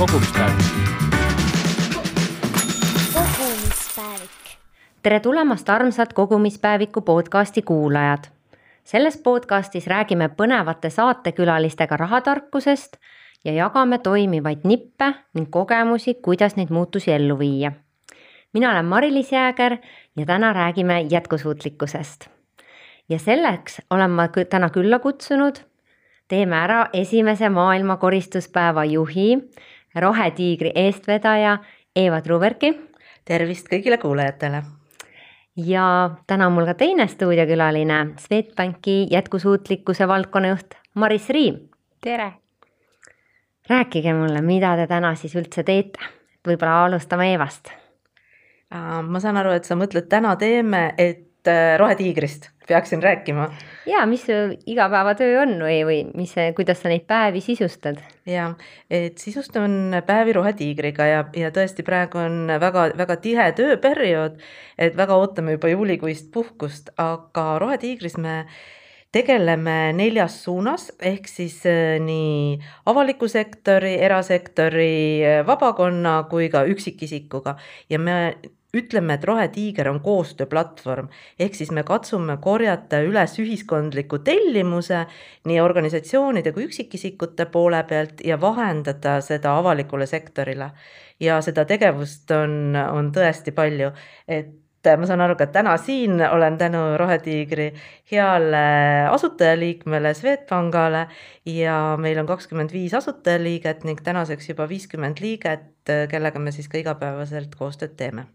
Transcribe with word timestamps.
kogumispäevik. 0.00 0.64
kogumispäevik. 3.14 4.30
tere 5.02 5.20
tulemast, 5.20 5.68
armsad 5.68 6.06
Kogumispäeviku 6.14 7.00
podcasti 7.00 7.62
kuulajad. 7.62 8.24
selles 8.84 9.16
podcastis 9.16 9.86
räägime 9.86 10.28
põnevate 10.28 10.90
saatekülalistega 10.90 11.96
rahatarkusest 11.96 12.96
ja 13.44 13.52
jagame 13.52 13.98
toimivaid 13.98 14.58
nippe 14.64 15.14
ning 15.34 15.50
kogemusi, 15.50 16.14
kuidas 16.14 16.56
neid 16.56 16.70
muutusi 16.70 17.12
ellu 17.12 17.38
viia. 17.38 17.72
mina 18.52 18.70
olen 18.70 18.84
Mari-Liis 18.84 19.32
Jääger 19.32 19.76
ja 20.16 20.26
täna 20.26 20.52
räägime 20.52 21.00
jätkusuutlikkusest. 21.10 22.28
ja 23.08 23.18
selleks 23.18 23.82
olen 23.90 24.10
ma 24.10 24.28
täna 24.50 24.70
külla 24.70 24.98
kutsunud 24.98 25.70
teeme 26.30 26.56
ära 26.56 26.86
esimese 26.92 27.48
maailma 27.50 27.96
koristuspäeva 27.96 28.84
juhi, 28.84 29.36
Rohetiigri 29.94 30.72
eestvedaja 30.74 31.58
Eeva 31.96 32.20
Truberki. 32.20 32.74
tervist 33.24 33.66
kõigile 33.68 33.98
kuulajatele. 33.98 34.62
ja 35.56 36.10
täna 36.26 36.46
on 36.46 36.52
mul 36.52 36.64
ka 36.64 36.74
teine 36.74 37.06
stuudiokülaline, 37.06 38.14
Swedbanki 38.18 39.06
jätkusuutlikkuse 39.10 40.08
valdkonnajuht 40.08 40.74
Maris 40.94 41.28
Riim. 41.28 41.68
tere. 42.00 42.32
rääkige 43.70 44.14
mulle, 44.14 44.40
mida 44.40 44.76
te 44.76 44.86
täna 44.86 45.14
siis 45.14 45.34
üldse 45.34 45.62
teete, 45.62 45.98
võib-olla 46.48 46.84
alustame 46.84 47.32
Eevast. 47.32 47.70
ma 49.02 49.20
saan 49.20 49.36
aru, 49.36 49.50
et 49.50 49.64
sa 49.64 49.74
mõtled 49.74 50.06
täna 50.08 50.36
teeme, 50.36 50.94
et 50.98 51.29
Rohetiigrist 51.78 52.50
peaksin 52.70 53.02
rääkima. 53.02 53.50
ja 53.86 54.06
mis 54.06 54.22
su 54.26 54.32
igapäevatöö 54.66 55.42
on 55.42 55.54
või, 55.64 55.78
või 55.86 55.98
mis, 56.14 56.34
kuidas 56.56 56.82
sa 56.82 56.90
neid 56.92 57.06
päevi 57.08 57.40
sisustad? 57.42 57.98
ja, 58.26 58.52
et 58.90 59.18
sisustan 59.18 59.96
päevi 60.06 60.32
Rohetiigriga 60.36 61.06
ja, 61.06 61.24
ja 61.36 61.50
tõesti 61.54 61.82
praegu 61.86 62.20
on 62.22 62.52
väga-väga 62.60 63.16
tihe 63.24 63.48
tööperiood, 63.58 64.38
et 64.78 64.96
väga 64.96 65.16
ootame 65.16 65.56
juba 65.56 65.72
juulikuist 65.72 66.30
puhkust, 66.34 66.92
aga 66.98 67.46
Rohetiigris 67.58 68.18
me 68.18 68.44
tegeleme 69.12 69.90
neljas 69.98 70.38
suunas, 70.44 70.92
ehk 71.02 71.26
siis 71.28 71.58
äh, 71.66 71.98
nii 72.02 72.60
avaliku 72.86 73.28
sektori, 73.28 73.96
erasektori, 73.98 74.94
äh, 75.26 75.42
vabakonna 75.46 76.20
kui 76.30 76.48
ka 76.52 76.62
üksikisikuga 76.70 77.56
ja 77.90 77.98
me 77.98 78.20
ütleme, 78.76 79.14
et 79.14 79.24
Rohetiiger 79.24 79.88
on 79.90 80.00
koostööplatvorm, 80.04 81.10
ehk 81.38 81.58
siis 81.58 81.72
me 81.74 81.82
katsume 81.86 82.36
korjata 82.42 83.00
üles 83.06 83.36
ühiskondliku 83.42 84.20
tellimuse 84.26 85.04
nii 85.50 85.60
organisatsioonide 85.60 86.52
kui 86.54 86.68
üksikisikute 86.68 87.48
poole 87.50 87.82
pealt 87.88 88.24
ja 88.24 88.40
vahendada 88.40 89.18
seda 89.24 89.56
avalikule 89.58 90.06
sektorile. 90.06 90.70
ja 91.20 91.40
seda 91.44 91.66
tegevust 91.68 92.30
on, 92.32 92.76
on 92.76 93.10
tõesti 93.12 93.52
palju, 93.52 93.90
et 94.28 94.88
ma 94.96 95.06
saan 95.06 95.20
aru, 95.20 95.34
ka 95.36 95.46
täna 95.52 95.74
siin 95.76 96.22
olen 96.24 96.56
tänu 96.58 96.96
Rohetiigri 96.96 97.66
heale 98.12 98.62
asutajaliikmele 99.10 100.14
Swedbankale 100.14 101.06
ja 101.44 101.76
meil 102.00 102.22
on 102.22 102.30
kakskümmend 102.30 102.72
viis 102.72 102.94
asutajaliiget 102.96 103.84
ning 103.84 104.00
tänaseks 104.00 104.48
juba 104.48 104.68
viiskümmend 104.68 105.20
liiget, 105.20 105.68
kellega 105.84 106.38
me 106.38 106.52
siis 106.52 106.68
ka 106.72 106.80
igapäevaselt 106.80 107.54
koostööd 107.60 107.98
teeme 108.00 108.30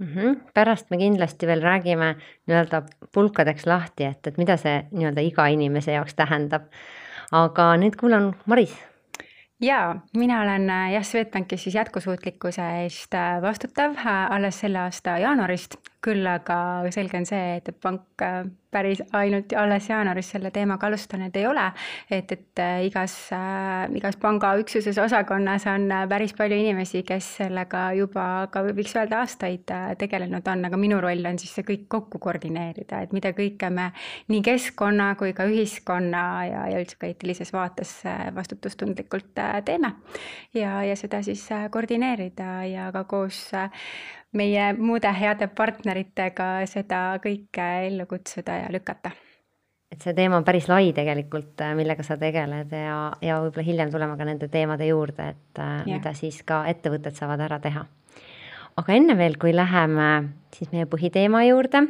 -hmm. 0.00 0.40
pärast 0.54 0.90
me 0.90 0.98
kindlasti 0.98 1.46
veel 1.46 1.62
räägime 1.62 2.14
nii-öelda 2.46 2.82
pulkadeks 3.14 3.66
lahti, 3.66 4.04
et, 4.04 4.26
et 4.26 4.38
mida 4.38 4.56
see 4.56 4.86
nii-öelda 4.90 5.20
iga 5.20 5.46
inimese 5.46 5.92
jaoks 5.92 6.14
tähendab. 6.14 6.62
aga 7.32 7.76
nüüd 7.76 7.96
kuulan 7.96 8.34
Maris 8.46 8.74
jaa, 9.60 9.96
mina 10.16 10.40
olen 10.42 10.68
jah, 10.92 11.04
Swedbankis 11.04 11.64
siis 11.64 11.74
jätkusuutlikkuse 11.74 12.62
eest 12.82 13.14
äh, 13.14 13.42
vastutav 13.42 13.96
äh, 13.96 14.30
alles 14.30 14.60
selle 14.60 14.78
aasta 14.78 15.18
jaanuarist, 15.18 15.76
küll 16.04 16.26
aga 16.28 16.58
selge 16.94 17.18
on 17.18 17.26
see, 17.28 17.58
et 17.58 17.70
pank 17.82 18.22
äh, 18.24 18.44
päris 18.74 19.00
ainult 19.14 19.52
alles 19.56 19.86
jaanuaris 19.86 20.32
selle 20.34 20.50
teemaga 20.50 20.88
alustanud 20.88 21.36
ei 21.38 21.46
ole. 21.46 21.64
et, 22.10 22.32
et 22.32 22.60
äh, 22.60 22.84
igas, 22.88 23.14
äh, 23.32 23.86
igas 23.96 24.18
pangaüksuses, 24.20 24.98
osakonnas 24.98 25.66
on 25.70 25.88
päris 26.10 26.34
palju 26.36 26.58
inimesi, 26.58 27.04
kes 27.06 27.30
sellega 27.40 27.86
juba 27.98 28.26
ka 28.52 28.64
võiks 28.66 28.96
öelda 28.98 29.22
aastaid 29.22 29.70
tegelenud 30.00 30.48
on, 30.50 30.66
aga 30.68 30.80
minu 30.80 31.00
roll 31.02 31.30
on 31.30 31.38
siis 31.40 31.54
see 31.56 31.66
kõik 31.68 31.86
kokku 31.96 32.20
koordineerida, 32.22 33.04
et 33.04 33.14
mida 33.16 33.32
kõike 33.36 33.70
me 33.72 33.90
nii 34.32 34.42
keskkonna 34.44 35.12
kui 35.20 35.32
ka 35.36 35.46
ühiskonna 35.48 36.24
ja, 36.50 36.66
ja 36.74 36.82
üldse 36.82 36.98
ka 37.00 37.08
eetilises 37.08 37.54
vaates 37.54 37.96
vastutustundlikult 38.34 39.32
teeme. 39.64 39.94
ja, 40.54 40.82
ja 40.84 40.98
seda 40.98 41.22
siis 41.24 41.46
koordineerida 41.72 42.50
ja 42.68 42.90
ka 42.92 43.04
koos 43.08 43.46
meie 44.38 44.72
muude 44.78 45.10
heade 45.14 45.48
partneritega 45.54 46.48
seda 46.70 47.04
kõike 47.22 47.66
ellu 47.88 48.06
kutsuda 48.10 48.64
ja 48.64 48.72
lükata. 48.72 49.14
et 49.94 50.02
see 50.02 50.14
teema 50.14 50.40
on 50.40 50.44
päris 50.44 50.66
lai 50.68 50.92
tegelikult, 50.94 51.60
äh, 51.62 51.74
millega 51.78 52.02
sa 52.02 52.16
tegeled 52.18 52.72
ja, 52.74 53.12
ja 53.22 53.36
võib-olla 53.44 53.66
hiljem 53.66 53.92
tuleme 53.92 54.16
ka 54.18 54.26
nende 54.26 54.48
teemade 54.50 54.88
juurde, 54.88 55.28
et 55.34 55.58
yeah. 55.58 55.82
Äh, 55.82 55.92
mida 55.92 56.14
siis 56.18 56.40
ka 56.42 56.64
ettevõtted 56.70 57.14
saavad 57.14 57.44
ära 57.46 57.60
teha. 57.62 57.84
aga 58.76 58.96
enne 58.96 59.14
veel, 59.18 59.38
kui 59.38 59.54
läheme 59.54 60.08
siis 60.56 60.72
meie 60.74 60.88
põhiteema 60.90 61.44
juurde, 61.46 61.84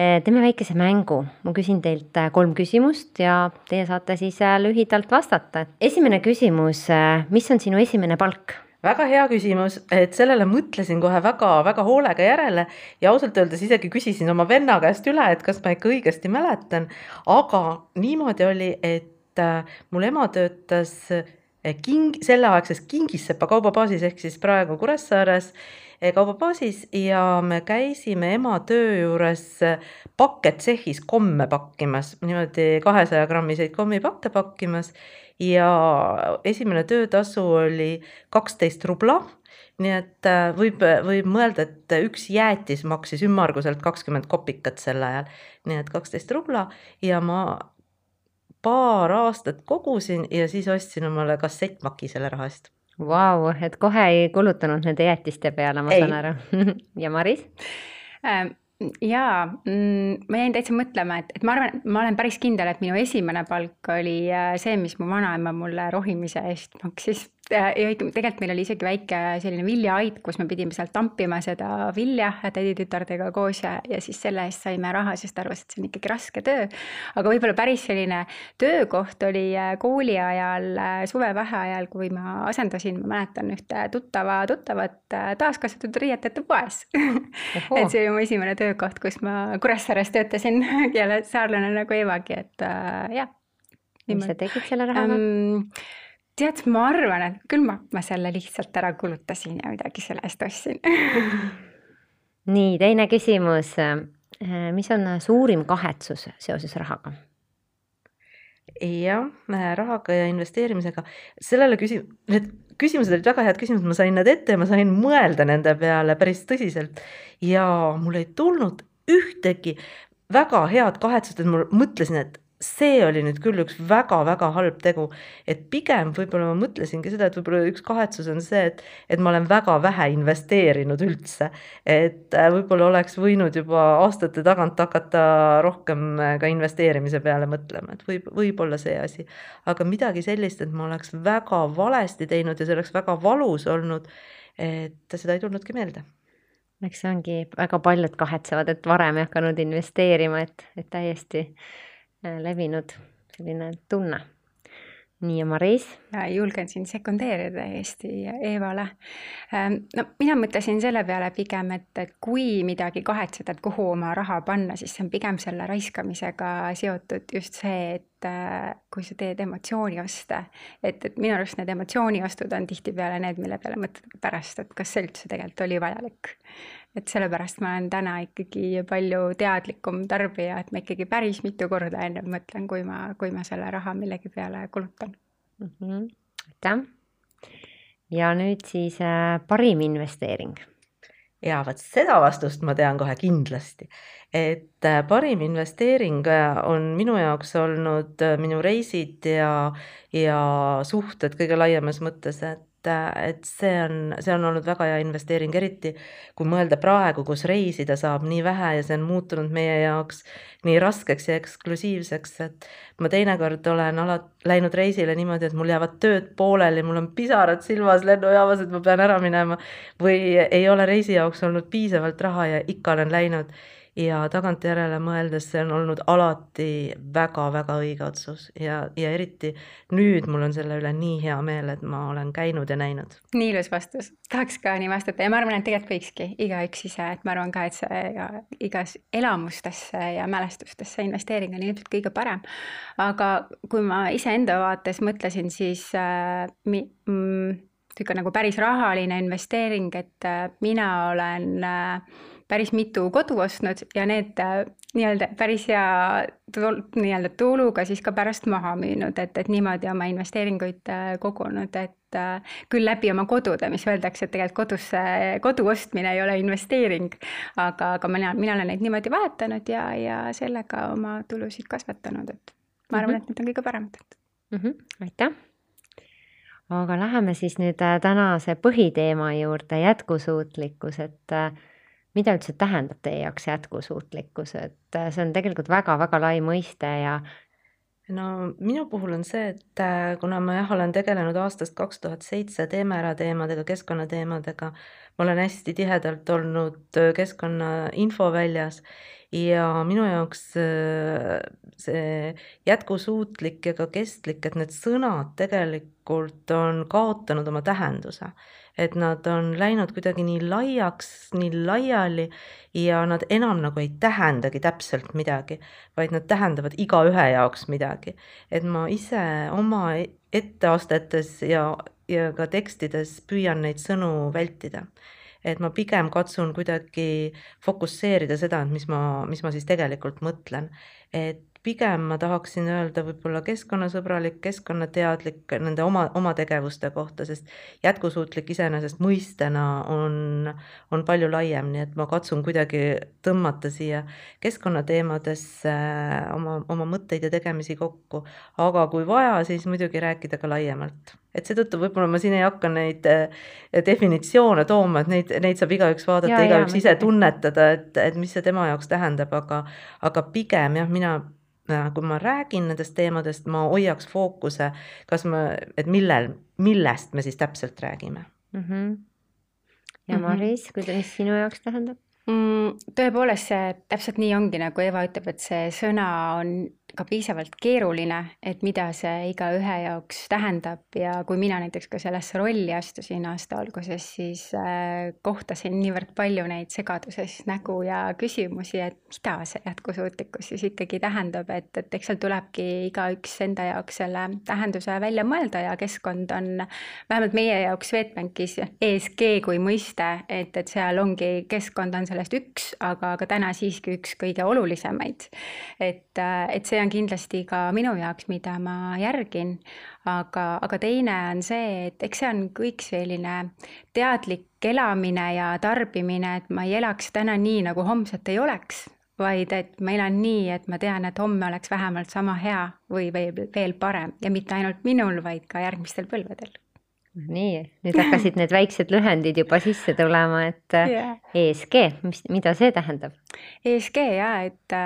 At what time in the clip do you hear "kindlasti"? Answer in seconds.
193.18-193.88, 406.92-407.42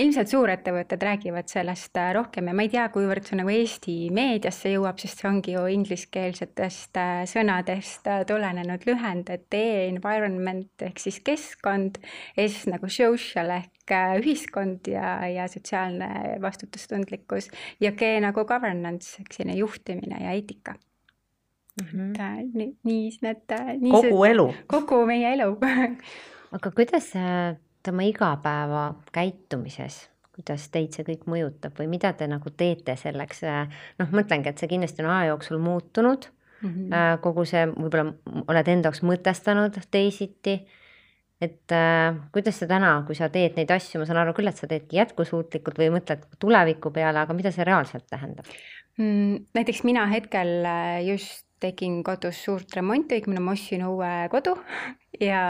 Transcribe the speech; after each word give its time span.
ilmselt 0.00 0.30
suurettevõtted 0.30 1.02
räägivad 1.02 1.48
sellest 1.50 1.96
äh, 2.00 2.10
rohkem 2.16 2.48
ja 2.50 2.54
ma 2.56 2.64
ei 2.64 2.70
tea, 2.72 2.86
kuivõrd 2.94 3.26
see 3.28 3.38
nagu 3.38 3.52
Eesti 3.52 3.94
meediasse 4.14 4.72
jõuab, 4.74 4.98
sest 5.00 5.20
see 5.20 5.28
ongi 5.30 5.54
ju 5.54 5.64
ingliskeelsetest 5.74 7.00
äh, 7.00 7.22
sõnadest 7.30 8.08
äh, 8.10 8.24
tulenenud 8.28 8.86
lühend, 8.88 9.30
et 9.34 9.54
E 9.54 9.88
environment 9.88 10.86
ehk 10.86 11.02
siis 11.02 11.20
keskkond, 11.24 12.00
S 12.40 12.64
nagu 12.70 12.90
social 12.90 13.52
ehk 13.58 13.94
ühiskond 14.22 14.88
ja, 14.88 15.18
ja 15.28 15.44
sotsiaalne 15.50 16.38
vastutustundlikkus 16.42 17.50
ja 17.84 17.92
G 17.92 18.16
nagu 18.24 18.46
governance 18.48 19.20
ehk 19.22 19.36
selline 19.36 19.58
juhtimine 19.60 20.22
ja 20.24 20.32
eetika 20.32 20.74
mm. 20.74 21.86
-hmm. 21.86 22.40
et 22.40 22.54
nii, 22.54 22.72
nii 22.82 23.12
need. 23.20 23.44
kogu 23.90 24.24
see, 24.24 24.30
elu. 24.30 24.48
kogu 24.66 25.04
meie 25.06 25.34
elu 25.36 25.52
aga 26.56 26.70
kuidas 26.70 27.12
oma 27.90 28.06
igapäevakäitumises, 28.08 29.98
kuidas 30.34 30.68
teid 30.74 30.94
see 30.96 31.06
kõik 31.06 31.26
mõjutab 31.30 31.76
või 31.78 31.88
mida 31.92 32.12
te 32.18 32.28
nagu 32.30 32.50
teete 32.50 32.96
selleks, 32.98 33.44
noh, 34.00 34.14
mõtlengi, 34.14 34.50
et 34.50 34.62
see 34.62 34.70
kindlasti 34.70 35.04
on 35.04 35.12
aja 35.14 35.32
jooksul 35.32 35.60
muutunud 35.62 36.30
mm, 36.62 36.70
-hmm. 36.70 37.20
kogu 37.24 37.44
see, 37.48 37.66
võib-olla 37.70 38.14
oled 38.48 38.72
enda 38.72 38.90
jaoks 38.90 39.04
mõtestanud 39.06 39.78
teisiti, 39.90 40.58
et 41.42 41.72
äh, 41.72 42.16
kuidas 42.32 42.58
sa 42.60 42.68
täna, 42.70 42.96
kui 43.06 43.16
sa 43.18 43.28
teed 43.32 43.58
neid 43.58 43.70
asju, 43.74 44.00
ma 44.00 44.08
saan 44.08 44.22
aru 44.22 44.34
küll, 44.36 44.48
et 44.48 44.60
sa 44.60 44.70
teedki 44.70 45.00
jätkusuutlikult 45.00 45.78
või 45.78 45.90
mõtled 45.98 46.26
tuleviku 46.42 46.92
peale, 46.94 47.24
aga 47.24 47.36
mida 47.36 47.52
see 47.54 47.66
reaalselt 47.66 48.06
tähendab 48.10 48.48
mm,? 48.98 49.50
näiteks 49.58 49.84
mina 49.84 50.06
hetkel 50.10 50.54
äh, 50.64 51.00
just 51.08 51.44
tegin 51.62 52.02
kodus 52.04 52.42
suurt 52.44 52.74
remonti, 52.76 53.18
õigemini 53.18 53.42
ma 53.42 53.54
ostsin 53.54 53.84
uue 53.86 54.12
kodu 54.32 54.56
ja, 55.30 55.42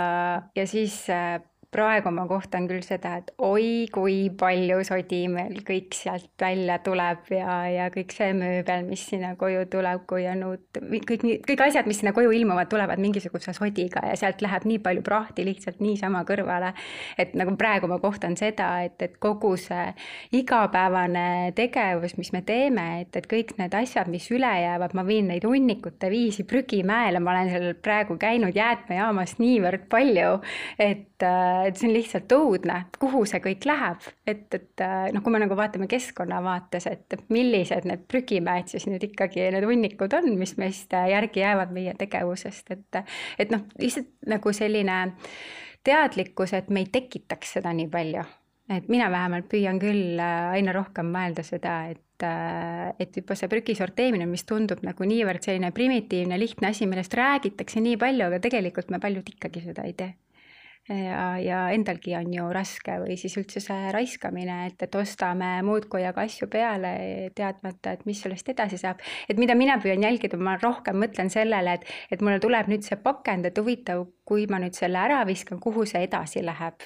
ja 0.56 0.66
siis 0.70 0.96
äh, 1.12 1.40
praegu 1.74 2.10
ma 2.14 2.26
kohtan 2.30 2.68
küll 2.70 2.84
seda, 2.86 3.16
et 3.20 3.30
oi 3.42 3.86
kui 3.92 4.28
palju 4.38 4.80
sodi 4.86 5.24
meil 5.32 5.60
kõik 5.66 5.96
sealt 5.96 6.30
välja 6.40 6.78
tuleb 6.84 7.30
ja, 7.34 7.56
ja 7.70 7.88
kõik 7.94 8.14
see 8.14 8.30
mööbel, 8.36 8.84
mis 8.86 9.02
sinna 9.10 9.34
koju 9.40 9.64
tuleb, 9.72 10.04
kui 10.10 10.26
on 10.30 10.44
uut, 10.50 10.80
kõik, 11.08 11.24
kõik 11.48 11.64
asjad, 11.66 11.88
mis 11.90 12.00
sinna 12.02 12.14
koju 12.16 12.32
ilmuvad, 12.38 12.70
tulevad 12.70 13.02
mingisuguse 13.02 13.54
sodiga 13.56 14.04
ja 14.10 14.16
sealt 14.20 14.44
läheb 14.44 14.66
nii 14.70 14.80
palju 14.84 15.04
prahti 15.06 15.46
lihtsalt 15.46 15.82
niisama 15.84 16.24
kõrvale. 16.28 16.72
et 17.18 17.34
nagu 17.38 17.56
praegu 17.58 17.88
ma 17.90 17.98
kohtan 18.02 18.36
seda, 18.38 18.70
et, 18.86 19.00
et 19.02 19.18
kogu 19.22 19.54
see 19.60 19.86
igapäevane 20.34 21.52
tegevus, 21.56 22.16
mis 22.18 22.32
me 22.34 22.42
teeme, 22.46 22.86
et, 23.02 23.16
et 23.16 23.26
kõik 23.30 23.56
need 23.58 23.74
asjad, 23.74 24.10
mis 24.12 24.28
üle 24.34 24.50
jäävad, 24.64 24.94
ma 24.94 25.06
viin 25.06 25.28
neid 25.32 25.46
hunnikute 25.48 26.10
viisi 26.12 26.46
prügimäele, 26.48 27.22
ma 27.22 27.34
olen 27.34 27.50
seal 27.52 27.74
praegu 27.82 28.18
käinud 28.20 28.54
jäätmejaamas 28.56 29.38
niivõrd 29.42 29.88
palju, 29.90 30.38
et 30.78 31.13
et 31.24 31.78
see 31.78 31.88
on 31.88 31.94
lihtsalt 31.94 32.32
õudne, 32.36 32.78
kuhu 33.00 33.24
see 33.28 33.40
kõik 33.44 33.66
läheb, 33.68 34.06
et, 34.28 34.46
et 34.56 34.84
noh, 35.14 35.24
kui 35.24 35.34
me 35.34 35.42
nagu 35.42 35.56
vaatame 35.58 35.88
keskkonna 35.90 36.40
vaates, 36.44 36.86
et 36.90 37.18
millised 37.32 37.88
need 37.88 38.06
prügimäed 38.10 38.70
siis 38.72 38.86
nüüd 38.90 39.04
ikkagi 39.10 39.48
need 39.54 39.66
hunnikud 39.68 40.14
on, 40.18 40.30
mis 40.40 40.56
meist 40.60 40.94
järgi 40.94 41.44
jäävad 41.44 41.74
meie 41.74 41.96
tegevusest, 41.98 42.74
et, 42.76 43.02
et 43.38 43.52
noh, 43.54 43.66
lihtsalt 43.80 44.10
nagu 44.30 44.54
selline 44.56 45.02
teadlikkus, 45.84 46.54
et 46.56 46.72
me 46.72 46.84
ei 46.84 46.90
tekitaks 46.92 47.58
seda 47.58 47.74
nii 47.76 47.90
palju. 47.92 48.24
Et 48.72 48.86
mina 48.88 49.10
vähemalt 49.12 49.44
püüan 49.52 49.76
küll 49.76 50.20
aina 50.24 50.72
rohkem 50.72 51.10
mõelda 51.12 51.44
seda, 51.44 51.82
et, 51.92 52.24
et 52.96 53.18
juba 53.20 53.36
see 53.36 53.50
prügi 53.52 53.76
sorteerimine, 53.76 54.24
mis 54.30 54.46
tundub 54.48 54.80
nagu 54.86 55.04
niivõrd 55.04 55.44
selline 55.44 55.68
primitiivne, 55.76 56.40
lihtne 56.40 56.72
asi, 56.72 56.88
millest 56.88 57.12
räägitakse 57.20 57.84
nii 57.84 58.00
palju, 58.00 58.30
aga 58.30 58.40
tegelikult 58.46 58.88
me 58.94 59.02
paljud 59.02 59.34
ikkagi 59.36 59.66
seda 59.66 59.84
ei 59.84 59.92
tee 59.98 60.14
ja, 60.88 61.38
ja 61.40 61.60
endalgi 61.74 62.14
on 62.18 62.32
ju 62.34 62.46
raske 62.52 62.98
või 63.02 63.16
siis 63.20 63.36
üldse 63.40 63.62
see 63.64 63.92
raiskamine, 63.94 64.64
et, 64.68 64.82
et 64.84 64.98
ostame 65.00 65.56
muudkui 65.66 66.04
aga 66.04 66.26
asju 66.28 66.48
peale, 66.52 66.94
teadmata, 67.36 67.94
et 67.94 68.04
mis 68.08 68.20
sellest 68.24 68.48
edasi 68.52 68.78
saab. 68.80 69.00
et 69.28 69.40
mida 69.40 69.56
mina 69.58 69.78
püüan 69.82 70.04
jälgida, 70.04 70.36
ma 70.36 70.58
rohkem 70.60 70.98
mõtlen 71.00 71.32
sellele, 71.32 71.78
et, 71.78 71.94
et 72.12 72.24
mulle 72.24 72.40
tuleb 72.42 72.68
nüüd 72.72 72.84
see 72.86 73.00
pakend, 73.00 73.48
et 73.48 73.58
huvitav, 73.58 74.06
kui 74.24 74.48
ma 74.50 74.60
nüüd 74.62 74.76
selle 74.76 75.00
ära 75.00 75.24
viskan, 75.28 75.60
kuhu 75.60 75.86
see 75.88 76.04
edasi 76.04 76.44
läheb 76.44 76.84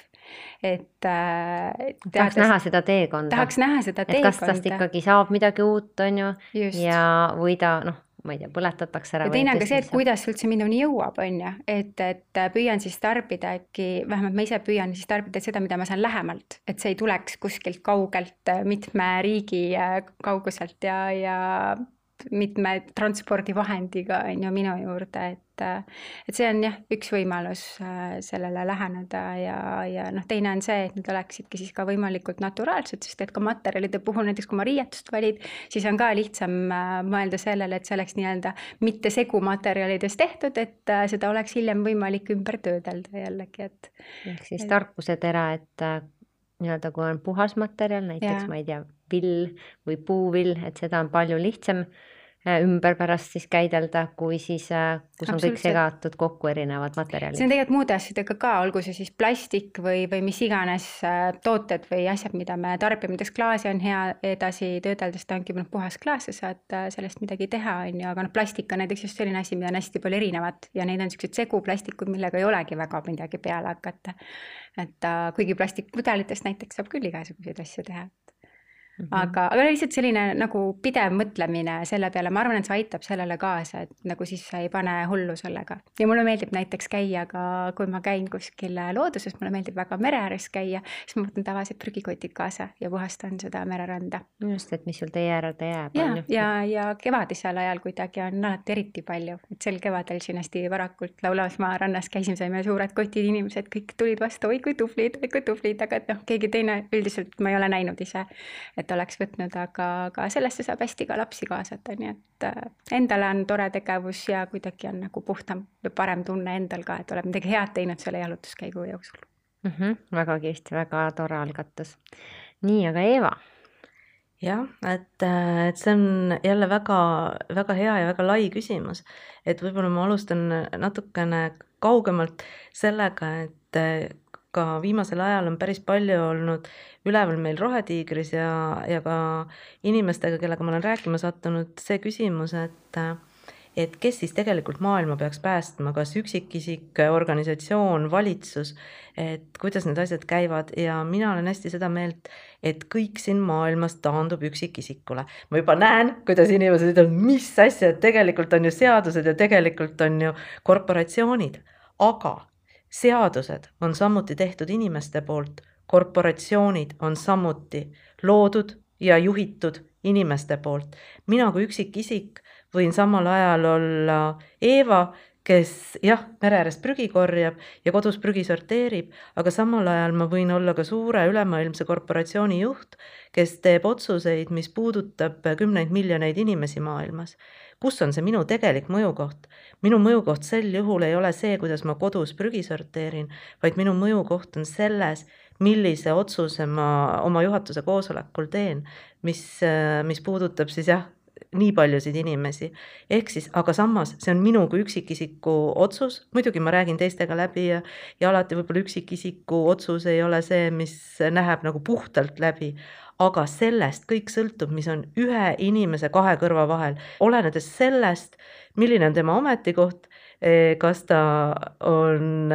et 0.61 1.05
äh,. 1.05 1.95
tahaks 2.11 2.37
näha 2.37 2.59
seda 2.61 2.83
teekonda. 2.85 3.33
tahaks 3.33 3.57
näha 3.57 3.81
seda 3.81 4.05
teekonda. 4.05 4.29
kas 4.29 4.43
tast 4.43 4.67
ikkagi 4.69 5.01
saab 5.01 5.31
midagi 5.33 5.65
uut, 5.65 5.95
on 6.05 6.21
ju, 6.21 6.29
ja, 6.83 7.01
või 7.39 7.57
ta 7.57 7.79
noh 7.87 7.97
ma 8.23 8.35
ei 8.35 8.41
tea, 8.41 8.49
põletatakse 8.53 9.17
ära. 9.17 9.27
ja 9.29 9.33
teine 9.33 9.53
on 9.53 9.61
ka 9.61 9.67
see, 9.69 9.81
et 9.83 9.91
kuidas 9.91 10.25
üldse 10.29 10.49
minuni 10.51 10.81
jõuab, 10.81 11.19
on 11.23 11.39
ju, 11.43 11.53
et, 11.71 12.03
et 12.03 12.41
püüan 12.55 12.81
siis 12.83 12.97
tarbida 13.01 13.53
äkki, 13.59 13.89
vähemalt 14.09 14.37
ma 14.37 14.47
ise 14.47 14.59
püüan 14.65 14.95
siis 14.95 15.09
tarbida 15.09 15.41
seda, 15.43 15.61
mida 15.63 15.79
ma 15.79 15.87
saan 15.89 16.03
lähemalt, 16.03 16.59
et 16.67 16.81
see 16.81 16.93
ei 16.93 16.99
tuleks 16.99 17.39
kuskilt 17.41 17.83
kaugelt 17.85 18.53
mitme 18.67 19.11
riigi 19.25 19.63
äh, 19.79 20.01
kauguselt 20.23 20.83
ja, 20.83 20.99
ja 21.15 21.39
mitme 22.31 22.73
transpordivahendiga 22.95 24.23
on 24.29 24.43
ju 24.43 24.51
minu 24.53 24.73
juurde, 24.81 25.21
et, 25.33 25.63
et 26.27 26.35
see 26.35 26.47
on 26.49 26.61
jah, 26.63 26.75
üks 26.91 27.11
võimalus 27.13 27.63
äh, 27.83 28.17
sellele 28.25 28.63
läheneda 28.67 29.21
ja, 29.39 29.57
ja 29.89 30.07
noh, 30.15 30.25
teine 30.27 30.51
on 30.55 30.63
see, 30.65 30.87
et 30.87 30.97
need 30.97 31.09
oleksidki 31.11 31.61
siis 31.61 31.73
ka 31.75 31.85
võimalikult 31.89 32.43
naturaalsed, 32.43 33.03
sest 33.05 33.23
et 33.25 33.33
ka 33.35 33.43
materjalide 33.43 34.01
puhul 34.03 34.29
näiteks 34.29 34.49
kui 34.49 34.59
ma 34.59 34.67
riietust 34.67 35.11
valid, 35.15 35.41
siis 35.71 35.87
on 35.89 35.99
ka 35.99 36.11
lihtsam 36.17 36.59
äh, 36.75 36.93
mõelda 37.07 37.41
sellele, 37.41 37.79
et 37.79 37.89
see 37.89 37.97
oleks 37.97 38.15
nii-öelda 38.19 38.53
mitte 38.85 39.13
segumaterjalidest 39.15 40.19
tehtud, 40.19 40.59
et 40.61 40.95
äh, 40.95 41.07
seda 41.11 41.31
oleks 41.33 41.57
hiljem 41.59 41.83
võimalik 41.87 42.31
ümber 42.35 42.59
töödelda 42.63 43.25
jällegi, 43.25 43.69
et. 43.71 43.91
ehk 44.27 44.47
siis 44.47 44.63
et... 44.65 44.71
tarkusetera, 44.71 45.49
et 45.59 45.89
nii-öelda 46.59 46.91
kui 46.91 47.05
on 47.07 47.19
puhas 47.23 47.55
materjal, 47.59 48.05
näiteks 48.07 48.43
ja. 48.43 48.47
ma 48.51 48.59
ei 48.59 48.65
tea, 48.67 48.83
vill 49.11 49.51
või 49.87 49.97
puuvill, 50.05 50.55
et 50.67 50.79
seda 50.81 51.01
on 51.03 51.11
palju 51.13 51.39
lihtsam 51.41 51.85
ümber 52.47 52.95
pärast 52.95 53.33
siis 53.35 53.47
käidelda, 53.51 54.05
kui 54.15 54.37
siis, 54.39 54.69
äh, 54.71 55.01
kus 55.19 55.29
on 55.33 55.41
kõik 55.41 55.57
segatud 55.59 56.13
kokku 56.19 56.47
erinevad 56.47 56.95
materjalid. 56.95 57.35
see 57.35 57.43
on 57.43 57.51
tegelikult 57.51 57.75
muude 57.75 57.93
asjadega 57.93 58.35
ka, 58.39 58.51
olgu 58.63 58.81
see 58.81 58.95
siis 58.95 59.11
plastik 59.11 59.81
või, 59.83 60.05
või 60.11 60.21
mis 60.23 60.39
iganes 60.47 60.85
äh, 61.03 61.33
tooted 61.43 61.89
või 61.91 62.07
asjad, 62.11 62.37
mida 62.39 62.55
me 62.57 62.77
tarbime, 62.79 63.17
näiteks 63.17 63.33
klaasi 63.35 63.67
on 63.69 63.83
hea 63.83 63.99
edasi 64.23 64.71
töödelda, 64.85 65.19
sest 65.19 65.27
ta 65.27 65.35
ongi 65.35 65.57
noh, 65.57 65.67
puhas 65.71 65.99
klaas, 65.99 66.29
sa 66.29 66.35
saad 66.37 66.77
sellest 66.95 67.19
midagi 67.19 67.49
teha, 67.51 67.75
on 67.89 67.99
ju, 67.99 68.07
aga 68.13 68.23
noh, 68.23 68.31
plastik 68.31 68.71
on 68.71 68.83
näiteks 68.85 69.03
just 69.09 69.19
selline 69.19 69.43
asi, 69.43 69.59
mida 69.59 69.73
on 69.73 69.79
hästi 69.81 69.99
palju 69.99 70.21
erinevat 70.21 70.71
ja 70.73 70.87
neid 70.87 71.03
on 71.03 71.11
niisugused 71.11 71.35
seguplastikud, 71.41 72.07
millega 72.07 72.39
ei 72.39 72.47
olegi 72.47 72.79
väga 72.79 73.03
midagi 73.09 73.43
peale 73.43 73.73
hakata. 73.73 74.15
et 74.79 75.11
kuigi 75.35 75.55
plastikpudelitest 75.59 76.47
näiteks 76.47 76.79
saab 76.79 76.87
küll 76.87 77.03
igasuguseid 77.09 77.59
asju 77.59 77.83
teha, 77.83 78.07
-hmm. 78.99 79.21
aga, 79.21 79.47
aga 79.53 79.65
lihtsalt 79.69 79.95
selline 79.95 80.33
nagu 80.37 80.61
pidev 80.81 81.13
mõtlemine 81.15 81.79
selle 81.85 82.09
peale, 82.11 82.29
ma 82.29 82.43
arvan, 82.43 82.59
et 82.59 82.69
see 82.69 82.77
aitab 82.79 83.03
sellele 83.05 83.37
kaasa, 83.37 83.85
et 83.87 83.91
nagu 84.03 84.25
siis 84.25 84.45
sa 84.47 84.59
ei 84.63 84.69
pane 84.69 85.05
hullu 85.09 85.35
sellega. 85.35 85.77
ja 85.99 86.07
mulle 86.07 86.23
meeldib 86.23 86.51
näiteks 86.55 86.89
käia 86.89 87.25
ka, 87.25 87.73
kui 87.77 87.87
ma 87.87 88.01
käin 88.01 88.29
kuskil 88.29 88.79
looduses, 88.93 89.35
mulle 89.39 89.51
meeldib 89.51 89.75
väga 89.75 89.97
mere 89.97 90.17
ääres 90.17 90.49
käia, 90.49 90.81
siis 91.05 91.15
ma 91.15 91.27
võtan 91.27 91.43
tavaliselt 91.43 91.79
prügikotid 91.79 92.33
kaasa 92.33 92.69
ja 92.79 92.89
puhastan 92.89 93.39
seda 93.39 93.65
mereranda. 93.65 94.21
just, 94.39 94.73
et 94.73 94.85
mis 94.85 94.99
sul 94.99 95.11
tee 95.13 95.29
äärde 95.31 95.69
jääb. 95.71 95.95
ja, 95.95 96.23
ja, 96.27 96.47
ja 96.65 96.95
kevadisel 97.01 97.57
ajal 97.57 97.79
kuidagi 97.79 98.21
on 98.21 98.45
alati 98.45 98.71
eriti 98.71 99.01
palju, 99.01 99.37
et 99.51 99.61
sel 99.61 99.79
kevadel 99.79 100.19
siin 100.21 100.37
hästi 100.37 100.69
varakult 100.69 101.23
Laulasmaa 101.23 101.77
rannas 101.77 102.09
käisime, 102.09 102.35
saime 102.35 102.63
suured 102.63 102.93
kotid, 102.95 103.25
inimesed 103.25 103.69
kõik 103.73 103.93
tulid 103.97 104.19
vastu, 104.19 104.47
oi 104.47 104.59
kui 104.63 104.75
tublid, 104.79 105.19
oi 105.21 105.29
kui 105.31 105.41
tublid, 105.45 105.81
aga 105.81 105.99
et 105.99 106.11
noh, 106.11 106.21
keegi 106.25 106.49
teine 106.53 106.79
üldiselt 106.93 107.39
ma 107.39 107.53
ei 107.53 107.57
ole 107.59 107.69
näinud 107.71 108.01
ise, 108.01 108.25
et 108.77 108.88
et 108.89 108.95
oleks 108.95 109.19
võtnud, 109.21 109.53
aga, 109.61 109.87
aga 110.09 110.25
sellesse 110.33 110.65
saab 110.65 110.81
hästi 110.83 111.05
ka 111.09 111.17
lapsi 111.19 111.47
kaasata, 111.49 111.95
nii 111.99 112.09
et 112.09 112.47
äh, 112.47 112.71
endale 112.97 113.29
on 113.29 113.43
tore 113.49 113.69
tegevus 113.73 114.23
ja 114.31 114.45
kuidagi 114.49 114.89
on 114.89 115.03
nagu 115.05 115.21
puhtam 115.25 115.65
või 115.85 115.93
parem 115.95 116.25
tunne 116.25 116.55
endal 116.57 116.85
ka, 116.87 116.99
et 117.01 117.13
oled 117.13 117.29
midagi 117.29 117.51
head 117.53 117.75
teinud 117.77 118.01
selle 118.01 118.23
jalutuskäigu 118.23 118.87
jooksul 118.89 119.21
mm. 119.21 119.71
-hmm, 119.77 120.01
väga 120.15 120.39
kihvt, 120.39 120.71
väga 120.71 121.05
tore 121.17 121.37
algatus. 121.37 121.97
nii, 122.65 122.87
aga 122.89 123.05
Eeva 123.13 123.31
jah, 124.41 124.65
et, 124.87 125.23
äh, 125.23 125.67
et 125.69 125.77
see 125.77 125.93
on 125.93 126.39
jälle 126.43 126.69
väga, 126.69 126.99
väga 127.55 127.73
hea 127.73 127.99
ja 127.99 128.11
väga 128.13 128.27
lai 128.27 128.49
küsimus. 128.49 129.03
et 129.45 129.61
võib-olla 129.61 129.89
ma 129.89 130.05
alustan 130.05 130.47
natukene 130.77 131.51
kaugemalt 131.79 132.43
sellega, 132.73 133.35
et 133.45 133.77
ka 134.59 134.67
viimasel 134.83 135.23
ajal 135.23 135.47
on 135.53 135.57
päris 135.61 135.79
palju 135.79 136.19
olnud 136.27 136.67
üleval 137.07 137.39
meil 137.39 137.57
Rohetiigris 137.59 138.33
ja, 138.35 138.51
ja 138.89 138.99
ka 139.05 139.15
inimestega, 139.87 140.41
kellega 140.41 140.65
ma 140.65 140.75
olen 140.75 140.85
rääkima 140.85 141.21
sattunud, 141.21 141.73
see 141.79 142.01
küsimus, 142.03 142.53
et 142.59 142.99
et 143.79 143.93
kes 144.01 144.17
siis 144.19 144.33
tegelikult 144.35 144.81
maailma 144.83 145.15
peaks 145.15 145.39
päästma, 145.39 145.93
kas 145.95 146.11
üksikisik, 146.19 146.99
organisatsioon, 147.13 148.09
valitsus, 148.11 148.73
et 149.17 149.59
kuidas 149.61 149.85
need 149.87 150.01
asjad 150.01 150.25
käivad 150.27 150.73
ja 150.77 150.97
mina 151.07 151.31
olen 151.31 151.47
hästi 151.47 151.71
seda 151.75 151.87
meelt, 151.93 152.27
et 152.63 152.83
kõik 152.91 153.21
siin 153.21 153.39
maailmas 153.45 153.95
taandub 154.03 154.43
üksikisikule. 154.49 155.25
ma 155.49 155.61
juba 155.61 155.77
näen, 155.79 156.15
kuidas 156.27 156.51
inimesed 156.51 156.91
ütlevad, 156.91 157.15
mis 157.29 157.47
asja, 157.59 157.93
et 157.93 158.01
tegelikult 158.03 158.53
on 158.57 158.67
ju 158.67 158.73
seadused 158.73 159.25
ja 159.25 159.37
tegelikult 159.37 160.01
on 160.01 160.21
ju 160.27 160.35
korporatsioonid, 160.67 161.61
aga 161.99 162.35
seadused 162.89 163.69
on 163.81 163.95
samuti 163.95 164.35
tehtud 164.35 164.69
inimeste 164.69 165.21
poolt, 165.21 165.61
korporatsioonid 165.87 166.97
on 166.99 167.15
samuti 167.15 167.91
loodud 168.23 168.75
ja 168.99 169.17
juhitud 169.17 169.81
inimeste 170.03 170.57
poolt. 170.57 170.95
mina 171.27 171.51
kui 171.51 171.63
üksikisik 171.63 172.39
võin 172.75 172.93
samal 172.93 173.27
ajal 173.27 173.65
olla 173.65 174.19
Eeva, 174.61 175.13
kes 175.43 175.97
jah, 176.05 176.27
mere 176.41 176.59
ääres 176.59 176.77
prügi 176.77 177.07
korjab 177.09 177.57
ja 177.85 177.91
kodus 177.91 178.19
prügi 178.21 178.43
sorteerib, 178.45 179.09
aga 179.39 179.51
samal 179.51 179.87
ajal 179.89 180.13
ma 180.13 180.27
võin 180.29 180.51
olla 180.53 180.75
ka 180.77 180.85
suure 180.85 181.23
ülemaailmse 181.31 181.87
korporatsiooni 181.89 182.59
juht, 182.61 182.99
kes 183.33 183.55
teeb 183.63 183.87
otsuseid, 183.89 184.51
mis 184.53 184.69
puudutab 184.69 185.47
kümneid 185.57 185.89
miljoneid 185.95 186.37
inimesi 186.37 186.83
maailmas. 186.85 187.37
Kus 187.79 188.01
on 188.03 188.13
see 188.15 188.23
minu 188.25 188.43
tegelik 188.47 188.89
mõjukoht? 188.91 189.47
minu 189.85 189.99
mõjukoht 190.03 190.43
sel 190.43 190.67
juhul 190.73 191.05
ei 191.07 191.15
ole 191.15 191.31
see, 191.35 191.57
kuidas 191.61 191.85
ma 191.87 191.95
kodus 191.99 192.33
prügi 192.35 192.63
sorteerin, 192.65 193.29
vaid 193.63 193.79
minu 193.79 193.93
mõjukoht 193.95 194.59
on 194.59 194.67
selles, 194.67 195.25
millise 195.63 196.13
otsuse 196.15 196.65
ma 196.67 196.89
oma 197.27 197.43
juhatuse 197.43 197.83
koosolekul 197.87 198.47
teen, 198.51 198.83
mis, 199.23 199.43
mis 200.07 200.21
puudutab 200.23 200.71
siis 200.71 200.91
jah, 200.91 201.07
nii 201.55 201.71
paljusid 201.75 202.15
inimesi. 202.15 202.71
ehk 203.09 203.29
siis, 203.29 203.49
aga 203.53 203.73
samas 203.73 204.15
see 204.17 204.31
on 204.33 204.41
minu 204.43 204.65
kui 204.69 204.83
üksikisiku 204.83 205.55
otsus, 205.75 206.21
muidugi 206.35 206.59
ma 206.59 206.73
räägin 206.75 206.97
teistega 206.97 207.37
läbi 207.37 207.67
ja, 207.67 207.81
ja 208.19 208.29
alati 208.29 208.57
võib-olla 208.59 208.83
üksikisiku 208.83 209.63
otsus 209.69 210.05
ei 210.09 210.23
ole 210.23 210.41
see, 210.45 210.71
mis 210.71 210.95
näeb 211.19 211.63
nagu 211.67 211.79
puhtalt 211.85 212.39
läbi, 212.39 212.73
aga 213.19 213.45
sellest 213.51 214.07
kõik 214.09 214.31
sõltub, 214.31 214.71
mis 214.75 214.87
on 214.91 215.05
ühe 215.19 215.53
inimese 215.57 216.09
kahe 216.13 216.35
kõrva 216.41 216.67
vahel, 216.69 216.99
olenedes 217.23 217.67
sellest, 217.77 218.37
milline 218.79 219.09
on 219.09 219.17
tema 219.17 219.37
ametikoht 219.39 220.08
kas 220.79 221.01
ta 221.03 221.21
on, 221.83 222.53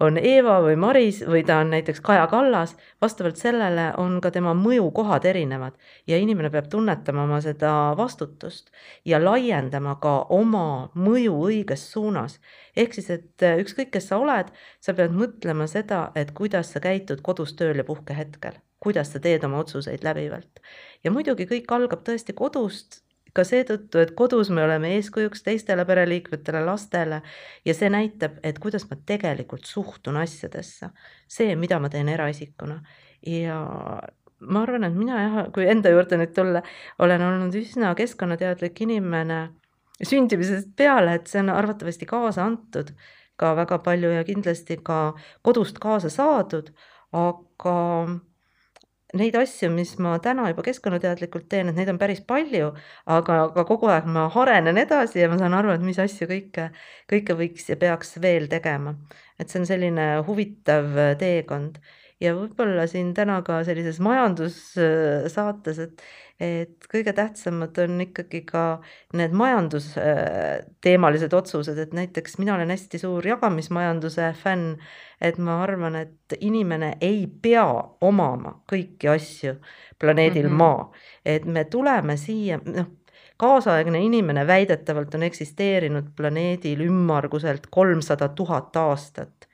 on 0.00 0.16
Eeva 0.16 0.54
või 0.64 0.76
Maris 0.80 1.18
või 1.28 1.42
ta 1.44 1.58
on 1.60 1.70
näiteks 1.74 2.00
Kaja 2.00 2.24
Kallas, 2.32 2.72
vastavalt 3.02 3.36
sellele 3.36 3.90
on 4.00 4.20
ka 4.24 4.30
tema 4.32 4.54
mõjukohad 4.56 5.28
erinevad 5.28 5.76
ja 6.08 6.16
inimene 6.16 6.48
peab 6.50 6.70
tunnetama 6.72 7.26
oma 7.26 7.42
seda 7.44 7.92
vastutust 7.98 8.72
ja 9.04 9.20
laiendama 9.20 9.98
ka 10.00 10.16
oma 10.32 10.88
mõju 10.94 11.36
õiges 11.50 11.84
suunas. 11.92 12.40
ehk 12.76 12.94
siis, 12.94 13.10
et 13.10 13.42
eh, 13.42 13.60
ükskõik, 13.60 13.90
kes 13.92 14.08
sa 14.08 14.18
oled, 14.18 14.52
sa 14.80 14.94
pead 14.94 15.12
mõtlema 15.12 15.68
seda, 15.68 16.10
et 16.14 16.32
kuidas 16.32 16.72
sa 16.72 16.80
käitud 16.80 17.20
kodus 17.22 17.52
tööl 17.56 17.76
ja 17.76 17.84
puhkehetkel 17.84 18.56
kuidas 18.80 19.12
sa 19.12 19.20
teed 19.20 19.44
oma 19.44 19.58
otsuseid 19.64 20.04
läbivalt. 20.04 20.60
ja 21.04 21.10
muidugi 21.10 21.46
kõik 21.46 21.72
algab 21.72 22.04
tõesti 22.06 22.32
kodust, 22.36 23.02
ka 23.36 23.44
seetõttu, 23.44 24.00
et 24.00 24.12
kodus 24.18 24.50
me 24.54 24.64
oleme 24.64 24.94
eeskujuks 24.96 25.44
teistele 25.46 25.84
pereliikmetele, 25.88 26.62
lastele 26.64 27.20
ja 27.64 27.74
see 27.76 27.90
näitab, 27.92 28.38
et 28.46 28.60
kuidas 28.62 28.88
ma 28.90 28.98
tegelikult 29.06 29.68
suhtun 29.68 30.16
asjadesse. 30.22 30.90
see, 31.28 31.56
mida 31.56 31.80
ma 31.80 31.90
teen 31.92 32.08
eraisikuna 32.08 32.80
ja 33.26 33.60
ma 34.40 34.62
arvan, 34.62 34.84
et 34.84 34.96
mina 34.96 35.20
jah, 35.22 35.36
kui 35.52 35.68
enda 35.68 35.92
juurde 35.92 36.18
nüüd 36.20 36.34
tulla, 36.36 36.62
olen 36.98 37.22
olnud 37.22 37.54
üsna 37.56 37.94
keskkonnateadlik 37.98 38.80
inimene 38.84 39.40
sündimisest 40.04 40.74
peale, 40.76 41.16
et 41.16 41.30
see 41.30 41.40
on 41.40 41.52
arvatavasti 41.54 42.08
kaasa 42.08 42.44
antud 42.44 42.92
ka 43.40 43.52
väga 43.56 43.78
palju 43.84 44.12
ja 44.12 44.24
kindlasti 44.24 44.78
ka 44.84 45.14
kodust 45.44 45.80
kaasa 45.80 46.10
saadud, 46.12 46.70
aga 47.16 47.76
neid 49.14 49.36
asju, 49.38 49.70
mis 49.70 49.92
ma 50.02 50.16
täna 50.22 50.48
juba 50.50 50.64
keskkonnateadlikult 50.66 51.46
teen, 51.50 51.70
et 51.70 51.78
neid 51.78 51.90
on 51.92 51.98
päris 52.00 52.22
palju, 52.26 52.72
aga, 53.06 53.38
aga 53.48 53.64
kogu 53.68 53.90
aeg 53.92 54.08
ma 54.10 54.26
arenen 54.42 54.80
edasi 54.82 55.22
ja 55.22 55.28
ma 55.30 55.38
saan 55.38 55.54
aru, 55.54 55.70
et 55.74 55.84
mis 55.86 55.98
asju 56.02 56.26
kõike, 56.30 56.70
kõike 57.12 57.36
võiks 57.38 57.70
ja 57.70 57.78
peaks 57.80 58.16
veel 58.22 58.48
tegema. 58.50 58.96
et 59.38 59.50
see 59.52 59.60
on 59.60 59.66
selline 59.68 60.04
huvitav 60.26 60.86
teekond 61.20 61.78
ja 62.20 62.34
võib-olla 62.36 62.86
siin 62.88 63.12
täna 63.16 63.40
ka 63.44 63.60
sellises 63.66 63.98
majandussaates, 64.04 65.80
et, 65.84 66.02
et 66.40 66.86
kõige 66.90 67.12
tähtsamad 67.16 67.76
on 67.84 68.00
ikkagi 68.06 68.40
ka 68.48 68.64
need 69.18 69.32
majandusteemalised 69.36 71.32
otsused, 71.36 71.78
et 71.78 71.92
näiteks 71.96 72.38
mina 72.40 72.54
olen 72.56 72.72
hästi 72.72 72.98
suur 73.02 73.26
jagamismajanduse 73.26 74.32
fänn, 74.40 74.76
et 75.20 75.38
ma 75.38 75.62
arvan, 75.64 75.96
et 76.06 76.36
inimene 76.40 76.96
ei 77.04 77.26
pea 77.26 77.66
omama 78.00 78.62
kõiki 78.72 79.08
asju 79.12 79.54
planeedil 80.00 80.48
mm 80.48 80.52
-hmm. 80.52 80.56
Maa, 80.56 80.92
et 81.24 81.44
me 81.44 81.64
tuleme 81.64 82.16
siia, 82.16 82.60
noh 82.64 82.86
kaasaegne 83.36 84.00
inimene 84.00 84.46
väidetavalt 84.46 85.14
on 85.14 85.22
eksisteerinud 85.22 86.04
planeedil 86.16 86.80
ümmarguselt 86.80 87.66
kolmsada 87.70 88.28
tuhat 88.28 88.76
aastat 88.76 89.45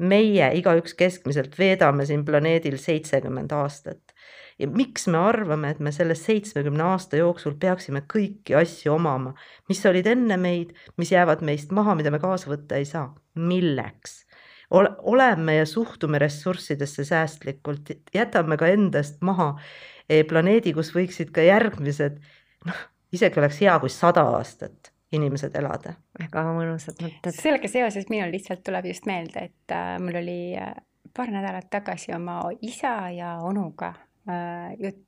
meie 0.00 0.48
igaüks 0.58 0.94
keskmiselt 0.98 1.56
veedame 1.58 2.06
siin 2.08 2.24
planeedil 2.24 2.78
seitsekümmend 2.80 3.52
aastat. 3.52 4.14
ja 4.58 4.66
miks 4.66 5.06
me 5.06 5.18
arvame, 5.22 5.70
et 5.70 5.78
me 5.78 5.92
selle 5.94 6.16
seitsmekümne 6.18 6.82
aasta 6.82 7.20
jooksul 7.20 7.54
peaksime 7.62 8.02
kõiki 8.10 8.56
asju 8.58 8.96
omama, 8.96 9.34
mis 9.70 9.84
olid 9.86 10.08
enne 10.10 10.36
meid, 10.36 10.72
mis 10.98 11.12
jäävad 11.12 11.44
meist 11.46 11.70
maha, 11.70 11.94
mida 11.94 12.10
me 12.10 12.18
kaasa 12.18 12.50
võtta 12.50 12.80
ei 12.80 12.88
saa, 12.88 13.12
milleks? 13.38 14.24
Ole, 14.74 14.90
oleme 14.98 15.54
ja 15.60 15.66
suhtume 15.66 16.18
ressurssidesse 16.18 17.06
säästlikult, 17.06 17.94
jätame 18.14 18.58
ka 18.58 18.68
endast 18.68 19.22
maha 19.22 19.52
eh, 20.08 20.26
planeedi, 20.26 20.74
kus 20.74 20.90
võiksid 20.96 21.30
ka 21.32 21.46
järgmised, 21.46 22.18
noh, 22.66 22.84
isegi 23.14 23.40
oleks 23.40 23.62
hea, 23.62 23.78
kui 23.78 23.94
sada 23.94 24.26
aastat 24.34 24.87
inimesed 25.12 25.56
elada. 25.56 25.94
väga 26.18 26.44
mõnusad 26.52 27.00
mõtted. 27.04 27.34
sellega 27.36 27.70
seoses 27.70 28.08
minul 28.12 28.32
lihtsalt 28.34 28.64
tuleb 28.66 28.90
just 28.90 29.08
meelde, 29.08 29.48
et 29.50 29.74
äh, 29.74 29.96
mul 30.02 30.20
oli 30.20 30.40
äh, 30.60 30.72
paar 31.16 31.32
nädalat 31.32 31.70
tagasi 31.70 32.14
oma 32.16 32.40
isa 32.60 33.10
ja 33.14 33.36
onuga 33.44 33.94
äh, 34.28 34.74
jutt 34.78 35.04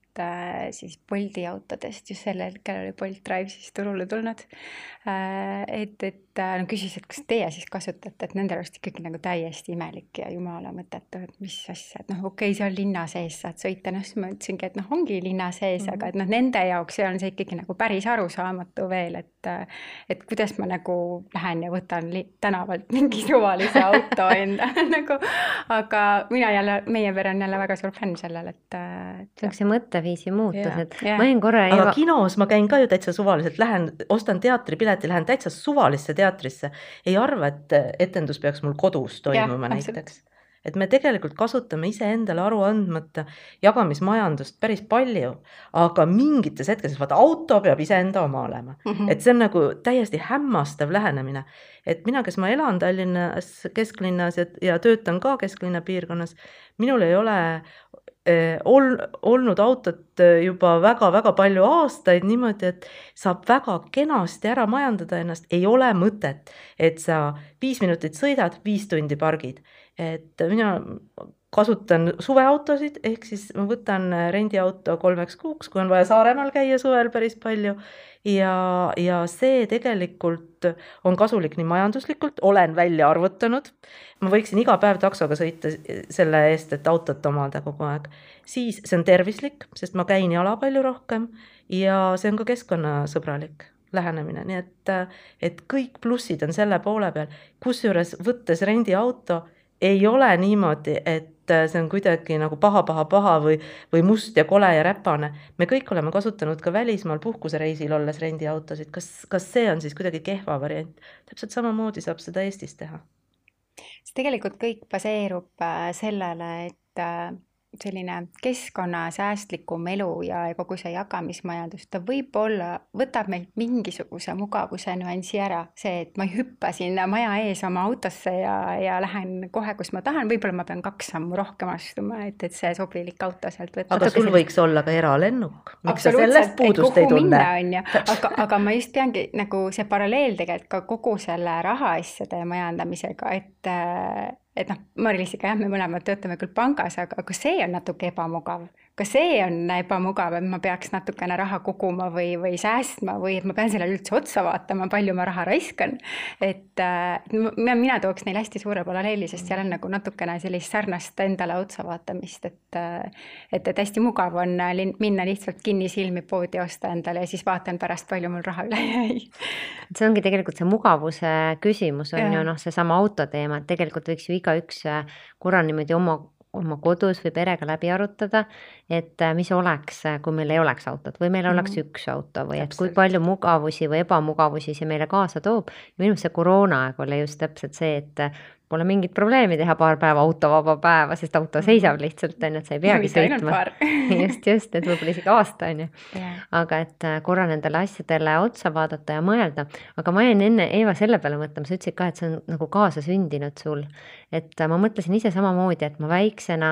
siis 0.74 0.96
Bolti 1.08 1.44
autodest, 1.46 2.10
just 2.10 2.26
sel 2.26 2.42
hetkel 2.42 2.80
oli 2.82 2.92
Bolt 2.98 3.20
Drive 3.24 3.48
siis 3.48 3.70
turule 3.72 4.08
tulnud 4.10 4.42
et, 5.06 6.02
et 6.02 6.29
no 6.60 6.66
küsis, 6.70 6.96
et 6.98 7.06
kas 7.10 7.22
teie 7.28 7.48
siis 7.54 7.66
kasutate, 7.70 8.26
et 8.26 8.36
nende 8.38 8.56
arust 8.56 8.78
ikkagi 8.80 9.04
nagu 9.04 9.20
täiesti 9.22 9.74
imelik 9.76 10.22
ja 10.22 10.30
jumala 10.32 10.72
mõttetu, 10.74 11.22
et 11.24 11.34
mis 11.42 11.56
asja, 11.72 12.02
et 12.04 12.12
noh, 12.14 12.24
okei 12.30 12.50
okay,, 12.50 12.58
seal 12.58 12.76
linna 12.76 13.06
sees 13.10 13.40
saad 13.44 13.60
sõita, 13.60 13.92
noh 13.94 14.04
siis 14.06 14.20
ma 14.20 14.30
ütlesingi, 14.32 14.70
et 14.70 14.78
noh, 14.80 14.90
ongi 14.96 15.20
linna 15.24 15.50
sees 15.54 15.82
mm, 15.82 15.88
-hmm. 15.88 15.98
aga 15.98 16.12
et 16.12 16.20
noh, 16.20 16.30
nende 16.30 16.64
jaoks 16.70 17.00
see 17.00 17.08
on 17.08 17.20
see 17.22 17.34
ikkagi 17.34 17.60
nagu 17.60 17.74
päris 17.78 18.06
arusaamatu 18.10 18.88
veel, 18.90 19.20
et 19.22 19.50
et 20.10 20.24
kuidas 20.28 20.52
ma 20.58 20.66
nagu 20.68 20.94
lähen 21.34 21.62
ja 21.64 21.70
võtan 21.72 22.10
tänavalt 22.40 22.90
mingi 22.96 23.22
suvalise 23.24 23.80
auto 23.82 24.28
enda 24.36 24.68
nagu, 24.96 25.16
aga 25.68 26.02
mina 26.30 26.50
jälle, 26.52 26.82
meie 26.86 27.12
pere 27.16 27.30
on 27.34 27.40
jälle 27.40 27.58
väga 27.58 27.76
suur 27.80 27.94
fänn 27.96 28.16
sellel, 28.20 28.50
et, 28.52 28.60
et. 28.74 29.30
niisuguse 29.40 29.68
mõtteviisi 29.70 30.34
muutused, 30.34 30.96
ma 31.06 31.24
olin 31.24 31.40
korra. 31.40 31.66
aga 31.70 31.86
Eva... 31.86 31.94
kinos 31.96 32.36
ma 32.40 32.48
käin 32.50 32.68
ka 32.68 32.82
ju 32.82 32.90
täitsa 32.90 33.14
suvaliselt, 33.16 33.58
lähen, 33.62 33.90
ostan 34.08 34.40
teatripileti, 34.40 35.08
lähen 35.08 35.28
täitsa 35.28 35.50
suvalisse 35.50 36.14
teatrisse. 36.14 36.29
Ei 37.06 37.16
arva, 37.16 37.46
et 37.46 37.72
etendus 37.98 38.38
peaks 38.38 38.62
mul 38.62 38.74
kodus 38.78 39.22
toimuma 39.22 39.66
ja, 39.66 39.74
näiteks 39.76 40.22
et 40.64 40.76
me 40.76 40.86
tegelikult 40.90 41.34
kasutame 41.38 41.88
iseendale 41.88 42.42
aru 42.44 42.60
andmata 42.66 43.24
jagamismajandust 43.64 44.58
päris 44.60 44.82
palju, 44.88 45.32
aga 45.80 46.06
mingites 46.08 46.68
hetkedes, 46.68 46.98
vaata 47.00 47.16
auto 47.20 47.60
peab 47.64 47.80
iseenda 47.80 48.24
oma 48.26 48.44
olema 48.48 48.74
mm, 48.76 48.92
-hmm. 48.92 49.12
et 49.12 49.24
see 49.24 49.32
on 49.32 49.40
nagu 49.46 49.62
täiesti 49.82 50.20
hämmastav 50.30 50.92
lähenemine. 50.92 51.44
et 51.86 52.04
mina, 52.06 52.22
kes 52.22 52.36
ma 52.38 52.48
elan 52.48 52.78
Tallinnas 52.78 53.66
kesklinnas 53.74 54.36
ja, 54.36 54.46
ja 54.62 54.78
töötan 54.78 55.20
ka 55.20 55.36
kesklinna 55.36 55.80
piirkonnas, 55.80 56.36
minul 56.78 57.02
ei 57.02 57.16
ole 57.16 57.62
ol, 58.64 58.92
olnud 59.22 59.60
autot 59.62 60.22
juba 60.44 60.76
väga-väga 60.82 61.32
palju 61.38 61.64
aastaid 61.66 62.26
niimoodi, 62.28 62.72
et 62.72 62.88
saab 63.18 63.44
väga 63.48 63.78
kenasti 63.94 64.52
ära 64.52 64.66
majandada 64.70 65.20
ennast, 65.20 65.48
ei 65.50 65.66
ole 65.66 65.90
mõtet, 65.98 66.52
et 66.78 67.02
sa 67.02 67.34
viis 67.62 67.82
minutit 67.84 68.18
sõidad, 68.18 68.60
viis 68.64 68.88
tundi 68.90 69.18
pargid. 69.20 69.62
Et 70.00 70.48
mina 70.48 70.78
kasutan 71.50 72.12
suveautosid, 72.22 73.00
ehk 73.04 73.24
siis 73.26 73.48
ma 73.58 73.66
võtan 73.68 74.06
rendiauto 74.32 74.94
kolmeks 75.02 75.36
kuuks, 75.40 75.68
kui 75.68 75.82
on 75.82 75.90
vaja 75.90 76.06
Saaremaal 76.12 76.52
käia 76.54 76.78
suvel 76.78 77.10
päris 77.10 77.34
palju 77.42 77.74
ja, 78.24 78.92
ja 78.96 79.22
see 79.30 79.64
tegelikult 79.70 80.68
on 81.08 81.16
kasulik 81.16 81.56
nii 81.56 81.66
majanduslikult, 81.68 82.42
olen 82.42 82.74
välja 82.76 83.08
arvutanud. 83.08 83.70
ma 84.20 84.30
võiksin 84.32 84.60
iga 84.60 84.76
päev 84.78 85.00
taksoga 85.00 85.36
sõita 85.38 85.72
selle 86.12 86.42
eest, 86.50 86.72
et 86.76 86.88
autot 86.88 87.26
omada 87.26 87.62
kogu 87.64 87.84
aeg. 87.88 88.08
siis 88.44 88.82
see 88.84 88.98
on 88.98 89.04
tervislik, 89.04 89.66
sest 89.74 89.94
ma 89.94 90.04
käin 90.04 90.32
jala 90.32 90.56
palju 90.60 90.82
rohkem 90.82 91.28
ja 91.68 92.16
see 92.20 92.32
on 92.32 92.40
ka 92.40 92.48
keskkonnasõbralik 92.52 93.70
lähenemine, 93.92 94.44
nii 94.46 94.56
et, 94.56 94.90
et 95.42 95.62
kõik 95.70 95.98
plussid 96.00 96.42
on 96.46 96.52
selle 96.54 96.78
poole 96.78 97.10
peal, 97.12 97.32
kusjuures 97.62 98.14
võttes 98.22 98.62
rendiauto 98.62 99.42
ei 99.80 100.06
ole 100.06 100.28
niimoodi, 100.36 101.00
et 101.06 101.39
see 101.50 101.80
on 101.80 101.88
kuidagi 101.92 102.38
nagu 102.40 102.56
paha, 102.60 102.82
paha, 102.86 103.04
paha 103.10 103.34
või, 103.44 103.58
või 103.92 104.02
must 104.06 104.36
ja 104.36 104.44
kole 104.48 104.70
ja 104.74 104.84
räpane. 104.86 105.32
me 105.58 105.68
kõik 105.70 105.90
oleme 105.92 106.12
kasutanud 106.14 106.60
ka 106.62 106.72
välismaal 106.72 107.20
puhkusereisil 107.22 107.92
olles 107.96 108.20
rendiautosid, 108.22 108.90
kas, 108.94 109.10
kas 109.28 109.48
see 109.52 109.66
on 109.70 109.80
siis 109.80 109.94
kuidagi 109.98 110.22
kehva 110.24 110.60
variant? 110.60 110.96
täpselt 111.30 111.54
samamoodi 111.56 112.04
saab 112.04 112.22
seda 112.22 112.44
Eestis 112.46 112.76
teha. 112.80 113.00
see 113.76 114.16
tegelikult 114.22 114.58
kõik 114.60 114.86
baseerub 114.90 115.50
äh, 115.64 115.90
sellele, 115.96 116.50
et 116.70 117.02
äh, 117.02 117.32
selline 117.78 118.26
keskkonnasäästlikum 118.42 119.86
elu 119.86 120.22
ja 120.22 120.42
kogu 120.56 120.76
see 120.80 120.92
jagamismajandus, 120.92 121.86
ta 121.90 122.00
võib-olla 122.02 122.72
võtab 122.96 123.30
meilt 123.30 123.52
mingisuguse 123.60 124.34
mugavuse 124.34 124.96
nüansi 124.98 125.38
ära, 125.42 125.62
see, 125.78 126.04
et 126.06 126.18
ma 126.18 126.26
ei 126.26 126.34
hüppa 126.34 126.72
sinna 126.74 127.06
maja 127.10 127.36
ees 127.44 127.62
oma 127.66 127.84
autosse 127.86 128.32
ja, 128.40 128.56
ja 128.80 128.98
lähen 129.02 129.48
kohe, 129.54 129.76
kus 129.78 129.92
ma 129.94 130.02
tahan, 130.06 130.28
võib-olla 130.30 130.60
ma 130.60 130.66
pean 130.66 130.82
kaks 130.82 131.12
sammu 131.14 131.38
rohkem 131.38 131.70
astuma, 131.70 132.24
et, 132.26 132.42
et 132.42 132.56
see 132.56 132.74
sobilik 132.74 133.22
auto 133.26 133.52
sealt 133.54 133.76
võtta. 133.78 134.00
aga 134.00 134.10
sul 134.10 134.32
võiks 134.34 134.58
olla 134.62 134.82
ka 134.86 134.94
eralennuk, 134.94 135.76
miks 135.86 136.08
sa 136.08 136.14
sellest 136.16 136.56
puudust 136.58 136.98
ei 136.98 137.08
tunne? 137.10 137.44
aga, 138.02 138.34
aga 138.46 138.60
ma 138.62 138.74
just 138.74 138.92
peangi 138.96 139.28
nagu 139.38 139.68
see 139.74 139.86
paralleel 139.90 140.36
tegelikult 140.38 140.70
ka 140.70 140.84
kogu 140.90 141.16
selle 141.22 141.60
rahaasjade 141.62 142.44
majandamisega, 142.50 143.32
et 143.38 143.70
et 144.60 144.68
noh, 144.70 144.78
Mari-Liisiga 145.06 145.50
jah, 145.50 145.58
me 145.58 145.70
mõlemad 145.72 146.04
töötame 146.06 146.36
küll 146.40 146.52
pangas, 146.54 146.98
aga 147.00 147.24
ka 147.26 147.36
see 147.36 147.60
on 147.64 147.74
natuke 147.76 148.10
ebamugav. 148.10 148.68
Ka 148.98 149.04
see 149.08 149.38
on 149.44 149.70
ebamugav, 149.72 150.34
et 150.36 150.44
ma 150.44 150.58
peaks 150.62 150.90
natukene 150.92 151.36
raha 151.38 151.60
koguma 151.64 152.10
või, 152.12 152.34
või 152.40 152.58
säästma 152.60 153.16
või 153.22 153.38
et 153.38 153.46
ma 153.48 153.54
pean 153.56 153.70
sellele 153.72 153.96
üldse 153.96 154.16
otsa 154.18 154.42
vaatama, 154.44 154.88
palju 154.92 155.14
ma 155.16 155.24
raha 155.28 155.46
raiskan. 155.48 155.96
et 156.40 156.82
äh, 156.82 157.20
mina 157.56 158.00
tooks 158.02 158.26
neile 158.26 158.42
hästi 158.42 158.62
suure 158.62 158.84
paralleeli, 158.84 159.28
sest 159.30 159.48
seal 159.48 159.62
on 159.62 159.70
nagu 159.72 159.88
natukene 159.88 160.36
sellist 160.42 160.72
sarnast 160.74 161.20
endale 161.24 161.56
otsa 161.60 161.84
vaatamist, 161.86 162.50
et 162.50 162.78
äh, 162.80 163.06
et, 163.52 163.68
et 163.68 163.78
hästi 163.78 164.02
mugav 164.04 164.36
on 164.42 164.58
minna 165.00 165.24
lihtsalt 165.28 165.62
kinnisilmi 165.64 166.22
poodi 166.22 166.60
osta 166.60 166.92
endale 166.92 167.24
ja 167.24 167.30
siis 167.30 167.46
vaatan 167.46 167.78
pärast, 167.80 168.08
palju 168.10 168.30
mul 168.32 168.44
raha 168.46 168.66
üle 168.68 168.80
jäi. 168.80 169.20
see 169.96 170.08
ongi 170.08 170.22
tegelikult 170.24 170.60
see 170.60 170.68
mugavuse 170.68 171.32
küsimus 171.64 172.14
on 172.18 172.26
ja. 172.26 172.34
ju 172.36 172.44
noh, 172.46 172.58
seesama 172.60 172.98
auto 173.00 173.26
teema, 173.30 173.60
et 173.60 173.70
tegelikult 173.70 174.12
võiks 174.12 174.28
ju 174.28 174.36
igaüks 174.36 174.84
äh, 174.90 175.22
korra 175.38 175.62
niimoodi 175.64 175.96
oma, 175.96 176.18
oma 176.52 176.76
kodus 176.82 177.20
või 177.24 177.30
perega 177.34 177.66
läbi 177.66 177.90
arutada, 177.94 178.44
et 178.90 179.22
äh, 179.22 179.34
mis 179.38 179.52
oleks, 179.54 180.02
äh, 180.10 180.18
kui 180.22 180.34
meil 180.34 180.50
ei 180.50 180.58
oleks 180.58 180.88
autot 180.90 181.20
või 181.20 181.30
meil 181.30 181.44
mm 181.44 181.50
-hmm. 181.50 181.58
oleks 181.58 181.76
üks 181.78 182.08
auto 182.08 182.46
või 182.48 182.58
täpselt. 182.58 182.72
et 182.72 182.78
kui 182.78 182.94
palju 182.94 183.20
mugavusi 183.20 183.88
või 183.88 184.02
ebamugavusi 184.04 184.74
see 184.74 184.86
meile 184.86 185.06
kaasa 185.06 185.40
toob. 185.40 185.70
minu 185.98 186.10
meelest 186.10 186.22
see 186.22 186.34
koroonaaeg 186.38 187.00
oli 187.00 187.20
just 187.20 187.38
täpselt 187.38 187.74
see, 187.74 187.96
et 187.96 188.32
pole 188.70 188.84
mingit 188.86 189.12
probleemi 189.14 189.56
teha 189.58 189.74
paar 189.78 189.98
päeva 189.98 190.22
autovaba 190.22 190.76
päeva, 190.82 191.16
sest 191.18 191.34
auto 191.36 191.58
mhm. 191.58 191.66
seisab 191.66 191.98
lihtsalt, 192.00 192.36
on 192.46 192.56
ju, 192.56 192.62
et 192.62 192.68
sa 192.68 192.76
ei 192.76 192.82
peagi 192.84 193.10
sõitma. 193.10 193.62
just, 194.22 194.46
just, 194.46 194.76
et 194.78 194.86
võib-olla 194.86 195.14
isegi 195.14 195.32
aasta, 195.32 195.70
on 195.74 195.82
ju. 195.84 195.88
aga 196.60 196.78
et 196.84 197.06
äh, 197.08 197.16
korra 197.26 197.48
nendele 197.50 197.82
asjadele 197.82 198.36
otsa 198.44 198.72
vaadata 198.74 199.18
ja 199.18 199.24
mõelda, 199.26 199.66
aga 200.00 200.14
ma 200.14 200.24
jäin 200.26 200.44
enne, 200.46 200.68
Eeva, 200.78 200.94
selle 200.98 201.18
peale 201.22 201.40
mõtlema, 201.40 201.66
sa 201.66 201.74
ütlesid 201.74 201.96
ka, 201.98 202.10
et 202.12 202.20
see 202.20 202.28
on 202.30 202.38
nagu 202.54 202.70
kaasasündinud 202.70 203.58
sul. 203.58 203.82
et 204.30 204.54
äh, 204.54 204.70
ma 204.70 204.78
mõtlesin 204.78 205.18
ise 205.18 205.34
samamoodi, 205.34 205.90
et 205.90 205.98
ma 206.02 206.12
väiksena 206.14 206.70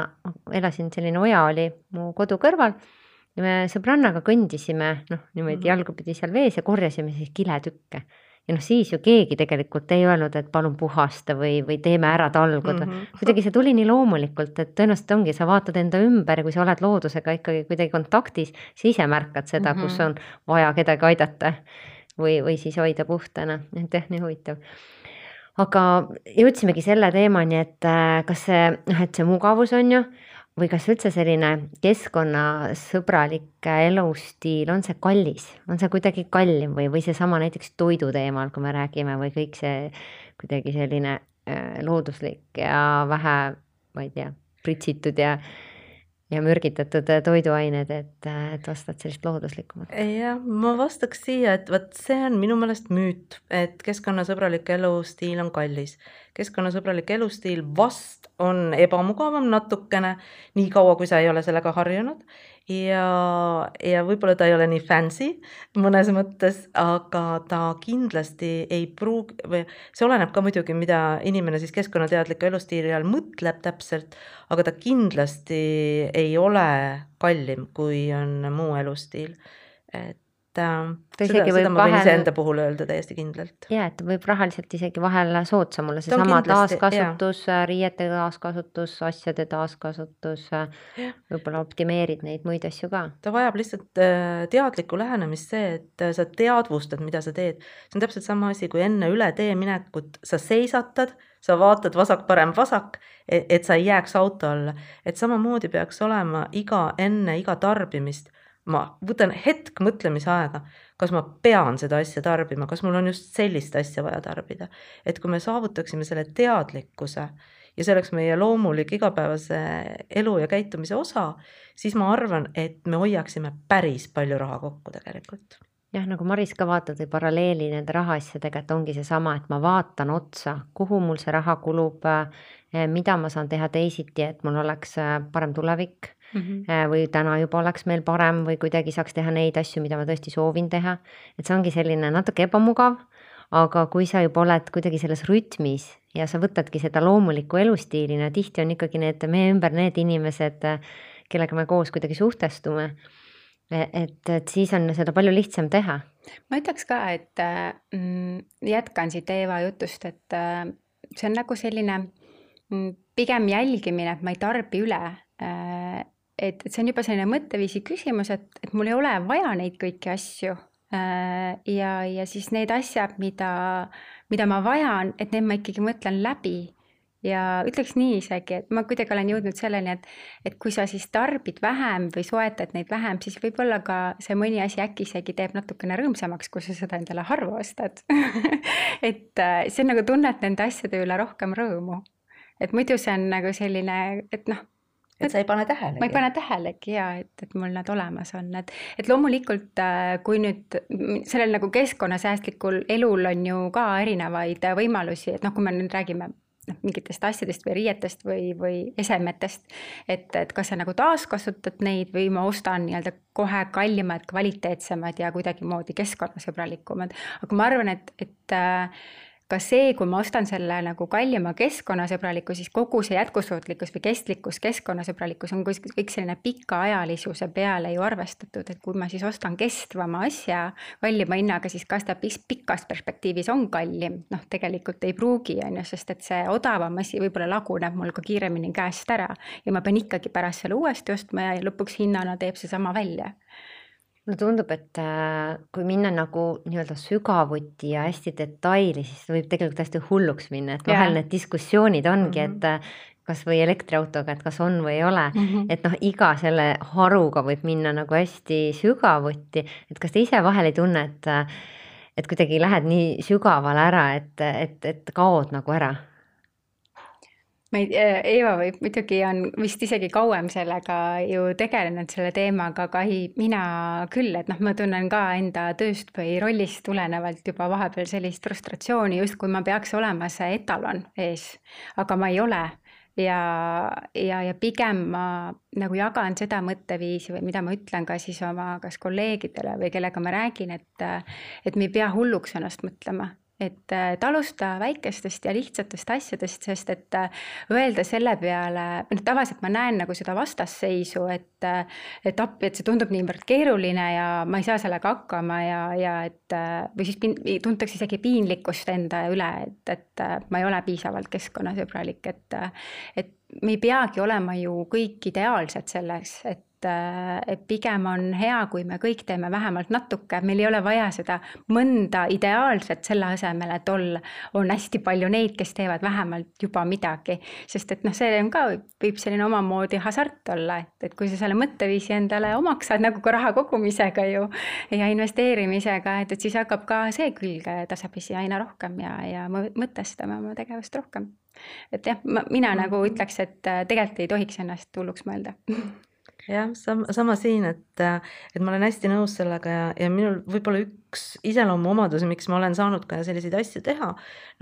elasin, 0.55 0.93
selline 0.95 1.19
oja 1.19 1.43
oli 1.51 1.67
mu 1.99 2.13
kodu 2.17 2.39
kõrval 2.39 2.77
ja 3.35 3.43
me 3.43 3.59
sõbrannaga 3.73 4.23
kõndisime, 4.27 4.95
noh, 5.11 5.27
niimoodi 5.35 5.65
mhm. 5.65 5.69
jalgupidi 5.73 6.15
seal 6.15 6.31
vees 6.35 6.59
ja 6.59 6.67
korjasime 6.67 7.11
siis 7.19 7.35
kiletükke 7.35 8.07
ja 8.49 8.57
noh, 8.57 8.63
siis 8.65 8.93
ju 8.93 8.99
keegi 9.05 9.37
tegelikult 9.37 9.93
ei 9.93 10.07
öelnud, 10.09 10.35
et 10.41 10.49
palun 10.53 10.77
puhasta 10.81 11.37
või, 11.37 11.61
või 11.67 11.79
teeme 11.85 12.09
ära 12.09 12.31
talgud 12.35 12.79
mm. 12.79 12.93
-hmm. 12.93 13.19
kuidagi 13.21 13.45
see 13.45 13.55
tuli 13.55 13.75
nii 13.77 13.87
loomulikult, 13.89 14.59
et 14.59 14.75
tõenäoliselt 14.79 15.15
ongi, 15.17 15.35
sa 15.37 15.47
vaatad 15.47 15.77
enda 15.77 16.01
ümber 16.05 16.41
ja 16.41 16.47
kui 16.47 16.55
sa 16.55 16.63
oled 16.65 16.81
loodusega 16.85 17.37
ikkagi 17.39 17.65
kuidagi 17.69 17.93
kontaktis, 17.93 18.53
sa 18.75 18.89
ise 18.89 19.07
märkad 19.07 19.47
seda 19.47 19.75
mm, 19.75 19.79
-hmm. 19.79 19.83
kus 19.83 20.01
on 20.01 20.15
vaja 20.49 20.73
kedagi 20.73 21.07
aidata 21.13 21.53
või, 22.19 22.41
või 22.45 22.57
siis 22.57 22.77
hoida 22.77 23.05
puhtana, 23.05 23.61
et 23.77 23.95
jah, 23.95 24.09
nii 24.09 24.25
huvitav 24.25 24.57
aga 25.59 25.83
jõudsimegi 26.39 26.83
selle 26.83 27.11
teemani, 27.13 27.59
et 27.59 27.85
äh, 27.85 28.25
kas 28.27 28.47
see, 28.47 28.65
noh, 28.91 29.03
et 29.03 29.15
see 29.15 29.27
mugavus 29.27 29.73
on 29.77 29.93
ju 29.93 30.03
või 30.59 30.68
kas 30.71 30.88
üldse 30.90 31.12
selline 31.14 31.53
keskkonnasõbralik 31.85 33.68
elustiil, 33.73 34.71
on 34.73 34.83
see 34.87 34.99
kallis, 35.03 35.47
on 35.71 35.81
see 35.81 35.90
kuidagi 35.92 36.27
kallim 36.33 36.75
või, 36.77 36.88
või 36.92 37.03
seesama 37.05 37.40
näiteks 37.42 37.75
toidu 37.79 38.11
teemal, 38.14 38.53
kui 38.55 38.64
me 38.64 38.75
räägime 38.75 39.16
või 39.21 39.33
kõik 39.35 39.59
see 39.59 39.88
kuidagi 40.40 40.75
selline 40.75 41.16
äh, 41.18 41.81
looduslik 41.87 42.61
ja 42.61 43.07
vähe, 43.11 43.38
ma 43.94 44.07
ei 44.07 44.12
tea, 44.14 44.33
pritsitud 44.66 45.18
ja 45.18 45.38
ja 46.29 46.42
mürgitatud 46.44 47.09
toiduained, 47.25 47.90
et, 47.90 48.29
et 48.29 48.68
ostad 48.68 48.99
sellist 49.01 49.25
looduslikumat? 49.25 49.92
jah, 49.97 50.40
ma 50.44 50.75
vastaks 50.77 51.23
siia, 51.25 51.55
et 51.57 51.71
vot 51.73 51.88
see 51.97 52.18
on 52.27 52.37
minu 52.40 52.59
meelest 52.61 52.90
müüt, 52.92 53.38
et 53.49 53.81
keskkonnasõbralik 53.85 54.68
elustiil 54.77 55.40
on 55.40 55.51
kallis. 55.55 55.97
keskkonnasõbralik 56.37 57.11
elustiil 57.16 57.64
vast 57.77 58.18
on 58.38 58.74
ebamugavam 58.79 59.48
natukene, 59.51 60.16
nii 60.59 60.68
kaua, 60.70 60.94
kui 60.96 61.09
sa 61.11 61.18
ei 61.22 61.29
ole 61.31 61.42
sellega 61.42 61.72
harjunud 61.74 62.22
ja, 62.68 63.05
ja 63.83 64.03
võib-olla 64.07 64.37
ta 64.38 64.46
ei 64.48 64.55
ole 64.55 64.68
nii 64.70 64.83
fancy 64.85 65.31
mõnes 65.81 66.11
mõttes, 66.14 66.61
aga 66.79 67.40
ta 67.48 67.62
kindlasti 67.83 68.53
ei 68.74 68.87
pruugi 68.98 69.38
või 69.48 69.64
see 69.96 70.07
oleneb 70.07 70.33
ka 70.35 70.44
muidugi, 70.44 70.77
mida 70.77 71.18
inimene 71.29 71.61
siis 71.62 71.74
keskkonnateadliku 71.77 72.51
elustiili 72.51 72.92
all 72.94 73.09
mõtleb 73.09 73.62
täpselt, 73.64 74.16
aga 74.53 74.68
ta 74.68 74.77
kindlasti 74.77 75.62
ei 76.12 76.37
ole 76.38 76.68
kallim, 77.22 77.68
kui 77.74 78.09
on 78.14 78.40
muu 78.55 78.77
elustiil. 78.79 79.35
et 79.92 80.18
äh, 80.59 80.89
seda, 81.19 81.45
seda 81.45 81.71
ma 81.71 81.85
võin 81.85 81.93
vahel... 81.93 82.01
iseenda 82.01 82.33
puhul 82.35 82.61
öelda 82.63 82.87
täiesti 82.89 83.17
kindlalt. 83.19 83.69
ja, 83.73 83.89
et 83.91 84.01
võib 84.07 84.25
rahaliselt 84.29 84.75
isegi 84.79 85.03
vahel 85.03 85.37
soodsam 85.49 85.91
olla, 85.93 86.03
seesama 86.05 86.41
taaskasutus, 86.47 87.43
riiete 87.69 88.09
taaskasutus, 88.11 88.97
asjade 89.07 89.47
taaskasutus, 89.51 90.47
võib-olla 91.33 91.63
optimeerid 91.65 92.25
neid 92.27 92.47
muid 92.49 92.65
asju 92.69 92.91
ka. 92.93 93.05
ta 93.25 93.33
vajab 93.35 93.59
lihtsalt 93.61 94.03
äh, 94.03 94.47
teadlikku 94.53 94.99
lähenemist, 95.01 95.53
see, 95.53 95.75
et 95.79 96.07
äh, 96.07 96.15
sa 96.17 96.27
teadvustad, 96.27 97.05
mida 97.05 97.23
sa 97.25 97.35
teed. 97.37 97.61
see 97.89 97.99
on 98.01 98.07
täpselt 98.07 98.27
sama 98.27 98.55
asi, 98.55 98.71
kui 98.73 98.83
enne 98.85 99.11
üle 99.13 99.31
tee 99.37 99.55
minekut 99.59 100.21
sa 100.25 100.41
seisatad, 100.43 101.15
sa 101.45 101.59
vaatad 101.61 101.95
vasak-parem-vasak, 101.99 102.99
e-, 103.29 103.45
et 103.49 103.69
sa 103.69 103.79
ei 103.79 103.87
jääks 103.91 104.17
auto 104.19 104.51
alla. 104.51 104.75
et 105.05 105.17
samamoodi 105.17 105.71
peaks 105.73 106.03
olema 106.03 106.47
iga, 106.53 106.89
enne 106.99 107.39
iga 107.39 107.57
tarbimist 107.61 108.33
ma 108.69 108.83
võtan 109.05 109.33
hetk 109.33 109.81
mõtlemisaega, 109.85 110.63
kas 111.01 111.13
ma 111.15 111.23
pean 111.43 111.79
seda 111.81 112.01
asja 112.03 112.23
tarbima, 112.25 112.69
kas 112.71 112.83
mul 112.85 112.99
on 113.01 113.11
just 113.11 113.31
sellist 113.37 113.77
asja 113.77 114.05
vaja 114.07 114.21
tarbida. 114.25 114.69
et 115.07 115.19
kui 115.19 115.31
me 115.31 115.41
saavutaksime 115.41 116.05
selle 116.05 116.27
teadlikkuse 116.35 117.29
ja 117.77 117.85
see 117.85 117.95
oleks 117.95 118.13
meie 118.13 118.37
loomulik 118.37 118.93
igapäevase 118.93 119.61
elu 120.11 120.39
ja 120.39 120.51
käitumise 120.51 120.97
osa, 120.97 121.33
siis 121.77 121.95
ma 121.95 122.13
arvan, 122.13 122.51
et 122.55 122.87
me 122.87 123.01
hoiaksime 123.01 123.53
päris 123.69 124.09
palju 124.13 124.39
raha 124.39 124.59
kokku 124.59 124.93
tegelikult 124.99 125.59
jah, 125.93 126.05
nagu 126.09 126.25
Maris 126.29 126.53
ka 126.57 126.67
vaatab 126.69 127.01
paralleeli 127.11 127.71
nende 127.73 127.93
rahaasjadega, 127.97 128.63
et 128.63 128.73
ongi 128.75 128.95
seesama, 128.97 129.37
et 129.39 129.49
ma 129.49 129.61
vaatan 129.63 130.13
otsa, 130.13 130.59
kuhu 130.77 131.01
mul 131.01 131.21
see 131.21 131.33
raha 131.33 131.57
kulub, 131.63 132.05
mida 132.93 133.17
ma 133.17 133.31
saan 133.33 133.49
teha 133.49 133.71
teisiti, 133.73 134.27
et 134.27 134.45
mul 134.45 134.61
oleks 134.65 134.99
eh, 135.01 135.15
parem 135.33 135.55
tulevik 135.57 136.13
mm. 136.35 136.41
-hmm. 136.41 136.91
või 136.91 137.07
täna 137.12 137.38
juba 137.41 137.59
oleks 137.62 137.87
meil 137.87 138.03
parem 138.03 138.45
või 138.47 138.59
kuidagi 138.61 138.93
saaks 138.93 139.14
teha 139.14 139.31
neid 139.31 139.57
asju, 139.57 139.83
mida 139.83 139.97
ma 139.97 140.07
tõesti 140.09 140.33
soovin 140.35 140.69
teha. 140.69 140.99
et 141.38 141.47
see 141.47 141.57
ongi 141.57 141.71
selline 141.71 142.11
natuke 142.11 142.49
ebamugav, 142.49 142.99
aga 143.51 143.87
kui 143.87 144.07
sa 144.07 144.23
juba 144.23 144.41
oled 144.41 144.71
kuidagi 144.71 144.99
selles 144.99 145.25
rütmis 145.29 145.88
ja 146.14 146.27
sa 146.27 146.38
võtadki 146.38 146.81
seda 146.81 147.01
loomulikku 147.05 147.57
elustiilina, 147.57 148.31
tihti 148.31 148.62
on 148.62 148.75
ikkagi 148.77 148.99
need 148.99 149.25
meie 149.29 149.53
ümber 149.53 149.73
need 149.73 149.97
inimesed, 149.99 150.67
kellega 151.29 151.57
me 151.57 151.67
koos 151.67 151.91
kuidagi 151.91 152.14
suhtestume 152.14 152.91
e-, 153.71 153.88
et, 153.93 154.29
et 154.29 154.49
siis 154.49 154.73
on 154.77 154.93
seda 154.95 155.12
palju 155.12 155.33
lihtsam 155.33 155.71
teha. 155.73 156.01
ma 156.51 156.61
ütleks 156.61 156.85
ka, 156.88 157.01
et 157.12 157.45
mm, 157.95 158.45
jätkan 158.69 159.11
siit 159.11 159.31
Eeva 159.31 159.61
jutust, 159.64 160.05
et 160.05 160.38
see 161.17 161.29
on 161.31 161.37
nagu 161.37 161.57
selline 161.57 161.99
mm, 162.71 162.91
pigem 163.17 163.49
jälgimine, 163.49 164.12
et 164.12 164.23
ma 164.23 164.35
ei 164.35 164.41
tarbi 164.41 164.83
üle 164.85 165.01
äh, 165.43 166.05
et, 166.38 166.62
et 166.64 166.72
see 166.72 166.83
on 166.85 166.92
juba 166.92 167.05
selline 167.07 167.29
mõtteviisi 167.29 167.83
küsimus, 167.87 168.31
et, 168.35 168.48
et 168.62 168.74
mul 168.77 168.90
ei 168.90 168.96
ole 168.96 169.12
vaja 169.27 169.53
neid 169.59 169.79
kõiki 169.81 170.12
asju. 170.14 170.57
Äh, 170.94 171.59
ja, 171.68 171.92
ja 172.09 172.24
siis 172.27 172.48
need 172.55 172.70
asjad, 172.72 173.18
mida, 173.20 173.51
mida 174.33 174.46
ma 174.48 174.62
vajan, 174.64 175.12
et 175.20 175.35
need 175.35 175.44
ma 175.44 175.59
ikkagi 175.59 175.85
mõtlen 175.85 176.22
läbi 176.24 176.70
ja 177.27 177.42
ütleks 177.66 177.96
nii 177.98 178.20
isegi, 178.20 178.61
et 178.62 178.70
ma 178.72 178.85
kuidagi 178.88 179.12
olen 179.12 179.33
jõudnud 179.33 179.59
selleni, 179.59 179.96
et, 179.96 180.07
et 180.46 180.57
kui 180.62 180.72
sa 180.74 180.87
siis 180.88 181.09
tarbid 181.12 181.59
vähem 181.62 182.09
või 182.14 182.24
soetad 182.24 182.72
neid 182.77 182.88
vähem, 182.90 183.20
siis 183.20 183.37
võib-olla 183.42 183.81
ka 183.85 183.98
see 184.22 184.38
mõni 184.38 184.62
asi 184.62 184.81
äkki 184.85 185.05
isegi 185.09 185.35
teeb 185.37 185.57
natukene 185.59 185.98
rõõmsamaks, 185.98 186.48
kui 186.53 186.64
sa 186.64 186.77
seda 186.79 187.01
endale 187.01 187.27
harva 187.29 187.59
ostad 187.59 188.05
et 189.11 189.42
äh, 189.42 189.66
see 189.66 189.85
on 189.85 189.92
nagu 189.92 190.07
tunned 190.07 190.46
nende 190.46 190.68
asjade 190.70 191.03
üle 191.03 191.18
rohkem 191.18 191.53
rõõmu. 191.59 192.01
et 192.62 192.72
muidu 192.72 192.96
see 192.96 193.12
on 193.18 193.29
nagu 193.35 193.53
selline, 193.53 193.98
et 194.33 194.48
noh 194.48 194.62
et 195.21 195.33
sa 195.33 195.39
ei 195.41 195.47
pane 195.49 195.67
tähelegi. 195.67 196.01
ma 196.01 196.07
ei 196.07 196.15
pane 196.15 196.31
tähelegi 196.35 196.93
ja 196.95 197.09
et, 197.23 197.33
et 197.43 197.55
mul 197.59 197.73
nad 197.75 197.89
olemas 197.91 198.35
on, 198.39 198.51
et, 198.61 198.73
et 198.99 199.09
loomulikult, 199.11 199.73
äh, 199.83 200.19
kui 200.27 200.41
nüüd 200.43 200.79
sellel 201.29 201.55
nagu 201.57 201.71
keskkonnasäästlikul 201.75 202.85
elul 202.89 203.33
on 203.33 203.47
ju 203.47 203.63
ka 203.75 203.89
erinevaid 204.03 204.69
võimalusi, 204.79 205.35
et 205.35 205.47
noh, 205.47 205.55
kui 205.57 205.67
me 205.67 205.75
nüüd 205.75 205.95
räägime 205.95 206.31
noh, 206.69 206.79
mingitest 206.85 207.25
asjadest 207.25 207.65
või 207.67 207.77
riietest 207.81 208.25
või, 208.27 208.51
või 208.59 208.81
esemetest. 209.01 209.65
et, 210.09 210.29
et 210.37 210.53
kas 210.55 210.73
sa 210.73 210.79
nagu 210.79 210.95
taaskasutad 210.97 211.81
neid 211.85 212.13
või 212.15 212.29
ma 212.35 212.45
ostan 212.49 212.87
nii-öelda 212.87 213.15
kohe 213.39 213.65
kallimad, 213.75 214.27
kvaliteetsemad 214.31 215.19
ja 215.23 215.33
kuidagimoodi 215.35 215.97
keskkonnasõbralikumad. 215.99 217.15
aga 217.43 217.59
ma 217.59 217.71
arvan, 217.71 217.95
et, 217.95 218.13
et 218.19 218.57
äh, 218.57 219.03
ka 219.49 219.57
see, 219.63 219.95
kui 219.97 220.07
ma 220.09 220.21
ostan 220.21 220.45
selle 220.49 220.77
nagu 220.85 221.07
kallima 221.09 221.55
keskkonnasõbraliku, 221.57 222.53
siis 222.57 222.69
kogu 222.75 223.01
see 223.07 223.17
jätkusuutlikkus 223.17 223.95
või 223.95 224.03
kestlikkus, 224.05 224.59
keskkonnasõbralikkus 224.61 225.55
on 225.57 225.63
kõik 225.65 226.13
selline 226.13 226.37
pikaajalisuse 226.43 227.49
peale 227.57 227.95
ju 227.95 228.05
arvestatud, 228.05 228.69
et 228.69 228.83
kui 228.85 228.99
ma 228.99 229.09
siis 229.09 229.25
ostan 229.25 229.57
kestvama 229.57 230.27
asja 230.29 230.67
kallima 231.01 231.41
hinnaga, 231.41 231.73
siis 231.73 231.87
kas 231.89 232.05
ta 232.05 232.17
pikas 232.21 232.85
perspektiivis 232.91 233.49
on 233.55 233.67
kallim, 233.73 234.21
noh, 234.31 234.45
tegelikult 234.53 235.09
ei 235.09 235.17
pruugi, 235.17 235.57
on 235.65 235.81
ju, 235.81 235.87
sest 235.95 236.13
et 236.13 236.29
see 236.29 236.45
odavam 236.53 237.01
asi 237.01 237.21
võib-olla 237.23 237.49
laguneb 237.57 237.97
mul 237.97 238.13
ka 238.13 238.25
kiiremini 238.29 238.75
käest 238.77 239.09
ära 239.17 239.31
ja 239.65 239.73
ma 239.73 239.81
pean 239.81 239.97
ikkagi 239.97 240.29
pärast 240.35 240.67
selle 240.67 240.77
uuesti 240.77 241.17
ostma 241.17 241.49
ja 241.49 241.59
lõpuks 241.65 241.97
hinnana 242.03 242.37
teeb 242.37 242.61
seesama 242.61 242.93
välja 242.93 243.33
mulle 244.29 244.38
tundub, 244.38 244.71
et 244.75 244.99
äh, 245.01 245.57
kui 245.73 245.85
minna 245.88 246.11
nagu 246.12 246.47
nii-öelda 246.69 246.97
sügavuti 247.01 247.95
ja 247.95 248.05
hästi 248.05 248.35
detaili, 248.37 249.05
siis 249.07 249.29
võib 249.33 249.49
tegelikult 249.49 249.81
hästi 249.81 250.03
hulluks 250.11 250.51
minna, 250.53 250.77
et 250.77 250.88
vahel 250.88 251.17
need 251.17 251.31
diskussioonid 251.33 252.07
ongi 252.07 252.43
mm, 252.43 252.59
-hmm. 252.59 252.59
et 252.59 252.64
äh, 252.64 252.99
kas 253.29 253.45
või 253.47 253.61
elektriautoga, 253.61 254.33
et 254.33 254.43
kas 254.45 254.61
on 254.64 254.81
või 254.85 254.99
ei 254.99 255.05
ole 255.05 255.31
mm, 255.35 255.49
-hmm. 255.49 255.67
et 255.73 255.85
noh, 255.85 255.97
iga 256.01 256.35
selle 256.37 256.77
haruga 256.95 257.43
võib 257.45 257.64
minna 257.64 257.93
nagu 257.93 258.14
hästi 258.14 258.61
sügavuti, 258.77 259.64
et 259.91 259.99
kas 259.99 260.12
te 260.12 260.21
ise 260.21 260.43
vahel 260.45 260.71
ei 260.71 260.77
tunne, 260.77 261.05
et 261.05 261.27
äh, 261.27 261.59
et 262.19 262.27
kuidagi 262.27 262.61
lähed 262.61 262.85
nii 262.85 263.23
sügavale 263.23 263.81
ära, 263.81 264.14
et, 264.19 264.41
et, 264.41 264.85
et 264.85 265.11
kaod 265.14 265.53
nagu 265.55 265.73
ära 265.73 265.95
ma 267.73 267.81
ei, 267.83 267.89
äh, 267.93 268.19
Eeva 268.25 268.55
võib 268.61 268.79
muidugi 268.81 269.19
on 269.29 269.43
vist 269.61 269.83
isegi 269.85 270.09
kauem 270.13 270.49
sellega 270.53 270.97
ju 271.29 271.51
tegelenud 271.59 272.11
selle 272.13 272.33
teemaga, 272.37 272.89
aga 272.89 273.03
ei, 273.05 273.29
mina 273.37 273.63
küll, 274.13 274.33
et 274.39 274.49
noh, 274.49 274.61
ma 274.65 274.73
tunnen 274.79 275.09
ka 275.13 275.23
enda 275.37 275.69
tööst 275.79 276.13
või 276.17 276.39
rollist 276.43 276.85
tulenevalt 276.89 277.47
juba 277.47 277.69
vahepeal 277.69 278.09
sellist 278.09 278.45
frustratsiooni, 278.45 279.21
justkui 279.21 279.53
ma 279.53 279.63
peaks 279.67 279.93
olema 279.99 280.31
see 280.33 280.55
etalon 280.61 281.05
ees, 281.17 281.51
aga 282.01 282.17
ma 282.17 282.31
ei 282.33 282.41
ole. 282.45 282.63
Ja, 283.19 283.41
ja, 284.15 284.37
ja 284.47 284.53
pigem 284.55 285.01
ma 285.11 285.51
nagu 285.75 285.97
jagan 285.99 286.37
seda 286.39 286.61
mõtteviisi 286.63 287.33
või 287.35 287.49
mida 287.49 287.65
ma 287.67 287.75
ütlen 287.75 288.07
ka 288.07 288.15
siis 288.23 288.39
oma 288.47 288.77
kas 288.79 288.95
kolleegidele 289.03 289.75
või 289.81 289.91
kellega 289.91 290.23
ma 290.23 290.37
räägin, 290.37 290.71
et, 290.77 291.07
et 291.67 291.75
me 291.75 291.89
ei 291.89 291.95
pea 291.99 292.13
hulluks 292.15 292.55
ennast 292.55 292.87
mõtlema 292.87 293.33
et, 293.61 293.92
et 293.92 294.25
alusta 294.25 294.77
väikestest 294.81 295.49
ja 295.49 295.55
lihtsatest 295.55 296.11
asjadest, 296.14 296.66
sest 296.68 296.90
et 296.94 297.16
äh, 297.18 297.31
öelda 297.75 298.05
selle 298.07 298.37
peale, 298.40 298.85
noh 299.11 299.23
tavaliselt 299.25 299.62
ma 299.64 299.71
näen 299.73 299.99
nagu 300.03 300.14
seda 300.16 300.35
vastasseisu, 300.38 301.25
et, 301.35 301.66
äh, 301.66 302.03
et 302.27 302.40
appi, 302.40 302.68
et 302.68 302.79
see 302.79 302.87
tundub 302.87 303.11
niivõrd 303.14 303.42
keeruline 303.49 304.07
ja 304.14 304.29
ma 304.49 304.61
ei 304.61 304.68
saa 304.68 304.79
sellega 304.83 305.14
hakkama 305.16 305.59
ja, 305.64 305.81
ja 305.99 306.14
et 306.29 306.57
äh, 306.57 306.87
või 306.94 307.09
siis 307.09 307.18
tuntakse 307.64 307.99
isegi 307.99 308.21
piinlikkust 308.23 308.94
enda 308.94 309.27
üle, 309.33 309.51
et, 309.66 309.97
et 309.97 310.25
ma 310.51 310.62
ei 310.62 310.68
ole 310.68 310.81
piisavalt 310.87 311.31
keskkonnasõbralik, 311.33 312.23
et, 312.31 312.59
et 313.18 313.35
me 313.62 313.75
ei 313.75 313.83
peagi 313.83 314.23
olema 314.23 314.55
ju 314.59 314.85
kõik 314.92 315.31
ideaalsed 315.33 315.90
selles, 315.90 316.38
et 316.47 316.62
Äh, 316.62 316.68
et 316.87 317.62
pigem 317.69 318.07
on 318.07 318.33
hea, 318.38 318.59
kui 318.71 318.85
me 318.85 318.99
kõik 319.03 319.25
teeme 319.27 319.51
vähemalt 319.51 319.91
natuke, 319.91 320.41
meil 320.47 320.61
ei 320.62 320.67
ole 320.69 320.81
vaja 320.85 321.09
seda 321.14 321.38
mõnda 321.75 322.27
ideaalset 322.31 323.05
selle 323.09 323.33
asemel, 323.35 323.73
et 323.75 323.88
olla, 323.88 324.21
on 324.59 324.71
hästi 324.71 325.01
palju 325.05 325.31
neid, 325.33 325.57
kes 325.59 325.75
teevad 325.75 326.03
vähemalt 326.05 326.62
juba 326.62 326.85
midagi. 326.85 327.38
sest 327.67 327.93
et 327.93 328.05
noh, 328.05 328.14
see 328.14 328.38
on 328.41 328.51
ka, 328.55 328.64
võib 329.03 329.19
selline 329.19 329.45
omamoodi 329.47 330.01
hasart 330.05 330.53
olla, 330.55 330.79
et, 330.85 331.09
et 331.09 331.14
kui 331.19 331.29
sa 331.29 331.41
selle 331.41 331.59
mõtteviisi 331.59 332.14
endale 332.17 332.55
omaks 332.57 332.93
saad, 332.93 333.03
nagu 333.05 333.21
ka 333.25 333.35
raha 333.35 333.53
kogumisega 333.57 334.27
ju 334.33 334.47
ja 334.91 335.11
investeerimisega, 335.12 336.21
et, 336.23 336.33
et 336.33 336.41
siis 336.41 336.57
hakkab 336.59 336.87
ka 336.88 337.03
see 337.14 337.33
külg 337.37 337.67
tasapisi 337.88 338.37
aina 338.38 338.61
rohkem 338.62 338.99
ja, 339.03 339.14
ja 339.27 339.47
mõtestama 339.51 340.38
oma 340.43 340.55
tegevust 340.59 340.95
rohkem. 340.95 341.33
et 341.93 342.07
jah, 342.07 342.21
mina 342.51 342.75
nagu 342.79 343.01
ütleks, 343.07 343.41
et 343.43 343.67
äh, 343.67 343.85
tegelikult 343.88 344.21
ei 344.23 344.31
tohiks 344.31 344.61
ennast 344.62 344.97
hulluks 344.97 345.27
mõelda 345.27 345.57
jah, 346.49 346.71
sama, 346.75 347.07
sama 347.13 347.37
siin, 347.37 347.65
et, 347.69 348.01
et 348.01 348.63
ma 348.63 348.73
olen 348.73 348.85
hästi 348.87 349.11
nõus 349.13 349.35
sellega 349.39 349.73
ja, 349.73 349.85
ja 350.01 350.09
minul 350.13 350.41
võib-olla 350.49 350.81
üks 350.85 351.25
iseloomuomadusi, 351.47 352.29
miks 352.29 352.49
ma 352.51 352.59
olen 352.59 352.77
saanud 352.77 353.05
ka 353.09 353.21
selliseid 353.27 353.55
asju 353.59 353.83
teha, 353.85 354.11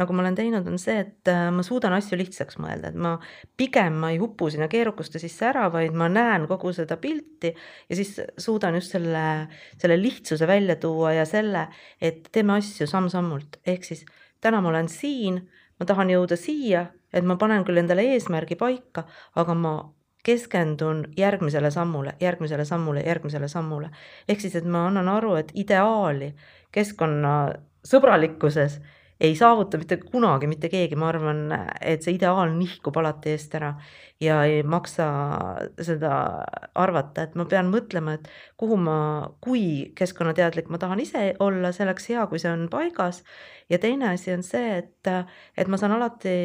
nagu 0.01 0.16
ma 0.16 0.25
olen 0.25 0.38
teinud, 0.38 0.66
on 0.70 0.81
see, 0.83 0.99
et 1.05 1.31
ma 1.55 1.64
suudan 1.66 1.94
asju 1.96 2.18
lihtsaks 2.18 2.59
mõelda, 2.62 2.90
et 2.90 2.99
ma 3.07 3.16
pigem 3.59 4.01
ma 4.03 4.12
ei 4.14 4.20
upu 4.22 4.51
sinna 4.53 4.68
keerukuste 4.72 5.22
sisse 5.22 5.49
ära, 5.51 5.68
vaid 5.75 5.94
ma 5.96 6.11
näen 6.12 6.49
kogu 6.51 6.75
seda 6.77 6.99
pilti 7.03 7.55
ja 7.55 7.99
siis 7.99 8.16
suudan 8.42 8.79
just 8.79 8.94
selle, 8.96 9.25
selle 9.79 9.99
lihtsuse 10.01 10.49
välja 10.51 10.79
tuua 10.83 11.14
ja 11.20 11.27
selle, 11.29 11.68
et 12.03 12.29
teeme 12.35 12.59
asju 12.59 12.88
samm-sammult, 12.90 13.61
ehk 13.66 13.87
siis 13.87 14.07
täna 14.42 14.62
ma 14.62 14.75
olen 14.75 14.90
siin, 14.90 15.44
ma 15.79 15.87
tahan 15.87 16.11
jõuda 16.11 16.38
siia, 16.40 16.88
et 17.14 17.27
ma 17.27 17.38
panen 17.40 17.64
küll 17.66 17.79
endale 17.81 18.05
eesmärgi 18.14 18.59
paika, 18.59 19.07
aga 19.38 19.55
ma 19.55 19.77
keskendun 20.26 21.04
järgmisele 21.16 21.70
sammule, 21.70 22.14
järgmisele 22.20 22.64
sammule, 22.64 23.00
järgmisele 23.06 23.48
sammule. 23.48 23.90
ehk 24.28 24.40
siis, 24.40 24.56
et 24.58 24.64
ma 24.64 24.86
annan 24.90 25.08
aru, 25.08 25.34
et 25.38 25.52
ideaali 25.54 26.34
keskkonnasõbralikkuses 26.74 28.80
ei 29.20 29.37
saavuta 29.37 29.79
mitte 29.81 29.96
kunagi 30.02 30.48
mitte 30.50 30.68
keegi, 30.68 30.96
ma 30.98 31.09
arvan, 31.09 31.46
et 31.81 32.05
see 32.05 32.16
ideaal 32.18 32.52
nihkub 32.57 32.96
alati 33.00 33.33
eest 33.33 33.55
ära 33.57 33.72
ja 34.20 34.38
ei 34.48 34.62
maksa 34.64 35.07
seda 35.85 36.12
arvata, 36.76 37.26
et 37.26 37.35
ma 37.37 37.44
pean 37.48 37.68
mõtlema, 37.72 38.16
et 38.16 38.29
kuhu 38.61 38.79
ma, 38.81 38.96
kui 39.44 39.92
keskkonnateadlik 39.96 40.70
ma 40.72 40.81
tahan 40.81 41.00
ise 41.05 41.31
olla, 41.44 41.72
see 41.72 41.85
oleks 41.87 42.09
hea, 42.12 42.24
kui 42.31 42.40
see 42.40 42.52
on 42.52 42.66
paigas. 42.72 43.22
ja 43.68 43.79
teine 43.83 44.09
asi 44.12 44.33
on 44.33 44.42
see, 44.46 44.79
et, 44.79 45.12
et 45.57 45.68
ma 45.68 45.76
saan 45.81 45.96
alati 45.96 46.37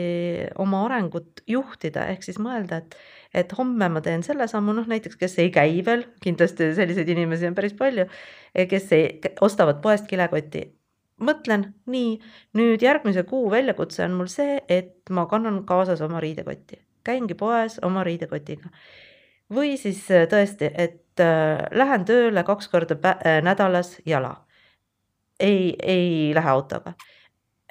oma 0.60 0.86
arengut 0.88 1.44
juhtida, 1.48 2.08
ehk 2.12 2.24
siis 2.28 2.40
mõelda, 2.42 2.82
et 2.82 2.98
et 3.34 3.54
homme 3.56 3.88
ma 3.88 4.02
teen 4.04 4.24
selle 4.28 4.48
sammu, 4.52 4.74
noh 4.76 4.88
näiteks, 4.92 5.16
kes 5.20 5.38
ei 5.40 5.52
käi 5.56 5.80
veel, 5.88 6.04
kindlasti 6.24 6.74
selliseid 6.76 7.10
inimesi 7.14 7.48
on 7.48 7.56
päris 7.56 7.76
palju, 7.80 8.08
kes 8.74 8.92
ei, 8.98 9.06
ostavad 9.42 9.80
poest 9.84 10.10
kilekoti. 10.12 10.66
Mõtlen 11.22 11.68
nii, 11.92 12.16
nüüd 12.58 12.84
järgmise 12.84 13.24
kuu 13.30 13.50
väljakutse 13.52 14.04
on 14.06 14.18
mul 14.20 14.30
see, 14.32 14.60
et 14.70 15.10
ma 15.10 15.26
kannan 15.32 15.62
kaasas 15.70 16.02
oma 16.02 16.22
riidekotti, 16.24 16.82
käingi 17.08 17.38
poes 17.38 17.80
oma 17.86 18.04
riidekotiga. 18.08 18.70
või 19.52 19.78
siis 19.78 20.04
äh, 20.12 20.28
tõesti, 20.32 20.72
et 20.74 21.20
äh, 21.20 21.66
lähen 21.72 22.06
tööle 22.06 22.44
kaks 22.44 22.68
korda 22.68 22.98
äh, 23.16 23.42
nädalas 23.44 23.98
jala. 24.06 24.46
ei, 25.40 25.76
ei 25.84 26.34
lähe 26.36 26.50
autoga. 26.50 26.94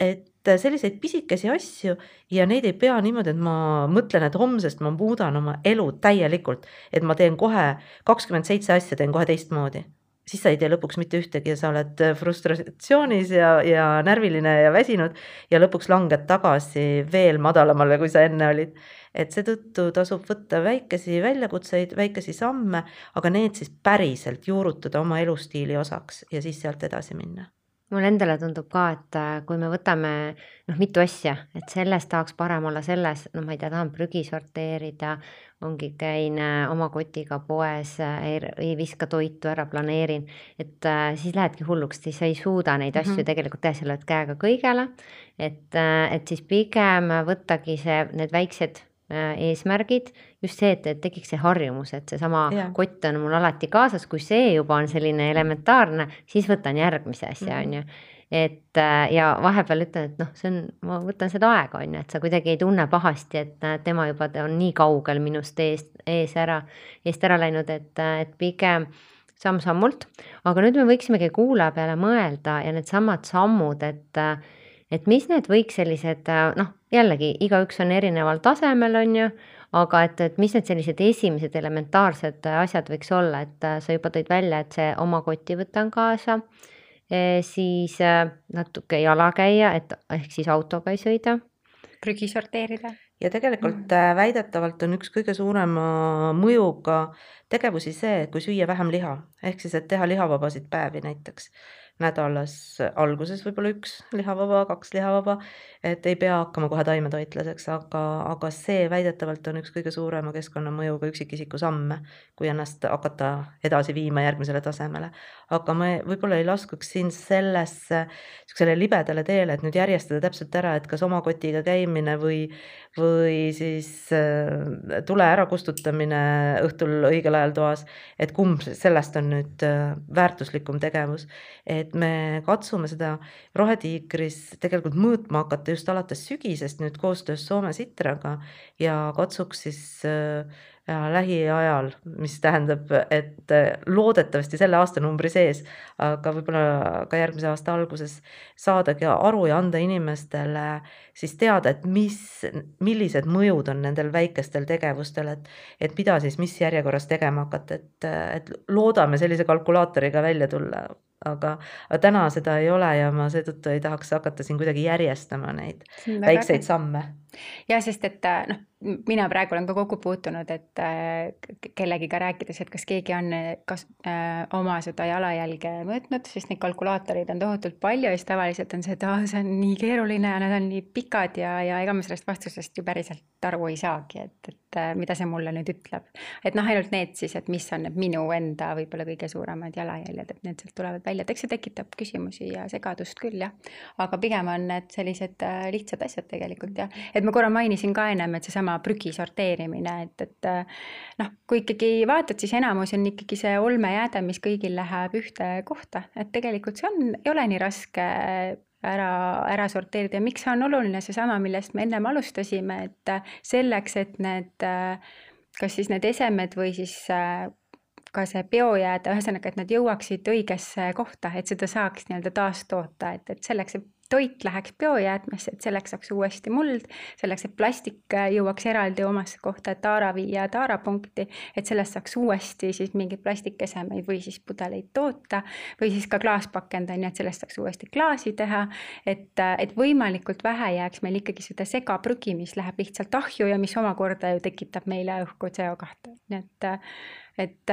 et 0.00 0.30
Äh, 0.48 0.56
selliseid 0.58 0.96
pisikesi 1.00 1.50
asju 1.52 1.96
ja 2.32 2.46
neid 2.48 2.64
ei 2.64 2.72
pea 2.72 2.94
niimoodi, 3.04 3.34
et 3.34 3.40
ma 3.44 3.84
mõtlen, 3.92 4.24
et 4.24 4.36
homsest 4.40 4.80
ma 4.80 4.88
muudan 4.94 5.36
oma 5.36 5.58
elu 5.68 5.84
täielikult, 6.00 6.64
et 6.92 7.04
ma 7.04 7.16
teen 7.18 7.36
kohe 7.36 7.64
kakskümmend 8.08 8.48
seitse 8.48 8.72
asja, 8.72 8.96
teen 8.96 9.12
kohe 9.12 9.26
teistmoodi. 9.28 9.84
Siis 10.28 10.42
sa 10.42 10.52
ei 10.52 10.58
tee 10.60 10.70
lõpuks 10.70 10.98
mitte 11.00 11.20
ühtegi 11.20 11.52
ja 11.52 11.58
sa 11.58 11.70
oled 11.72 12.00
äh, 12.04 12.14
frustratsioonis 12.18 13.34
ja, 13.34 13.52
ja 13.66 13.86
närviline 14.06 14.54
ja 14.64 14.72
väsinud 14.74 15.18
ja 15.50 15.60
lõpuks 15.60 15.90
langed 15.92 16.26
tagasi 16.30 17.04
veel 17.12 17.40
madalamale, 17.42 17.98
kui 17.98 18.10
sa 18.12 18.24
enne 18.28 18.50
olid. 18.54 18.74
et 19.14 19.32
seetõttu 19.34 19.88
tasub 19.94 20.26
võtta 20.28 20.60
väikesi 20.62 21.18
väljakutseid, 21.22 21.96
väikesi 21.98 22.32
samme, 22.36 22.84
aga 23.18 23.30
need 23.30 23.58
siis 23.58 23.72
päriselt 23.82 24.46
juurutada 24.46 25.00
oma 25.00 25.18
elustiili 25.20 25.76
osaks 25.76 26.24
ja 26.30 26.42
siis 26.42 26.60
sealt 26.62 26.86
edasi 26.86 27.18
minna 27.18 27.50
mulle 27.90 28.10
endale 28.10 28.36
tundub 28.38 28.68
ka, 28.70 28.86
et 28.94 29.18
äh, 29.18 29.28
kui 29.46 29.58
me 29.58 29.70
võtame 29.72 30.10
noh, 30.70 30.76
mitu 30.78 31.02
asja, 31.02 31.34
et 31.56 31.70
selles 31.72 32.06
tahaks 32.10 32.36
parem 32.38 32.68
olla 32.70 32.82
selles, 32.86 33.26
no 33.34 33.42
ma 33.44 33.54
ei 33.54 33.60
tea, 33.60 33.70
tahan 33.72 33.90
prügi 33.94 34.22
sorteerida, 34.26 35.16
ongi, 35.66 35.90
käin 35.98 36.38
äh, 36.40 36.64
oma 36.72 36.90
kotiga 36.94 37.40
poes, 37.46 37.96
äh, 38.04 38.28
ei, 38.56 38.74
viska 38.78 39.10
toitu 39.10 39.50
ära, 39.50 39.66
planeerin, 39.70 40.28
et 40.62 40.90
siis 41.20 41.34
lähedki 41.36 41.66
hulluks, 41.68 42.02
siis 42.04 42.20
sa 42.22 42.30
ei 42.30 42.38
suuda 42.38 42.78
neid 42.78 42.94
mm 42.94 43.00
-hmm. 43.00 43.12
asju 43.12 43.26
tegelikult 43.26 43.64
teha, 43.66 43.74
sa 43.74 43.90
lööd 43.90 44.06
käega 44.06 44.38
kõigele. 44.38 44.88
et, 45.38 45.74
et 46.10 46.28
siis 46.28 46.42
pigem 46.42 47.10
võttagi 47.26 47.76
see, 47.80 48.04
need 48.12 48.32
väiksed 48.32 48.89
eesmärgid, 49.10 50.12
just 50.42 50.60
see, 50.62 50.70
et, 50.76 50.86
et 50.86 51.00
tekiks 51.02 51.32
see 51.32 51.40
harjumus, 51.40 51.94
et 51.96 52.08
seesama 52.12 52.46
kott 52.76 53.04
on 53.10 53.20
mul 53.24 53.34
alati 53.40 53.68
kaasas, 53.72 54.06
kui 54.10 54.22
see 54.22 54.54
juba 54.54 54.78
on 54.78 54.88
selline 54.90 55.30
elementaarne, 55.32 56.06
siis 56.30 56.48
võtan 56.50 56.78
järgmise 56.78 57.32
asja, 57.32 57.58
mhm. 57.58 57.66
on 57.66 57.78
ju 57.80 57.84
et 58.30 58.78
äh, 58.78 59.12
ja 59.12 59.32
vahepeal 59.42 59.84
ütlen, 59.84 60.12
et 60.12 60.20
noh, 60.20 60.28
see 60.38 60.50
on, 60.52 60.58
ma 60.86 61.00
võtan 61.02 61.32
seda 61.32 61.50
aega, 61.56 61.80
on 61.82 61.96
ju, 61.96 62.02
et 62.04 62.14
sa 62.14 62.20
kuidagi 62.22 62.52
ei 62.52 62.60
tunne 62.60 62.86
pahasti, 62.90 63.40
et 63.40 63.56
näed, 63.64 63.82
tema 63.86 64.06
juba 64.06 64.30
on 64.44 64.54
nii 64.58 64.70
kaugel 64.78 65.18
minust 65.22 65.58
eest, 65.60 65.90
ees 66.06 66.36
ära, 66.38 66.60
eest 67.04 67.26
ära 67.26 67.40
läinud, 67.42 67.70
et, 67.74 67.90
et 67.98 68.36
pigem 68.38 68.86
samm-sammult. 69.40 70.06
aga 70.46 70.62
nüüd 70.62 70.78
me 70.78 70.86
võiksimegi 70.92 71.30
kuulaja 71.34 71.74
peale 71.74 71.96
mõelda 71.98 72.60
ja 72.62 72.74
needsamad 72.76 73.26
sammud, 73.26 73.82
et, 73.82 74.22
et 74.92 75.10
mis 75.10 75.26
need 75.32 75.50
võiks 75.50 75.80
sellised 75.80 76.30
noh, 76.60 76.70
jällegi 76.92 77.34
igaüks 77.46 77.80
on 77.80 77.92
erineval 77.94 78.42
tasemel, 78.42 78.96
on 79.02 79.16
ju 79.16 79.30
aga 79.72 80.02
et, 80.08 80.20
et 80.20 80.38
mis 80.42 80.54
need 80.56 80.66
sellised 80.66 81.00
esimesed 81.04 81.54
elementaarsed 81.56 82.46
asjad 82.58 82.90
võiks 82.90 83.12
olla, 83.14 83.44
et 83.46 83.66
sa 83.84 83.94
juba 83.94 84.10
tõid 84.10 84.30
välja, 84.30 84.64
et 84.64 84.78
see 84.78 84.90
oma 84.98 85.22
koti 85.26 85.58
võtan 85.60 85.92
kaasa 85.94 86.40
siis 87.42 87.96
natuke 88.54 89.00
jala 89.02 89.30
käia, 89.34 89.72
et 89.74 89.94
ehk 90.14 90.30
siis 90.30 90.48
autoga 90.48 90.92
ei 90.94 91.00
sõida. 91.00 91.38
prügi 92.00 92.28
sorteerida. 92.28 92.94
ja 93.20 93.30
tegelikult 93.30 93.90
mm. 93.90 94.16
väidetavalt 94.16 94.82
on 94.82 94.94
üks 94.96 95.10
kõige 95.10 95.34
suurema 95.34 96.32
mõjuga 96.32 97.12
tegevusi 97.48 97.92
see, 97.92 98.28
kui 98.32 98.40
süüa 98.40 98.66
vähem 98.66 98.90
liha, 98.90 99.16
ehk 99.42 99.60
siis, 99.60 99.74
et 99.74 99.88
teha 99.88 100.06
lihavabasid 100.06 100.70
päevi 100.70 101.00
näiteks 101.00 101.50
nädalas 102.00 102.54
alguses 102.98 103.42
võib-olla 103.44 103.72
üks 103.74 103.98
lihavaba, 104.16 104.64
kaks 104.68 104.94
lihavaba, 104.96 105.36
et 105.84 106.06
ei 106.08 106.16
pea 106.20 106.38
hakkama 106.42 106.68
kohe 106.72 106.84
taimetoitlaseks, 106.88 107.68
aga, 107.72 108.02
aga 108.32 108.50
see 108.54 108.88
väidetavalt 108.92 109.46
on 109.52 109.60
üks 109.60 109.72
kõige 109.74 109.92
suurema 109.94 110.32
keskkonnamõjuga 110.34 111.10
üksikisiku 111.12 111.60
samme, 111.60 112.00
kui 112.36 112.50
ennast 112.50 112.84
hakata 112.88 113.30
edasi 113.64 113.94
viima 113.96 114.24
järgmisele 114.26 114.60
tasemele. 114.64 115.10
aga 115.50 115.74
me 115.74 115.90
võib-olla 116.06 116.36
ei 116.38 116.44
laskuks 116.46 116.92
siin 116.92 117.08
sellesse 117.10 118.04
niisugusele 118.06 118.76
libedale 118.78 119.24
teele, 119.26 119.54
et 119.54 119.64
nüüd 119.64 119.74
järjestada 119.74 120.20
täpselt 120.22 120.54
ära, 120.54 120.76
et 120.78 120.86
kas 120.90 121.02
oma 121.02 121.20
kotiga 121.26 121.62
käimine 121.66 122.16
või, 122.20 122.44
või 122.98 123.50
siis 123.56 123.90
äh, 124.14 125.02
tule 125.06 125.26
ärakustutamine 125.26 126.20
õhtul 126.66 127.08
õigel 127.10 127.34
ajal 127.38 127.54
toas, 127.56 127.84
et 128.18 128.32
kumb 128.36 128.62
sellest 128.64 129.16
on 129.20 129.30
nüüd 129.34 129.66
äh, 129.66 129.96
väärtuslikum 130.14 130.80
tegevus. 130.82 131.26
et 131.66 131.89
me 131.98 132.42
katsume 132.46 132.88
seda 132.90 133.16
Rohetiigris 133.56 134.56
tegelikult 134.62 134.96
mõõtma 134.98 135.44
hakata 135.44 135.76
just 135.76 135.88
alates 135.88 136.24
sügisest 136.28 136.82
nüüd 136.82 136.98
koostöös 137.00 137.46
Soome 137.46 137.72
Sitraga 137.76 138.38
ja 138.80 138.96
katsuks 139.16 139.64
siis 139.66 139.80
äh, 140.08 140.44
ja 140.90 141.12
lähiajal, 141.12 141.90
mis 142.18 142.40
tähendab, 142.40 142.90
et 143.10 143.52
äh, 143.52 143.72
loodetavasti 143.86 144.58
selle 144.58 144.78
aastanumbri 144.80 145.30
sees, 145.30 145.62
aga 146.02 146.32
võib-olla 146.34 147.04
ka 147.10 147.20
järgmise 147.20 147.50
aasta 147.50 147.74
alguses 147.76 148.16
saadagi 148.58 149.06
aru 149.10 149.44
ja 149.50 149.58
anda 149.60 149.78
inimestele 149.82 150.64
siis 151.14 151.36
teada, 151.40 151.74
et 151.74 151.84
mis, 151.86 152.18
millised 152.80 153.28
mõjud 153.30 153.70
on 153.74 153.84
nendel 153.86 154.10
väikestel 154.12 154.66
tegevustel, 154.68 155.34
et, 155.36 155.52
et 155.80 155.94
mida 155.98 156.18
siis 156.24 156.40
mis 156.42 156.56
järjekorras 156.60 157.06
tegema 157.10 157.46
hakata, 157.46 157.78
et, 157.78 158.10
et 158.40 158.52
loodame 158.72 159.20
sellise 159.20 159.46
kalkulaatoriga 159.48 160.24
välja 160.26 160.48
tulla 160.50 160.88
aga, 161.24 161.56
aga 161.88 162.00
täna 162.00 162.24
seda 162.32 162.58
ei 162.62 162.70
ole 162.72 162.90
ja 162.96 163.10
ma 163.12 163.28
seetõttu 163.32 163.72
ei 163.74 163.80
tahaks 163.84 164.14
hakata 164.16 164.46
siin 164.46 164.60
kuidagi 164.60 164.86
järjestama 164.86 165.52
neid 165.56 165.84
väikseid 166.06 166.64
samme. 166.66 167.04
ja 167.68 167.80
sest, 167.84 168.04
et 168.04 168.28
noh, 168.48 168.62
mina 168.80 169.26
praegu 169.28 169.54
olen 169.54 169.66
ka 169.68 169.74
kokku 169.76 169.98
puutunud, 170.00 170.48
et 170.50 170.80
äh, 170.80 171.34
kellegiga 171.76 172.18
rääkides, 172.22 172.62
et 172.62 172.70
kas 172.72 172.86
keegi 172.88 173.12
on 173.14 173.28
kas 173.68 173.84
äh, 174.08 174.46
oma 174.56 174.78
seda 174.84 175.04
jalajälge 175.10 175.72
mõõtnud, 175.88 176.30
sest 176.30 176.48
neid 176.50 176.60
kalkulaatoreid 176.62 177.30
on 177.34 177.42
tohutult 177.42 177.76
palju 177.82 178.08
ja 178.08 178.16
siis 178.16 178.28
tavaliselt 178.28 178.72
on 178.74 178.84
see, 178.86 178.96
et 178.96 179.04
aa, 179.04 179.20
see 179.28 179.42
on 179.44 179.52
nii 179.60 179.76
keeruline 179.80 180.32
ja 180.32 180.40
need 180.40 180.56
on 180.56 180.68
nii 180.72 180.82
pikad 180.96 181.36
ja, 181.42 181.58
ja 181.66 181.82
ega 181.84 181.94
ma 181.96 182.06
sellest 182.06 182.26
vastusest 182.28 182.80
ju 182.80 182.86
päriselt 182.86 183.48
aru 183.50 183.68
ei 183.68 183.76
saagi, 183.80 184.24
et, 184.24 184.48
et 184.48 184.80
äh, 184.80 184.94
mida 184.96 185.16
see 185.18 185.28
mulle 185.28 185.52
nüüd 185.54 185.68
ütleb. 185.74 186.08
et 186.44 186.56
noh, 186.56 186.64
ainult 186.64 186.92
need 186.94 187.12
siis, 187.20 187.36
et 187.36 187.52
mis 187.52 187.68
on 187.76 187.84
need 187.84 188.00
minu 188.00 188.24
enda 188.32 188.72
võib-olla 188.78 189.04
kõige 189.12 189.28
suuremad 189.28 189.76
jalajäljed, 189.76 190.34
et 190.34 190.42
need 190.46 190.64
sealt 190.64 190.76
tulevad 190.80 191.04
välja, 191.04 191.09
et 191.18 191.30
eks 191.30 191.42
see 191.44 191.50
tekitab 191.50 191.90
küsimusi 191.98 192.52
ja 192.52 192.68
segadust 192.70 193.18
küll 193.18 193.42
jah. 193.42 193.50
aga 193.98 194.20
pigem 194.22 194.48
on 194.52 194.68
need 194.70 194.86
sellised 194.94 195.42
äh, 195.42 195.66
lihtsad 195.74 196.06
asjad 196.06 196.28
tegelikult 196.30 196.78
jah, 196.78 196.94
et 197.14 197.26
ma 197.26 197.34
korra 197.34 197.50
mainisin 197.50 197.94
ka 197.96 198.06
ennem, 198.12 198.38
et 198.38 198.46
seesama 198.46 198.78
prügi 198.84 199.12
sorteerimine, 199.16 199.96
et, 200.06 200.26
et 200.28 200.50
noh, 201.18 201.34
kui 201.50 201.64
ikkagi 201.64 202.06
vaatad, 202.06 202.38
siis 202.38 202.54
enamus 202.60 202.94
on 202.94 203.10
ikkagi 203.10 203.38
see 203.40 203.58
olmejääde, 203.58 204.22
mis 204.22 204.38
kõigil 204.42 204.78
läheb 204.78 205.18
ühte 205.18 205.52
kohta, 205.66 206.06
et 206.14 206.30
tegelikult 206.32 206.78
see 206.78 206.88
on, 206.90 207.14
ei 207.18 207.32
ole 207.32 207.46
nii 207.50 207.60
raske 207.60 208.06
ära, 208.82 209.10
ära 209.50 209.68
sorteerida. 209.68 210.18
Ja 210.18 210.24
miks 210.24 210.44
see 210.44 210.52
on 210.52 210.64
oluline, 210.68 211.02
seesama, 211.04 211.38
millest 211.42 211.74
me 211.76 211.84
ennem 211.86 212.06
alustasime, 212.10 212.84
et 212.88 213.14
selleks, 213.46 213.96
et 214.00 214.20
need 214.22 214.68
kas 215.60 215.76
siis 215.76 215.90
need 215.92 216.06
esemed 216.08 216.54
või 216.56 216.72
siis 216.76 216.94
ka 218.12 218.26
see 218.26 218.42
biojääde, 218.52 219.12
ühesõnaga, 219.14 219.52
et 219.52 219.58
nad 219.60 219.70
jõuaksid 219.70 220.28
õigesse 220.32 220.90
kohta, 220.96 221.32
et 221.36 221.50
seda 221.50 221.68
saaks 221.70 222.08
nii-öelda 222.08 222.32
taastoota, 222.34 223.12
et, 223.18 223.30
et 223.30 223.44
selleks, 223.46 223.78
et 223.78 223.86
toit 224.10 224.44
läheks 224.44 224.72
biojäätmesse, 224.78 225.50
et 225.54 225.60
selleks 225.60 225.94
saaks 225.94 226.10
uuesti 226.10 226.50
muld, 226.50 226.86
selleks, 227.20 227.44
et 227.46 227.54
plastik 227.56 228.14
äh, 228.14 228.28
jõuaks 228.34 228.66
eraldi 228.66 229.04
omasse 229.06 229.38
kohta, 229.42 229.74
et 229.74 229.80
taara 229.84 230.10
viia 230.14 230.48
taarapunkti, 230.50 231.28
et 231.56 231.70
sellest 231.70 231.96
saaks 231.96 232.16
uuesti 232.18 232.72
siis 232.76 232.94
mingeid 232.98 233.22
plastikesemeid 233.22 234.08
või 234.08 234.18
siis 234.24 234.40
pudeleid 234.42 234.90
toota 234.96 235.44
või 235.80 235.92
siis 235.94 236.10
ka 236.10 236.18
klaaspakend 236.22 236.90
on 236.90 237.06
ju, 237.06 237.12
et 237.12 237.22
sellest 237.22 237.46
saaks 237.46 237.62
uuesti 237.62 237.90
klaasi 237.92 238.34
teha. 238.36 238.66
et, 239.06 239.38
äh, 239.38 239.54
et 239.58 239.76
võimalikult 239.76 240.44
vähe 240.44 240.74
jääks 240.80 241.02
meil 241.06 241.22
ikkagi 241.22 241.46
seda 241.46 241.64
segaprügi, 241.64 242.34
mis 242.34 242.56
läheb 242.58 242.82
lihtsalt 242.82 243.14
ahju 243.14 243.46
ja 243.46 243.58
mis 243.58 243.76
omakorda 243.76 244.34
ju 244.34 244.40
tekitab 244.42 244.86
meile 244.90 245.22
õhku 245.24 245.54
CO2, 245.54 246.16
nii 246.28 246.42
et 246.42 246.72
äh, 246.74 246.94
et 247.40 247.72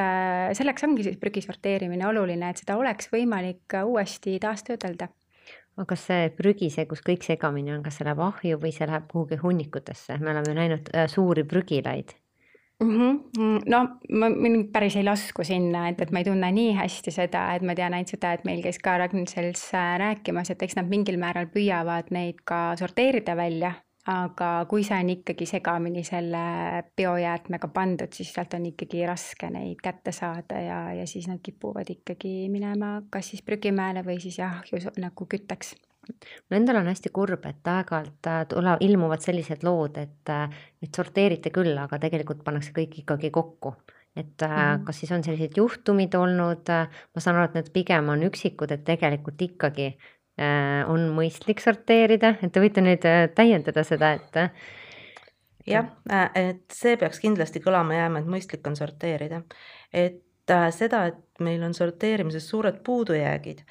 selleks 0.55 0.85
ongi 0.85 1.03
siis 1.03 1.17
prügi 1.19 1.41
sorteerimine 1.43 2.05
oluline, 2.07 2.53
et 2.53 2.61
seda 2.61 2.77
oleks 2.79 3.09
võimalik 3.11 3.73
uuesti 3.83 4.37
taastöödelda 4.39 5.09
aga 5.77 5.85
kas 5.93 6.05
see 6.09 6.29
prügi, 6.37 6.69
see, 6.73 6.85
kus 6.89 7.03
kõik 7.05 7.25
segamini 7.25 7.75
on, 7.75 7.83
kas 7.85 7.99
see 7.99 8.07
läheb 8.07 8.21
ahju 8.25 8.61
või 8.61 8.71
see 8.73 8.87
läheb 8.89 9.09
kuhugi 9.11 9.37
hunnikutesse, 9.41 10.17
me 10.21 10.33
oleme 10.33 10.55
näinud 10.57 10.89
äh, 10.93 11.05
suuri 11.11 11.45
prügilaid 11.45 12.15
mm. 12.83 12.97
-hmm. 12.97 13.61
no 13.69 13.83
ma 14.09 14.29
mind 14.29 14.71
päris 14.73 14.95
ei 14.95 15.05
lasku 15.05 15.43
sinna, 15.43 15.87
et, 15.89 16.01
et 16.01 16.11
ma 16.11 16.23
ei 16.23 16.29
tunne 16.29 16.51
nii 16.51 16.73
hästi 16.77 17.11
seda, 17.11 17.47
et 17.55 17.65
ma 17.65 17.75
tean 17.75 17.93
ainult 17.93 18.13
seda, 18.13 18.33
et 18.33 18.45
meil 18.45 18.63
käis 18.65 18.79
ka 18.79 18.97
Ragn-Sells 18.97 19.67
äh, 19.73 19.97
rääkimas, 19.99 20.49
et 20.49 20.63
eks 20.63 20.79
nad 20.79 20.89
mingil 20.89 21.19
määral 21.21 21.49
püüavad 21.53 22.09
neid 22.11 22.41
ka 22.45 22.75
sorteerida 22.79 23.35
välja 23.37 23.73
aga 24.07 24.49
kui 24.69 24.85
see 24.87 24.97
on 25.01 25.09
ikkagi 25.11 25.47
segamini 25.49 26.03
selle 26.07 26.43
biojäätmega 26.95 27.67
pandud, 27.73 28.13
siis 28.15 28.31
sealt 28.33 28.55
on 28.55 28.69
ikkagi 28.69 29.03
raske 29.07 29.49
neid 29.51 29.81
kätte 29.83 30.13
saada 30.15 30.61
ja, 30.63 30.79
ja 31.01 31.07
siis 31.09 31.27
nad 31.27 31.41
kipuvad 31.43 31.89
ikkagi 31.91 32.47
minema 32.53 33.01
kas 33.11 33.33
siis 33.33 33.43
prügimäele 33.43 34.05
või 34.07 34.21
siis 34.23 34.39
jah, 34.39 34.61
nagu 35.01 35.27
kütteks. 35.27 35.75
Mul 36.07 36.61
endal 36.61 36.79
on 36.79 36.87
hästi 36.87 37.11
kurb, 37.11 37.43
et 37.49 37.67
aeg-ajalt 37.67 38.29
äh, 38.31 38.41
tule, 38.47 38.77
ilmuvad 38.87 39.23
sellised 39.25 39.65
lood, 39.67 39.99
et, 39.99 40.31
äh, 40.31 40.47
et 40.81 40.95
sorteerite 40.95 41.51
küll, 41.51 41.75
aga 41.75 41.99
tegelikult 41.99 42.45
pannakse 42.45 42.71
kõik 42.75 43.01
ikkagi 43.03 43.31
kokku. 43.35 43.75
et 44.17 44.41
mm 44.41 44.85
kas 44.85 44.97
siis 44.97 45.11
on 45.13 45.21
sellised 45.21 45.57
juhtumid 45.59 46.15
olnud, 46.17 46.69
ma 47.13 47.21
saan 47.21 47.35
aru, 47.37 47.51
et 47.51 47.57
need 47.59 47.67
pigem 47.73 48.07
on 48.09 48.23
üksikud, 48.25 48.71
et 48.73 48.81
tegelikult 48.87 49.41
ikkagi 49.45 49.91
Äh, 49.91 50.16
on 50.87 51.07
mõistlik 51.15 51.61
sorteerida, 51.63 52.35
et 52.41 52.53
te 52.53 52.61
võite 52.61 52.83
nüüd 52.83 53.05
äh, 53.09 53.25
täiendada 53.35 53.83
seda, 53.87 54.13
et. 54.19 54.37
Äh, 54.37 54.75
jah, 55.67 55.89
et 56.37 56.63
see 56.71 56.95
peaks 56.95 57.19
kindlasti 57.19 57.59
kõlama 57.63 57.97
jääma, 57.97 58.21
et 58.21 58.29
mõistlik 58.31 58.67
on 58.69 58.77
sorteerida, 58.79 59.41
et 59.91 60.53
seda, 60.71 61.01
et 61.09 61.43
meil 61.43 61.65
on 61.67 61.73
sorteerimises 61.75 62.45
suured 62.47 62.77
puudujäägid, 62.87 63.65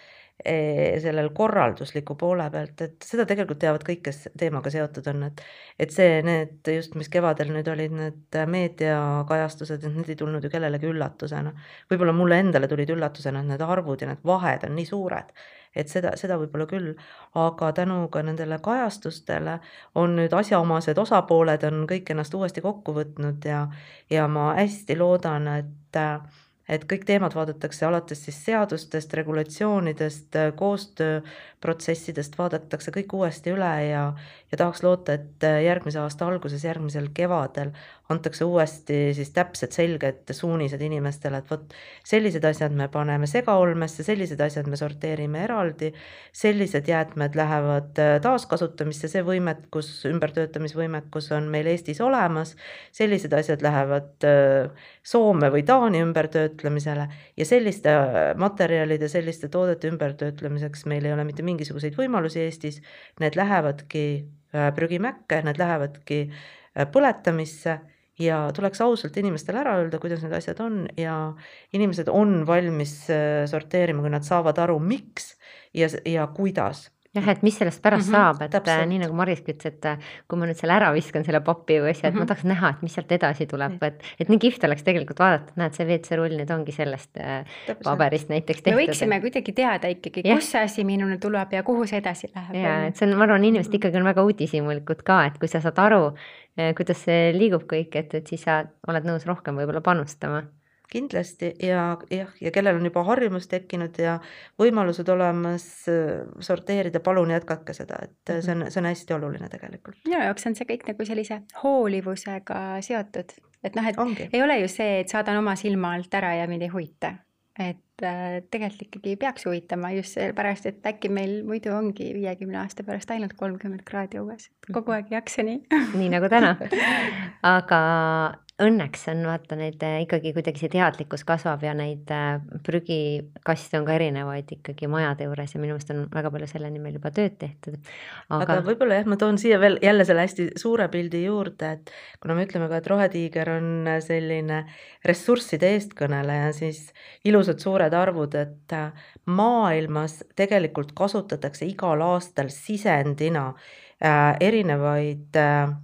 sellel 0.44 1.31
korraldusliku 1.35 2.14
poole 2.20 2.44
pealt, 2.53 2.81
et 2.85 3.05
seda 3.09 3.25
tegelikult 3.27 3.59
teavad 3.62 3.85
kõik, 3.87 4.03
kes 4.05 4.18
teemaga 4.38 4.70
seotud 4.70 5.07
on, 5.09 5.22
et 5.31 5.40
et 5.81 5.92
see, 5.92 6.20
need 6.22 6.68
just, 6.75 6.94
mis 6.94 7.08
kevadel 7.13 7.50
nüüd 7.54 7.69
olid 7.73 7.94
need 7.96 8.38
meediakajastused, 8.52 9.85
et 9.85 9.96
need 9.96 10.13
ei 10.13 10.19
tulnud 10.21 10.44
ju 10.44 10.50
kellelegi 10.52 10.90
üllatusena. 10.92 11.54
võib-olla 11.90 12.13
mulle 12.13 12.40
endale 12.44 12.69
tulid 12.69 12.92
üllatusena, 12.92 13.40
et 13.40 13.54
need 13.54 13.65
arvud 13.65 14.04
ja 14.04 14.11
need 14.13 14.25
vahed 14.25 14.69
on 14.69 14.77
nii 14.77 14.87
suured, 14.87 15.33
et 15.75 15.88
seda, 15.88 16.13
seda 16.21 16.37
võib-olla 16.40 16.69
küll, 16.69 16.92
aga 17.35 17.73
tänu 17.73 18.08
ka 18.13 18.23
nendele 18.23 18.61
kajastustele 18.63 19.58
on 19.94 20.17
nüüd 20.21 20.37
asjaomased 20.37 20.98
osapooled 20.98 21.65
on 21.65 21.87
kõik 21.88 22.13
ennast 22.13 22.35
uuesti 22.37 22.61
kokku 22.65 22.92
võtnud 23.00 23.44
ja 23.44 23.67
ja 24.11 24.29
ma 24.29 24.52
hästi 24.61 24.96
loodan, 25.00 25.48
et 25.48 26.00
et 26.69 26.85
kõik 26.90 27.04
teemad 27.06 27.35
vaadatakse 27.37 27.87
alates 27.87 28.25
siis 28.27 28.38
seadustest, 28.44 29.14
regulatsioonidest, 29.14 30.38
koostööprotsessidest 31.57 32.37
vaadatakse 32.38 32.92
kõik 32.92 33.13
uuesti 33.15 33.50
üle 33.50 33.73
ja 33.90 34.15
ja 34.52 34.57
tahaks 34.57 34.83
loota, 34.83 35.13
et 35.13 35.42
järgmise 35.65 35.98
aasta 35.98 36.27
alguses, 36.27 36.63
järgmisel 36.65 37.09
kevadel 37.15 37.73
antakse 38.09 38.44
uuesti 38.44 39.15
siis 39.15 39.33
täpsed 39.35 39.73
selged 39.75 40.31
suunised 40.31 40.81
inimestele, 40.81 41.40
et 41.42 41.48
vot 41.50 41.75
sellised 42.07 42.44
asjad 42.46 42.75
me 42.77 42.87
paneme 42.92 43.27
segaolmesse, 43.27 44.04
sellised 44.07 44.40
asjad 44.40 44.69
me 44.71 44.79
sorteerime 44.79 45.42
eraldi, 45.42 45.90
sellised 46.33 46.87
jäätmed 46.87 47.35
lähevad 47.35 47.98
äh, 48.02 48.13
taaskasutamisse, 48.23 49.11
see 49.11 49.25
võimekus, 49.27 49.90
ümbertöötamisvõimekus 50.13 51.33
on 51.35 51.50
meil 51.50 51.67
Eestis 51.73 52.00
olemas, 52.04 52.54
sellised 52.94 53.35
asjad 53.35 53.67
lähevad 53.67 54.29
äh, 54.31 54.87
Soome 55.07 55.50
või 55.50 55.65
Taani 55.67 56.04
ümbertöötlemisele 56.07 57.09
ja 57.37 57.48
selliste 57.48 57.96
äh, 57.96 58.31
materjalide, 58.38 59.11
selliste 59.11 59.50
toodete 59.50 59.90
ümbertöötlemiseks 59.90 60.87
meil 60.87 61.11
ei 61.11 61.17
ole 61.19 61.27
mitte 61.27 61.42
mingisuguseid 61.47 61.97
võimalusi 61.99 62.42
Eestis, 62.44 62.81
need 63.23 63.38
lähevadki 63.38 64.07
prügimäkke, 64.77 65.42
need 65.44 65.59
lähevadki 65.61 66.21
põletamisse 66.92 67.79
ja 68.19 68.38
tuleks 68.57 68.81
ausalt 68.81 69.17
inimestele 69.21 69.61
ära 69.61 69.77
öelda, 69.81 70.01
kuidas 70.01 70.23
need 70.25 70.35
asjad 70.37 70.61
on. 70.65 70.85
Ja 71.01 71.17
inimesed 71.77 72.09
on 72.13 72.40
valmis 72.49 72.99
äh, 73.13 73.44
sorteerima, 73.51 74.05
kui 74.05 74.13
nad 74.13 74.27
saavad 74.27 74.59
aru, 74.63 74.79
miks 74.81 75.35
ja, 75.77 75.88
ja 76.09 76.27
kuidas 76.37 76.87
jah, 77.17 77.29
et 77.33 77.42
mis 77.46 77.56
sellest 77.58 77.83
pärast 77.83 78.08
mm 78.08 78.14
-hmm, 78.14 78.17
saab, 78.17 78.42
et 78.42 78.54
äh, 78.54 78.60
täpselt. 78.60 78.88
nii 78.90 79.00
nagu 79.02 79.17
Mariski 79.17 79.52
ütles, 79.52 79.73
et 79.73 79.88
äh, 79.90 79.98
kui 80.29 80.38
ma 80.38 80.48
nüüd 80.48 80.58
selle 80.60 80.77
ära 80.77 80.92
viskan, 80.94 81.25
selle 81.25 81.40
papi 81.40 81.79
või 81.83 81.90
asja, 81.90 82.08
et 82.08 82.14
mm 82.14 82.17
-hmm. 82.17 82.19
ma 82.19 82.25
mhm. 82.25 82.29
tahaks 82.29 82.44
näha, 82.44 82.71
et 82.71 82.83
mis 82.83 82.94
sealt 82.94 83.12
edasi 83.12 83.46
tuleb, 83.46 83.83
et, 83.83 84.02
et 84.21 84.29
nii 84.33 84.38
kihvt 84.38 84.64
oleks 84.64 84.83
tegelikult 84.87 85.21
vaadata, 85.21 85.52
et 85.52 85.56
näed, 85.62 85.77
see 85.77 85.87
WC-rull 85.87 86.37
nüüd 86.40 86.50
ongi 86.50 86.73
sellest 86.73 87.12
täpselt. 87.12 87.85
paberist 87.85 88.29
näiteks 88.29 88.62
tehtud. 88.62 88.79
me 88.79 88.87
võiksime 88.87 89.21
kuidagi 89.21 89.52
teada 89.52 89.88
ikkagi, 89.88 90.23
kus 90.23 90.50
see 90.50 90.62
asi 90.62 90.85
minuni 90.85 91.19
tuleb 91.19 91.52
ja 91.52 91.62
kuhu 91.62 91.87
see 91.87 91.98
edasi 91.98 92.31
läheb. 92.35 92.54
ja, 92.54 92.75
et 92.87 92.96
see 92.96 93.08
on, 93.08 93.17
ma 93.19 93.25
arvan, 93.25 93.44
inimesed 93.44 93.75
ikkagi 93.75 93.96
on 93.96 94.04
väga 94.04 94.23
uudishimulikud 94.23 95.02
ka, 95.02 95.25
et 95.27 95.38
kui 95.38 95.48
sa 95.48 95.60
saad 95.60 95.79
aru, 95.79 96.17
kuidas 96.77 97.04
see 97.04 97.33
liigub 97.33 97.67
kõik, 97.69 97.96
et, 97.96 98.14
et 98.14 98.27
siis 98.27 98.42
sa 98.42 98.64
oled 98.88 99.04
nõus 99.04 99.27
rohkem 99.27 99.56
võib-olla 99.56 99.81
panustama 99.81 100.44
kindlasti 100.97 101.53
ja 101.63 101.88
jah, 102.13 102.33
ja 102.40 102.53
kellel 102.55 102.81
on 102.81 102.88
juba 102.88 103.05
harjumus 103.07 103.49
tekkinud 103.53 103.99
ja 104.03 104.17
võimalused 104.61 105.09
olemas 105.13 105.67
äh, 105.92 106.25
sorteerida, 106.40 107.03
palun 107.05 107.35
jätkake 107.35 107.77
seda, 107.77 108.01
et 108.09 108.35
see 108.40 108.57
on, 108.57 108.67
see 108.71 108.83
on 108.83 108.90
hästi 108.90 109.19
oluline 109.19 109.51
tegelikult. 109.53 110.01
minu 110.09 110.23
jaoks 110.25 110.49
on 110.51 110.59
see 110.59 110.69
kõik 110.73 110.88
nagu 110.90 111.09
sellise 111.09 111.42
hoolivusega 111.63 112.65
seotud, 112.87 113.37
et 113.63 113.79
noh, 113.79 113.92
et 113.92 114.01
Ongi. 114.01 114.31
ei 114.33 114.42
ole 114.42 114.61
ju 114.63 114.73
see, 114.73 115.03
et 115.05 115.13
saadan 115.13 115.42
oma 115.42 115.57
silma 115.61 115.94
alt 115.99 116.15
ära 116.19 116.35
ja 116.40 116.51
mind 116.51 116.69
ei 116.69 116.73
huvita 116.75 117.17
et 117.57 118.05
äh, 118.05 118.42
tegelikult 118.53 118.83
ikkagi 118.87 119.17
peaks 119.21 119.47
huvitama 119.49 119.90
just 119.97 120.17
sellepärast, 120.17 120.69
et 120.69 120.88
äkki 120.88 121.09
meil 121.13 121.38
muidu 121.49 121.73
ongi 121.73 122.11
viiekümne 122.17 122.61
aasta 122.61 122.85
pärast 122.85 123.11
ainult 123.15 123.37
kolmkümmend 123.38 123.85
kraadi 123.88 124.21
õues, 124.21 124.51
kogu 124.73 124.92
aeg 124.97 125.09
ei 125.11 125.17
jaksa 125.17 125.47
nii. 125.47 125.63
nii 125.97 126.11
nagu 126.13 126.29
täna. 126.33 126.55
aga 127.57 127.81
õnneks 128.63 129.02
on 129.13 129.19
vaata 129.29 129.57
neid 129.59 129.83
äh, 129.85 129.98
ikkagi 130.07 130.33
kuidagi 130.33 130.63
see 130.63 130.71
teadlikkus 130.73 131.27
kasvab 131.29 131.61
ja 131.67 131.75
neid 131.77 132.09
äh, 132.15 132.38
prügikaste 132.65 133.77
on 133.77 133.85
ka 133.85 133.96
erinevaid 133.98 134.48
ikkagi 134.57 134.88
majade 134.88 135.27
juures 135.29 135.52
ja 135.52 135.61
minu 135.61 135.75
meelest 135.75 135.92
on 135.92 136.07
väga 136.15 136.31
palju 136.33 136.48
selle 136.48 136.71
nimel 136.73 136.96
juba 136.96 137.13
tööd 137.13 137.37
tehtud. 137.42 137.77
aga, 138.31 138.40
aga 138.46 138.59
võib-olla 138.65 139.02
jah, 139.02 139.11
ma 139.13 139.21
toon 139.21 139.37
siia 139.40 139.61
veel 139.61 139.77
jälle 139.85 140.09
selle 140.09 140.25
hästi 140.25 140.48
suure 140.63 140.88
pildi 140.92 141.21
juurde, 141.27 141.75
et 141.77 141.92
kuna 142.23 142.38
me 142.38 142.46
ütleme 142.48 142.71
ka, 142.73 142.81
et 142.81 142.90
Rohetiiger 142.94 143.52
on 143.59 143.90
selline 144.04 144.63
ressursside 145.04 145.75
eestkõneleja, 145.77 146.52
siis 146.57 146.87
ilusad 147.29 147.61
suured 147.61 147.92
arvud, 147.92 148.40
et 148.40 148.77
äh, 148.77 149.11
maailmas 149.29 150.23
tegelikult 150.38 150.96
kasutatakse 150.96 151.69
igal 151.69 152.00
aastal 152.09 152.48
sisendina 152.54 153.50
äh, 153.52 154.33
erinevaid 154.40 155.37
äh, 155.37 155.77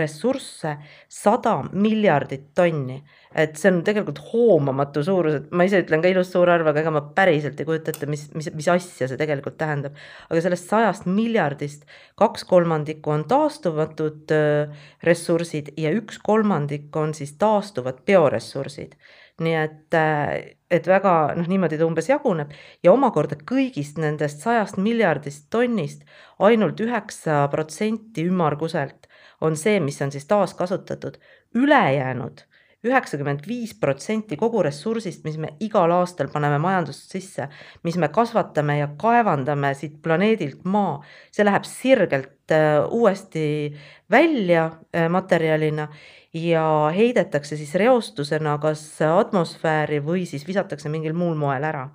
ressursse 0.00 0.74
sada 1.08 1.54
miljardit 1.72 2.50
tonni. 2.54 3.02
et 3.38 3.58
see 3.60 3.68
on 3.68 3.82
tegelikult 3.84 4.18
hoomamatu 4.30 5.02
suurus, 5.04 5.34
et 5.36 5.50
ma 5.52 5.66
ise 5.68 5.82
ütlen 5.82 6.00
ka 6.00 6.08
ilus 6.08 6.30
suur 6.32 6.48
arv, 6.48 6.66
aga 6.70 6.80
ega 6.80 6.92
ma 6.94 7.02
päriselt 7.14 7.60
ei 7.60 7.68
kujuta 7.68 7.92
ette, 7.92 8.08
mis, 8.08 8.22
mis, 8.34 8.48
mis 8.56 8.68
asja 8.72 9.08
see 9.08 9.20
tegelikult 9.20 9.58
tähendab. 9.60 9.96
aga 10.30 10.42
sellest 10.44 10.72
sajast 10.72 11.06
miljardist 11.06 11.84
kaks 12.18 12.44
kolmandikku 12.48 13.12
on 13.14 13.26
taastumatud 13.28 14.34
äh, 14.34 14.74
ressursid 15.04 15.74
ja 15.76 15.92
üks 15.96 16.20
kolmandik 16.24 16.96
on 16.96 17.14
siis 17.14 17.36
taastuvad 17.40 18.04
bioressursid 18.08 18.96
nii 19.42 19.54
et, 19.54 19.94
äh, 19.94 20.56
et 20.70 20.86
väga 20.86 21.34
noh, 21.38 21.46
niimoodi 21.50 21.78
ta 21.78 21.86
umbes 21.86 22.08
jaguneb 22.10 22.52
ja 22.84 22.92
omakorda 22.92 23.38
kõigist 23.48 23.98
nendest 24.02 24.42
sajast 24.44 24.80
miljardist 24.82 25.46
tonnist 25.54 26.04
ainult 26.42 26.80
üheksa 26.82 27.44
protsenti 27.52 28.26
ümmarguselt 28.28 29.07
on 29.40 29.56
see, 29.56 29.80
mis 29.80 30.02
on 30.02 30.12
siis 30.12 30.26
taaskasutatud, 30.26 31.18
ülejäänud 31.54 32.44
üheksakümmend 32.86 33.42
viis 33.48 33.72
protsenti 33.74 34.36
kogu 34.38 34.62
ressursist, 34.62 35.24
mis 35.26 35.38
me 35.40 35.50
igal 35.64 35.90
aastal 35.96 36.28
paneme 36.30 36.60
majandust 36.62 37.10
sisse, 37.10 37.48
mis 37.82 37.96
me 37.98 38.08
kasvatame 38.14 38.78
ja 38.78 38.88
kaevandame 39.00 39.72
siit 39.74 39.96
planeedilt 40.02 40.62
maa, 40.64 41.00
see 41.34 41.46
läheb 41.46 41.66
sirgelt 41.66 42.54
äh, 42.54 42.84
uuesti 42.94 43.74
välja 44.10 44.68
äh, 44.94 45.08
materjalina 45.10 45.88
ja 46.34 46.64
heidetakse 46.94 47.56
siis 47.56 47.74
reostusena 47.74 48.58
kas 48.62 48.84
atmosfääri 49.02 49.98
või 50.04 50.26
siis 50.28 50.46
visatakse 50.46 50.92
mingil 50.92 51.16
muul 51.18 51.34
moel 51.34 51.64
ära. 51.64 51.88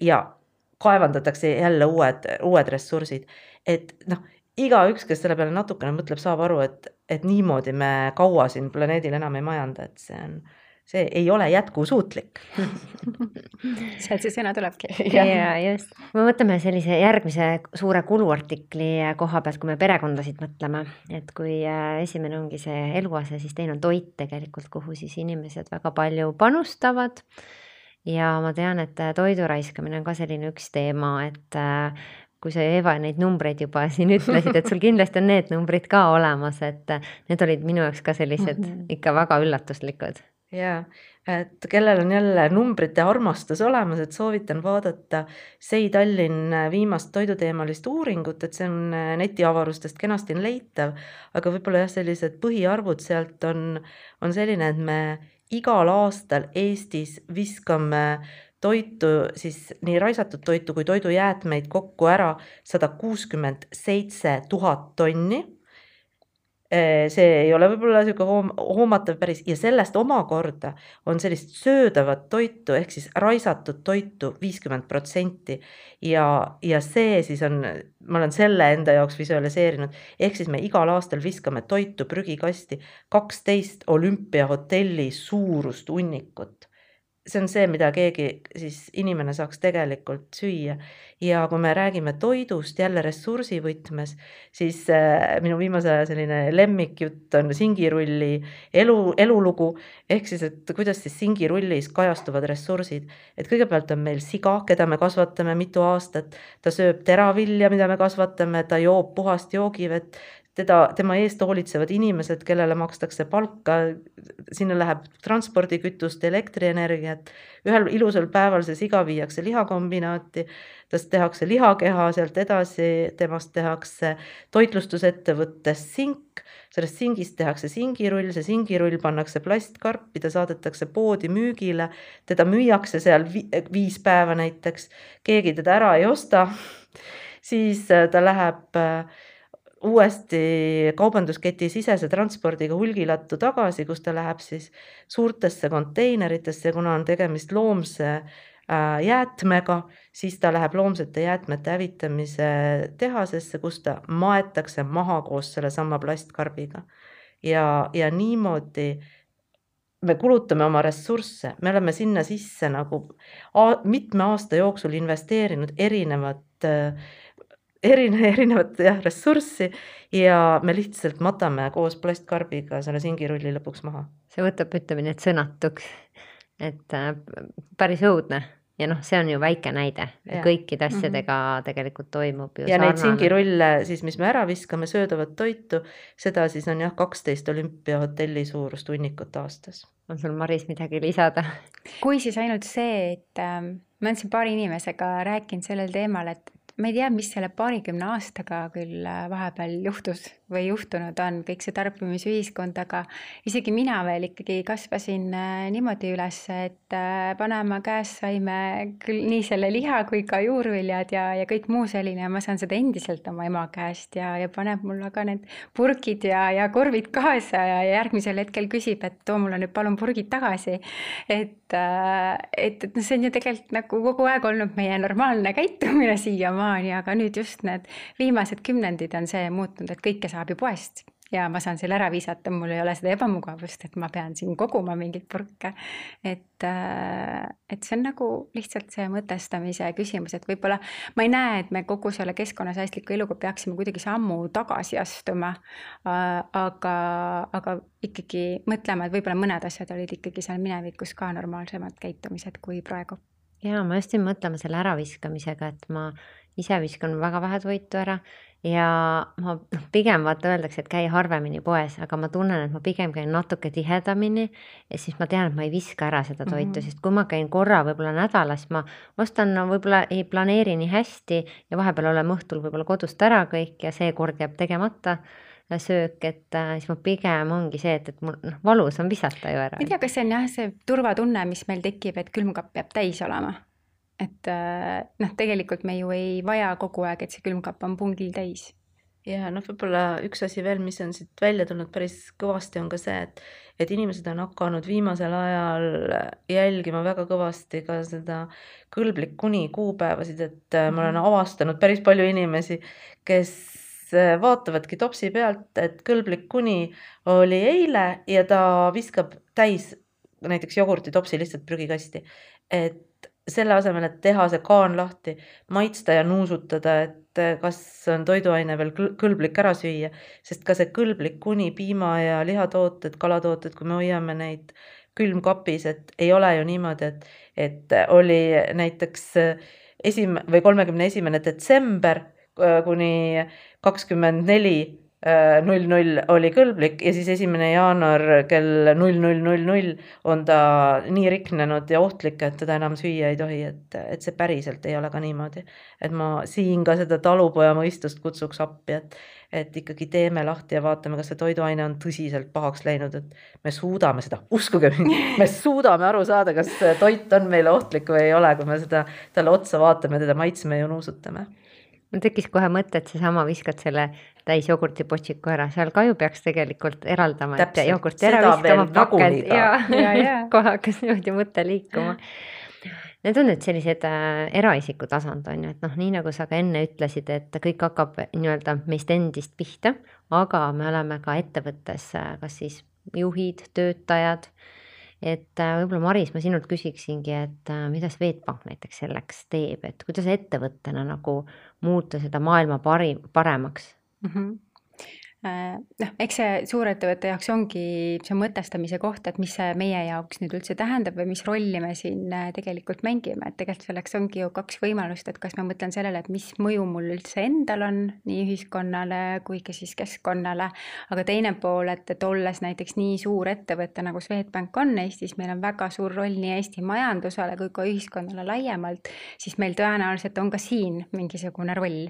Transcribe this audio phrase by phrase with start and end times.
[0.00, 0.32] ja
[0.78, 3.24] kaevandatakse jälle uued, uued ressursid,
[3.66, 4.18] et noh
[4.60, 9.16] igaüks, kes selle peale natukene mõtleb, saab aru, et, et niimoodi me kaua siin planeedil
[9.18, 10.38] enam ei majanda, et see on,
[10.86, 12.40] see ei ole jätkusuutlik.
[14.04, 14.88] Sealt see sõna tulebki.
[15.16, 15.26] ja
[15.66, 18.90] just, me mõtleme sellise järgmise suure kuluartikli
[19.20, 23.76] koha pealt, kui me perekondasid mõtleme, et kui äh, esimene ongi see eluase, siis teine
[23.76, 27.24] on toit tegelikult, kuhu siis inimesed väga palju panustavad.
[28.06, 32.06] Ja ma tean, et toidu raiskamine on ka selline üks teema, et äh,
[32.42, 36.06] kui sa, Eva, neid numbreid juba siin ütlesid, et sul kindlasti on need numbrid ka
[36.14, 36.96] olemas, et
[37.30, 38.86] need olid minu jaoks ka sellised mm -hmm.
[38.96, 40.22] ikka väga üllatuslikud.
[40.52, 40.84] jaa,
[41.26, 45.24] et kellel on jälle numbrite armastus olemas, et soovitan vaadata
[45.58, 50.92] SEI Tallinn viimast toiduteemalist uuringut, et see on netiavarustest kenasti leitav,
[51.34, 53.80] aga võib-olla jah, sellised põhiarvud sealt on,
[54.22, 55.18] on selline, et me
[55.50, 58.18] igal aastal Eestis viskame
[58.66, 62.34] toitu, siis nii raisatud toitu kui toidujäätmeid kokku ära
[62.66, 65.44] sada kuuskümmend seitse tuhat tonni.
[66.66, 70.72] see ei ole võib-olla niisugune hoom-, hoomatav päris ja sellest omakorda
[71.06, 75.60] on sellist söödavat toitu ehk siis raisatud toitu viiskümmend protsenti
[76.02, 76.26] ja,
[76.66, 77.62] ja see siis on,
[78.10, 82.80] ma olen selle enda jaoks visualiseerinud, ehk siis me igal aastal viskame toitu prügikasti
[83.14, 86.55] kaksteist olümpiahotelli suurust hunnikut
[87.26, 90.76] see on see, mida keegi siis inimene saaks tegelikult süüa.
[91.20, 94.10] ja kui me räägime toidust jälle ressursi võtmes,
[94.52, 98.42] siis äh, minu viimase aja selline lemmikjutt on singirulli
[98.74, 99.70] elu, elulugu.
[100.10, 105.00] ehk siis, et kuidas siis singirullis kajastuvad ressursid, et kõigepealt on meil siga, keda me
[105.00, 110.20] kasvatame mitu aastat, ta sööb teravilja, mida me kasvatame, ta joob puhast joogivett,
[110.56, 113.76] teda, tema eest hoolitsevad inimesed, kellele makstakse palka,
[114.56, 117.28] sinna läheb transpordikütust, elektrienergiat,
[117.68, 120.46] ühel ilusal päeval see siga viiakse lihakombinaati,
[120.92, 122.88] tast tehakse lihakeha, sealt edasi
[123.20, 124.14] temast tehakse
[124.56, 126.40] toitlustusettevõttes sink,
[126.72, 131.90] sellest singist tehakse singirull, see singirull pannakse plastkarpi, ta saadetakse poodi müügile,
[132.24, 134.88] teda müüakse seal viis päeva näiteks,
[135.26, 136.48] keegi teda ära ei osta,
[137.44, 139.24] siis ta läheb äh,
[139.84, 140.38] uuesti
[140.96, 144.70] kaubandusketi sisese transpordiga hulgilattu tagasi, kus ta läheb siis
[145.08, 152.48] suurtesse konteineritesse, kuna on tegemist loomse äh, jäätmega, siis ta läheb loomsete jäätmete hävitamise
[152.98, 156.82] tehasesse, kus ta maetakse maha koos sellesama plastkarbiga.
[157.42, 158.98] ja, ja niimoodi
[160.06, 163.16] me kulutame oma ressursse, me oleme sinna sisse nagu
[163.84, 166.94] mitme aasta jooksul investeerinud erinevat äh,
[167.86, 169.70] erine-, erinevat jah, ressurssi
[170.14, 174.06] ja me lihtsalt matame koos plastkarbiga selle singirulli lõpuks maha.
[174.32, 175.88] see võtab, ütleme nii, et sõnatuks,
[176.60, 177.12] et äh,
[177.78, 178.42] päris õudne
[178.78, 180.08] ja noh, see on ju väike näide,
[180.44, 180.96] kõikide mhm.
[180.96, 181.66] asjadega mm -hmm.
[181.70, 182.92] tegelikult toimub ju ja sarnane.
[182.92, 185.80] neid singirulle siis, mis me ära viskame, söödavat toitu,
[186.16, 189.86] seda siis on jah, kaksteist olümpiahotelli suurust hunnikut aastas.
[190.08, 191.44] on sul, Maris, midagi lisada?
[192.00, 193.62] kui siis ainult see, et äh,
[194.00, 198.04] ma olen siin paari inimesega rääkinud sellel teemal, et ma ei tea, mis selle paarikümne
[198.12, 203.00] aastaga küll äh, vahepeal juhtus või juhtunud on, kõik see tarbimisühiskond, aga
[203.48, 208.58] isegi mina veel ikkagi kasvasin äh, niimoodi üles, et äh, Panama käes saime
[209.00, 212.60] küll nii selle liha kui ka juurviljad ja, ja kõik muu selline ja ma saan
[212.60, 217.08] seda endiselt oma ema käest ja, ja paneb mulle ka need purgid ja, ja korvid
[217.14, 220.76] kaasa ja järgmisel hetkel küsib, et too mulle nüüd palun purgid tagasi.
[221.32, 226.20] et, et, et noh, see on ju tegelikult nagu kogu aeg olnud meie normaalne käitumine
[226.20, 227.86] siiamaani siiamaani, aga nüüd just need
[228.18, 232.06] viimased kümnendid on see muutnud, et kõike saab ju poest ja ma saan selle ära
[232.10, 235.72] visata, mul ei ole seda ebamugavust, et ma pean siin koguma mingeid purke.
[236.22, 240.78] et, äh, et see on nagu lihtsalt see mõtestamise küsimus, et võib-olla
[241.16, 245.54] ma ei näe, et me kogu selle keskkonnasäästliku eluga peaksime kuidagi sammu tagasi astuma.
[246.06, 246.96] Äh, aga,
[247.52, 252.82] aga ikkagi mõtlema, et võib-olla mõned asjad olid ikkagi seal minevikus ka normaalsemad käitumised kui
[252.86, 253.18] praegu
[253.64, 256.10] ja ma just jäin mõtlema selle äraviskamisega, et ma
[256.56, 258.18] ise viskan väga vähe toitu ära
[258.66, 258.86] ja
[259.42, 263.12] ma noh, pigem vaata öeldakse, et käi harvemini poes, aga ma tunnen, et ma pigem
[263.14, 264.46] käin natuke tihedamini
[264.90, 266.84] ja siis ma tean, et ma ei viska ära seda toitu mm, -hmm.
[266.84, 268.84] sest kui ma käin korra võib-olla nädalas, ma
[269.18, 273.82] ostan no võib-olla ei planeeri nii hästi ja vahepeal oleme õhtul võib-olla kodust ära kõik
[273.82, 275.18] ja see kord jääb tegemata
[275.70, 279.50] söök, et äh, siis ma pigem ongi see, et, et mul noh, valus on visata
[279.50, 279.76] ju ära.
[279.78, 282.92] ma ei tea, kas see on jah, see turvatunne, mis meil tekib, et külmkapp peab
[282.94, 283.54] täis olema
[284.20, 288.32] et äh, noh, tegelikult me ju ei vaja kogu aeg, et see külmkapp on pungil
[288.34, 288.70] täis.
[289.26, 292.98] ja noh, võib-olla üks asi veel, mis on siit välja tulnud päris kõvasti, on ka
[293.00, 293.42] see, et,
[293.82, 295.88] et inimesed on hakanud viimasel ajal
[296.52, 298.44] jälgima väga kõvasti ka seda
[298.94, 301.32] kõlblik kuni kuupäevasid, et äh, ma olen mhm.
[301.32, 302.78] avastanud päris palju inimesi,
[303.26, 303.52] kes
[304.14, 306.78] äh, vaatavadki topsi pealt, et kõlblik kuni
[307.34, 308.62] oli eile ja ta
[308.94, 309.92] viskab täis
[310.46, 312.24] näiteks jogurtitopsi lihtsalt prügikasti.
[312.70, 313.05] et
[313.50, 315.36] selle asemel, et teha see kaan lahti,
[315.74, 317.78] maitsta ja nuusutada, et eh, kas
[318.12, 320.10] on toiduaine veel kõlblik ära süüa,
[320.46, 324.74] sest ka see kõlblik kuni piima ja lihatooted, kalatooted, kui me hoiame neid
[325.16, 327.26] külmkapis, et ei ole ju niimoodi, et,
[327.56, 328.40] et oli
[328.76, 329.28] näiteks
[330.04, 332.24] esim- või kolmekümne esimene detsember
[332.58, 333.46] eh, kuni
[333.86, 334.78] kakskümmend neli
[335.66, 339.88] null null oli kõlblik ja siis esimene jaanuar kell null null null null
[340.30, 340.58] on ta
[341.02, 344.94] nii riknenud ja ohtlik, et teda enam süüa ei tohi, et, et see päriselt ei
[344.98, 345.64] ole ka niimoodi.
[346.00, 349.18] et ma siin ka seda talupoja mõistust kutsuks appi, et,
[349.50, 353.74] et ikkagi teeme lahti ja vaatame, kas see toiduaine on tõsiselt pahaks läinud, et me
[353.74, 356.70] suudame seda, uskuge mind, me suudame aru saada, kas
[357.00, 359.02] toit on meile ohtlik või ei ole, kui me seda
[359.34, 361.48] talle otsa vaatame, teda maitseme ja nuusutame
[362.12, 364.08] mul tekkis kohe mõte, et seesama viskad selle
[364.46, 369.72] täis jogurtipotsiku ära, seal ka ju peaks tegelikult eraldama, et jogurti ära viskama, pakend ja,
[369.90, 372.16] ja, ja kohe hakkas niimoodi mõte liikuma.
[373.26, 376.60] Need on nüüd sellised äh, eraisiku tasand on ju, et noh, nii nagu sa ka
[376.60, 379.96] enne ütlesid, et kõik hakkab nii-öelda meist endist pihta,
[380.30, 382.84] aga me oleme ka ettevõttes äh, kas siis
[383.16, 384.46] juhid, töötajad
[385.22, 390.04] et äh, võib-olla Maris, ma sinult küsiksingi, et äh, mida Swedbank näiteks selleks teeb, et
[390.06, 391.40] kuidas ettevõttena nagu
[391.86, 394.30] muuta seda maailma parim, paremaks mm?
[394.30, 394.54] -hmm
[396.02, 397.84] noh, eks see suurettevõtte jaoks ongi
[398.24, 401.92] see mõtestamise koht, et mis see meie jaoks nüüd üldse tähendab või mis rolli me
[401.98, 405.94] siin äh, tegelikult mängime, et tegelikult selleks ongi ju kaks võimalust, et kas ma mõtlen
[405.94, 410.70] sellele, et mis mõju mul üldse endal on nii ühiskonnale kui ka siis keskkonnale,
[411.14, 415.52] aga teine pool, et, et olles näiteks nii suur ettevõte nagu Swedbank on Eestis, meil
[415.54, 419.10] on väga suur roll nii Eesti majandusele kui ka ühiskonnale laiemalt,
[419.42, 422.06] siis meil tõenäoliselt on ka siin mingisugune roll.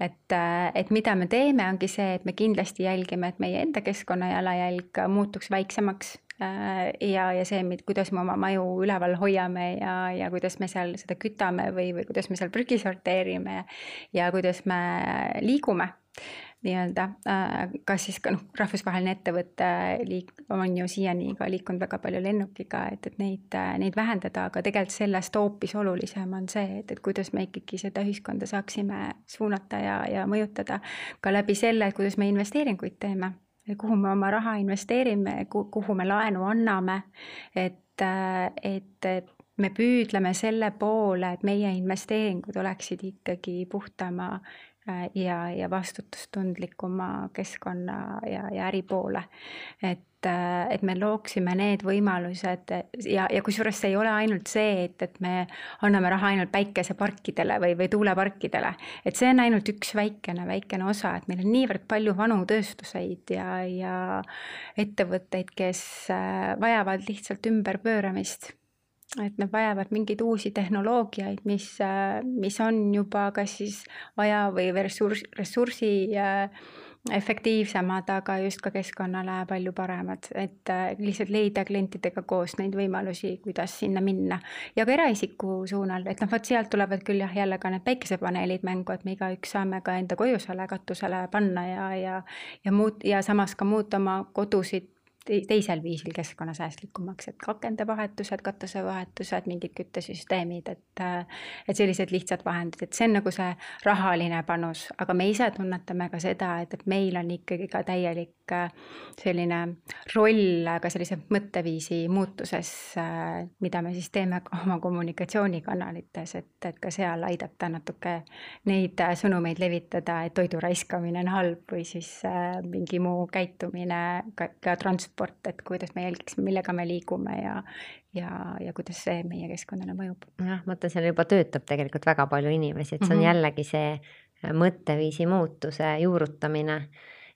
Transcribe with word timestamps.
et, 0.00 0.32
äh, 0.32 0.70
et 0.74 0.90
mida 0.90 1.14
me 1.14 1.26
teeme, 1.30 1.66
ongi 1.68 1.88
see, 1.88 2.14
et 2.18 2.24
me 2.24 2.32
kindlasti 2.32 2.73
kindlasti 2.74 2.82
jälgime, 2.82 3.28
et 3.28 3.38
meie 3.38 3.62
enda 3.62 3.80
keskkonna 3.80 4.30
jalajälg 4.32 4.98
muutuks 5.08 5.50
väiksemaks 5.50 6.18
äh, 6.42 6.92
ja, 7.00 7.32
ja 7.32 7.44
see, 7.44 7.62
kuidas 7.86 8.12
me 8.12 8.20
oma 8.20 8.36
maju 8.36 8.82
üleval 8.82 9.16
hoiame 9.16 9.78
ja, 9.80 10.12
ja 10.12 10.30
kuidas 10.30 10.58
me 10.58 10.68
seal 10.68 10.96
seda 10.96 11.14
kütame 11.14 11.72
või, 11.72 11.94
või 11.94 12.04
kuidas 12.04 12.30
me 12.30 12.36
seal 12.36 12.50
prügi 12.50 12.78
sorteerime 12.78 13.64
ja 14.12 14.30
kuidas 14.32 14.64
me 14.66 15.40
liigume 15.40 15.92
nii-öelda, 16.64 17.04
äh, 17.28 17.74
kas 17.84 18.06
siis 18.08 18.18
ka 18.24 18.32
noh, 18.34 18.42
rahvusvaheline 18.58 19.14
ettevõte 19.18 19.68
liik-, 20.08 20.32
on 20.52 20.76
ju 20.78 20.88
siiani 20.90 21.34
ka 21.38 21.48
liikunud 21.52 21.84
väga 21.84 22.00
palju 22.02 22.22
lennukiga, 22.24 22.86
et, 22.94 23.10
et 23.10 23.20
neid, 23.20 23.58
neid 23.82 23.96
vähendada, 23.96 24.48
aga 24.50 24.64
tegelikult 24.64 24.96
sellest 24.96 25.38
hoopis 25.38 25.76
olulisem 25.80 26.32
on 26.36 26.48
see, 26.50 26.80
et, 26.80 26.90
et 26.90 27.04
kuidas 27.04 27.32
me 27.36 27.46
ikkagi 27.48 27.80
seda 27.86 28.04
ühiskonda 28.04 28.48
saaksime 28.50 29.06
suunata 29.36 29.80
ja, 29.82 29.96
ja 30.10 30.26
mõjutada 30.30 30.80
ka 31.20 31.32
läbi 31.32 31.56
selle, 31.58 31.88
et 31.88 31.96
kuidas 31.96 32.18
me 32.20 32.28
investeeringuid 32.32 33.00
teeme 33.00 33.34
kuhu 33.80 33.96
me 33.96 34.10
oma 34.12 34.28
raha 34.30 34.58
investeerime, 34.60 35.46
kuhu 35.48 35.94
me 35.96 36.04
laenu 36.04 36.44
anname, 36.44 36.98
et, 37.56 38.02
et, 38.62 39.06
et 39.08 39.30
me 39.56 39.70
püüdleme 39.70 40.34
selle 40.34 40.70
poole, 40.78 41.34
et 41.36 41.44
meie 41.46 41.70
investeeringud 41.78 42.56
oleksid 42.60 43.04
ikkagi 43.06 43.64
puhtama 43.70 44.28
ja, 45.14 45.50
ja 45.50 45.70
vastutustundlikuma 45.70 47.28
keskkonna 47.32 48.20
ja, 48.26 48.48
ja 48.52 48.66
äri 48.68 48.82
poole. 48.82 49.22
et, 49.82 50.26
äh, 50.26 50.70
et 50.70 50.82
me 50.82 50.96
looksime 50.98 51.54
need 51.56 51.84
võimalused 51.84 52.72
ja, 53.08 53.26
ja 53.32 53.42
kusjuures 53.42 53.80
see 53.80 53.92
ei 53.92 53.96
ole 53.96 54.10
ainult 54.12 54.50
see, 54.50 54.84
et, 54.84 55.02
et 55.02 55.20
me 55.24 55.46
anname 55.86 56.10
raha 56.12 56.32
ainult 56.32 56.52
päikeseparkidele 56.52 57.58
või, 57.62 57.76
või 57.78 57.88
tuuleparkidele. 57.92 58.74
et 59.04 59.16
see 59.16 59.30
on 59.32 59.40
ainult 59.44 59.68
üks 59.72 59.94
väikene, 59.96 60.44
väikene 60.48 60.88
osa, 60.90 61.14
et 61.16 61.28
meil 61.32 61.44
on 61.46 61.52
niivõrd 61.52 61.86
palju 61.88 62.16
vanu 62.18 62.42
tööstuseid 62.48 63.32
ja, 63.36 63.48
ja 63.68 63.96
ettevõtteid, 64.76 65.54
kes 65.56 65.80
äh, 66.12 66.52
vajavad 66.60 67.08
lihtsalt 67.08 67.48
ümberpööramist 67.48 68.52
et 69.22 69.36
nad 69.38 69.52
vajavad 69.52 69.92
mingeid 69.94 70.22
uusi 70.24 70.50
tehnoloogiaid, 70.50 71.44
mis, 71.44 71.68
mis 72.24 72.60
on 72.60 72.80
juba 72.94 73.28
kas 73.36 73.58
siis 73.60 73.82
aja 74.16 74.48
või 74.54 74.72
ressursi, 74.74 75.28
ressursi 75.38 75.90
äh, 76.18 76.50
efektiivsemad, 77.12 78.08
aga 78.08 78.38
just 78.38 78.62
ka 78.64 78.70
keskkonnale 78.72 79.44
palju 79.48 79.72
paremad, 79.76 80.24
et 80.34 80.70
äh, 80.72 80.94
lihtsalt 80.98 81.30
leida 81.30 81.64
klientidega 81.68 82.22
koos 82.26 82.56
neid 82.58 82.74
võimalusi, 82.76 83.36
kuidas 83.44 83.76
sinna 83.78 84.00
minna. 84.00 84.40
ja 84.76 84.86
ka 84.86 84.92
eraisiku 84.96 85.66
suunal, 85.68 86.06
et 86.08 86.20
noh, 86.24 86.30
vot 86.32 86.44
sealt 86.44 86.70
tulevad 86.72 87.04
küll 87.04 87.20
jah, 87.20 87.36
jälle 87.36 87.58
ka 87.58 87.70
need 87.70 87.84
päikesepaneelid 87.84 88.64
mängu, 88.64 88.96
et 88.96 89.04
me 89.04 89.18
igaüks 89.18 89.52
saame 89.52 89.82
ka 89.84 89.98
enda 90.00 90.16
kojusele 90.16 90.66
katusele 90.68 91.26
panna 91.30 91.66
ja, 91.68 91.92
ja 91.96 92.22
ja 92.64 92.72
muut- 92.72 93.04
ja 93.04 93.22
samas 93.22 93.54
ka 93.54 93.64
muuta 93.68 94.00
oma 94.00 94.24
kodusid 94.32 94.93
teisel 95.24 95.82
viisil 95.82 96.12
keskkonnasäästlikumaks, 96.14 97.28
et 97.28 97.46
akendevahetused, 97.48 98.42
katusevahetused, 98.44 99.46
mingid 99.46 99.72
küttesüsteemid, 99.76 100.68
et 100.68 101.04
et 101.68 101.76
sellised 101.76 102.12
lihtsad 102.12 102.44
vahendid, 102.44 102.82
et 102.82 102.92
see 102.92 103.08
on 103.08 103.16
nagu 103.18 103.30
see 103.34 103.48
rahaline 103.84 104.42
panus, 104.46 104.86
aga 104.98 105.14
me 105.14 105.28
ise 105.28 105.48
tunnetame 105.56 106.08
ka 106.12 106.20
seda, 106.22 106.58
et, 106.62 106.74
et 106.74 106.86
meil 106.86 107.16
on 107.16 107.30
ikkagi 107.34 107.68
ka 107.72 107.82
täielik 107.82 108.43
selline 109.20 109.60
roll 110.14 110.68
ka 110.82 110.90
sellise 110.92 111.16
mõtteviisi 111.32 112.04
muutuses, 112.12 112.70
mida 113.64 113.82
me 113.82 113.94
siis 113.94 114.10
teeme 114.14 114.40
ka 114.44 114.60
oma 114.64 114.78
kommunikatsioonikanalites, 114.82 116.34
et, 116.40 116.68
et 116.68 116.78
ka 116.82 116.92
seal 116.94 117.24
aidata 117.28 117.70
natuke 117.72 118.14
neid 118.70 119.00
sõnumeid 119.20 119.62
levitada, 119.62 120.22
et 120.24 120.34
toidu 120.36 120.60
raiskamine 120.62 121.22
on 121.24 121.32
halb 121.32 121.74
või 121.76 121.84
siis 121.88 122.10
mingi 122.68 123.00
muu 123.02 123.26
käitumine, 123.32 124.00
ka, 124.36 124.50
ka 124.60 124.76
transport 124.80 125.46
et 125.48 125.62
kuidas 125.66 125.94
me 125.94 126.04
jälgiksime, 126.08 126.44
millega 126.50 126.72
me 126.72 126.86
liigume 126.88 127.38
ja 127.42 127.60
ja, 128.14 128.30
ja 128.60 128.72
kuidas 128.72 129.00
see 129.04 129.22
meie 129.26 129.48
keskkonnale 129.50 129.96
mõjub. 129.96 130.28
jah, 130.38 130.62
mõtle, 130.68 130.90
seal 130.92 131.08
juba 131.08 131.24
töötab 131.28 131.64
tegelikult 131.66 132.06
väga 132.06 132.28
palju 132.30 132.52
inimesi, 132.54 132.94
et 132.94 133.02
see 133.02 133.10
on 133.10 133.18
mm 133.18 133.22
-hmm. 133.22 133.26
jällegi 133.26 133.64
see 133.64 134.52
mõtteviisi 134.52 135.26
muutuse 135.26 135.98
juurutamine 136.02 136.78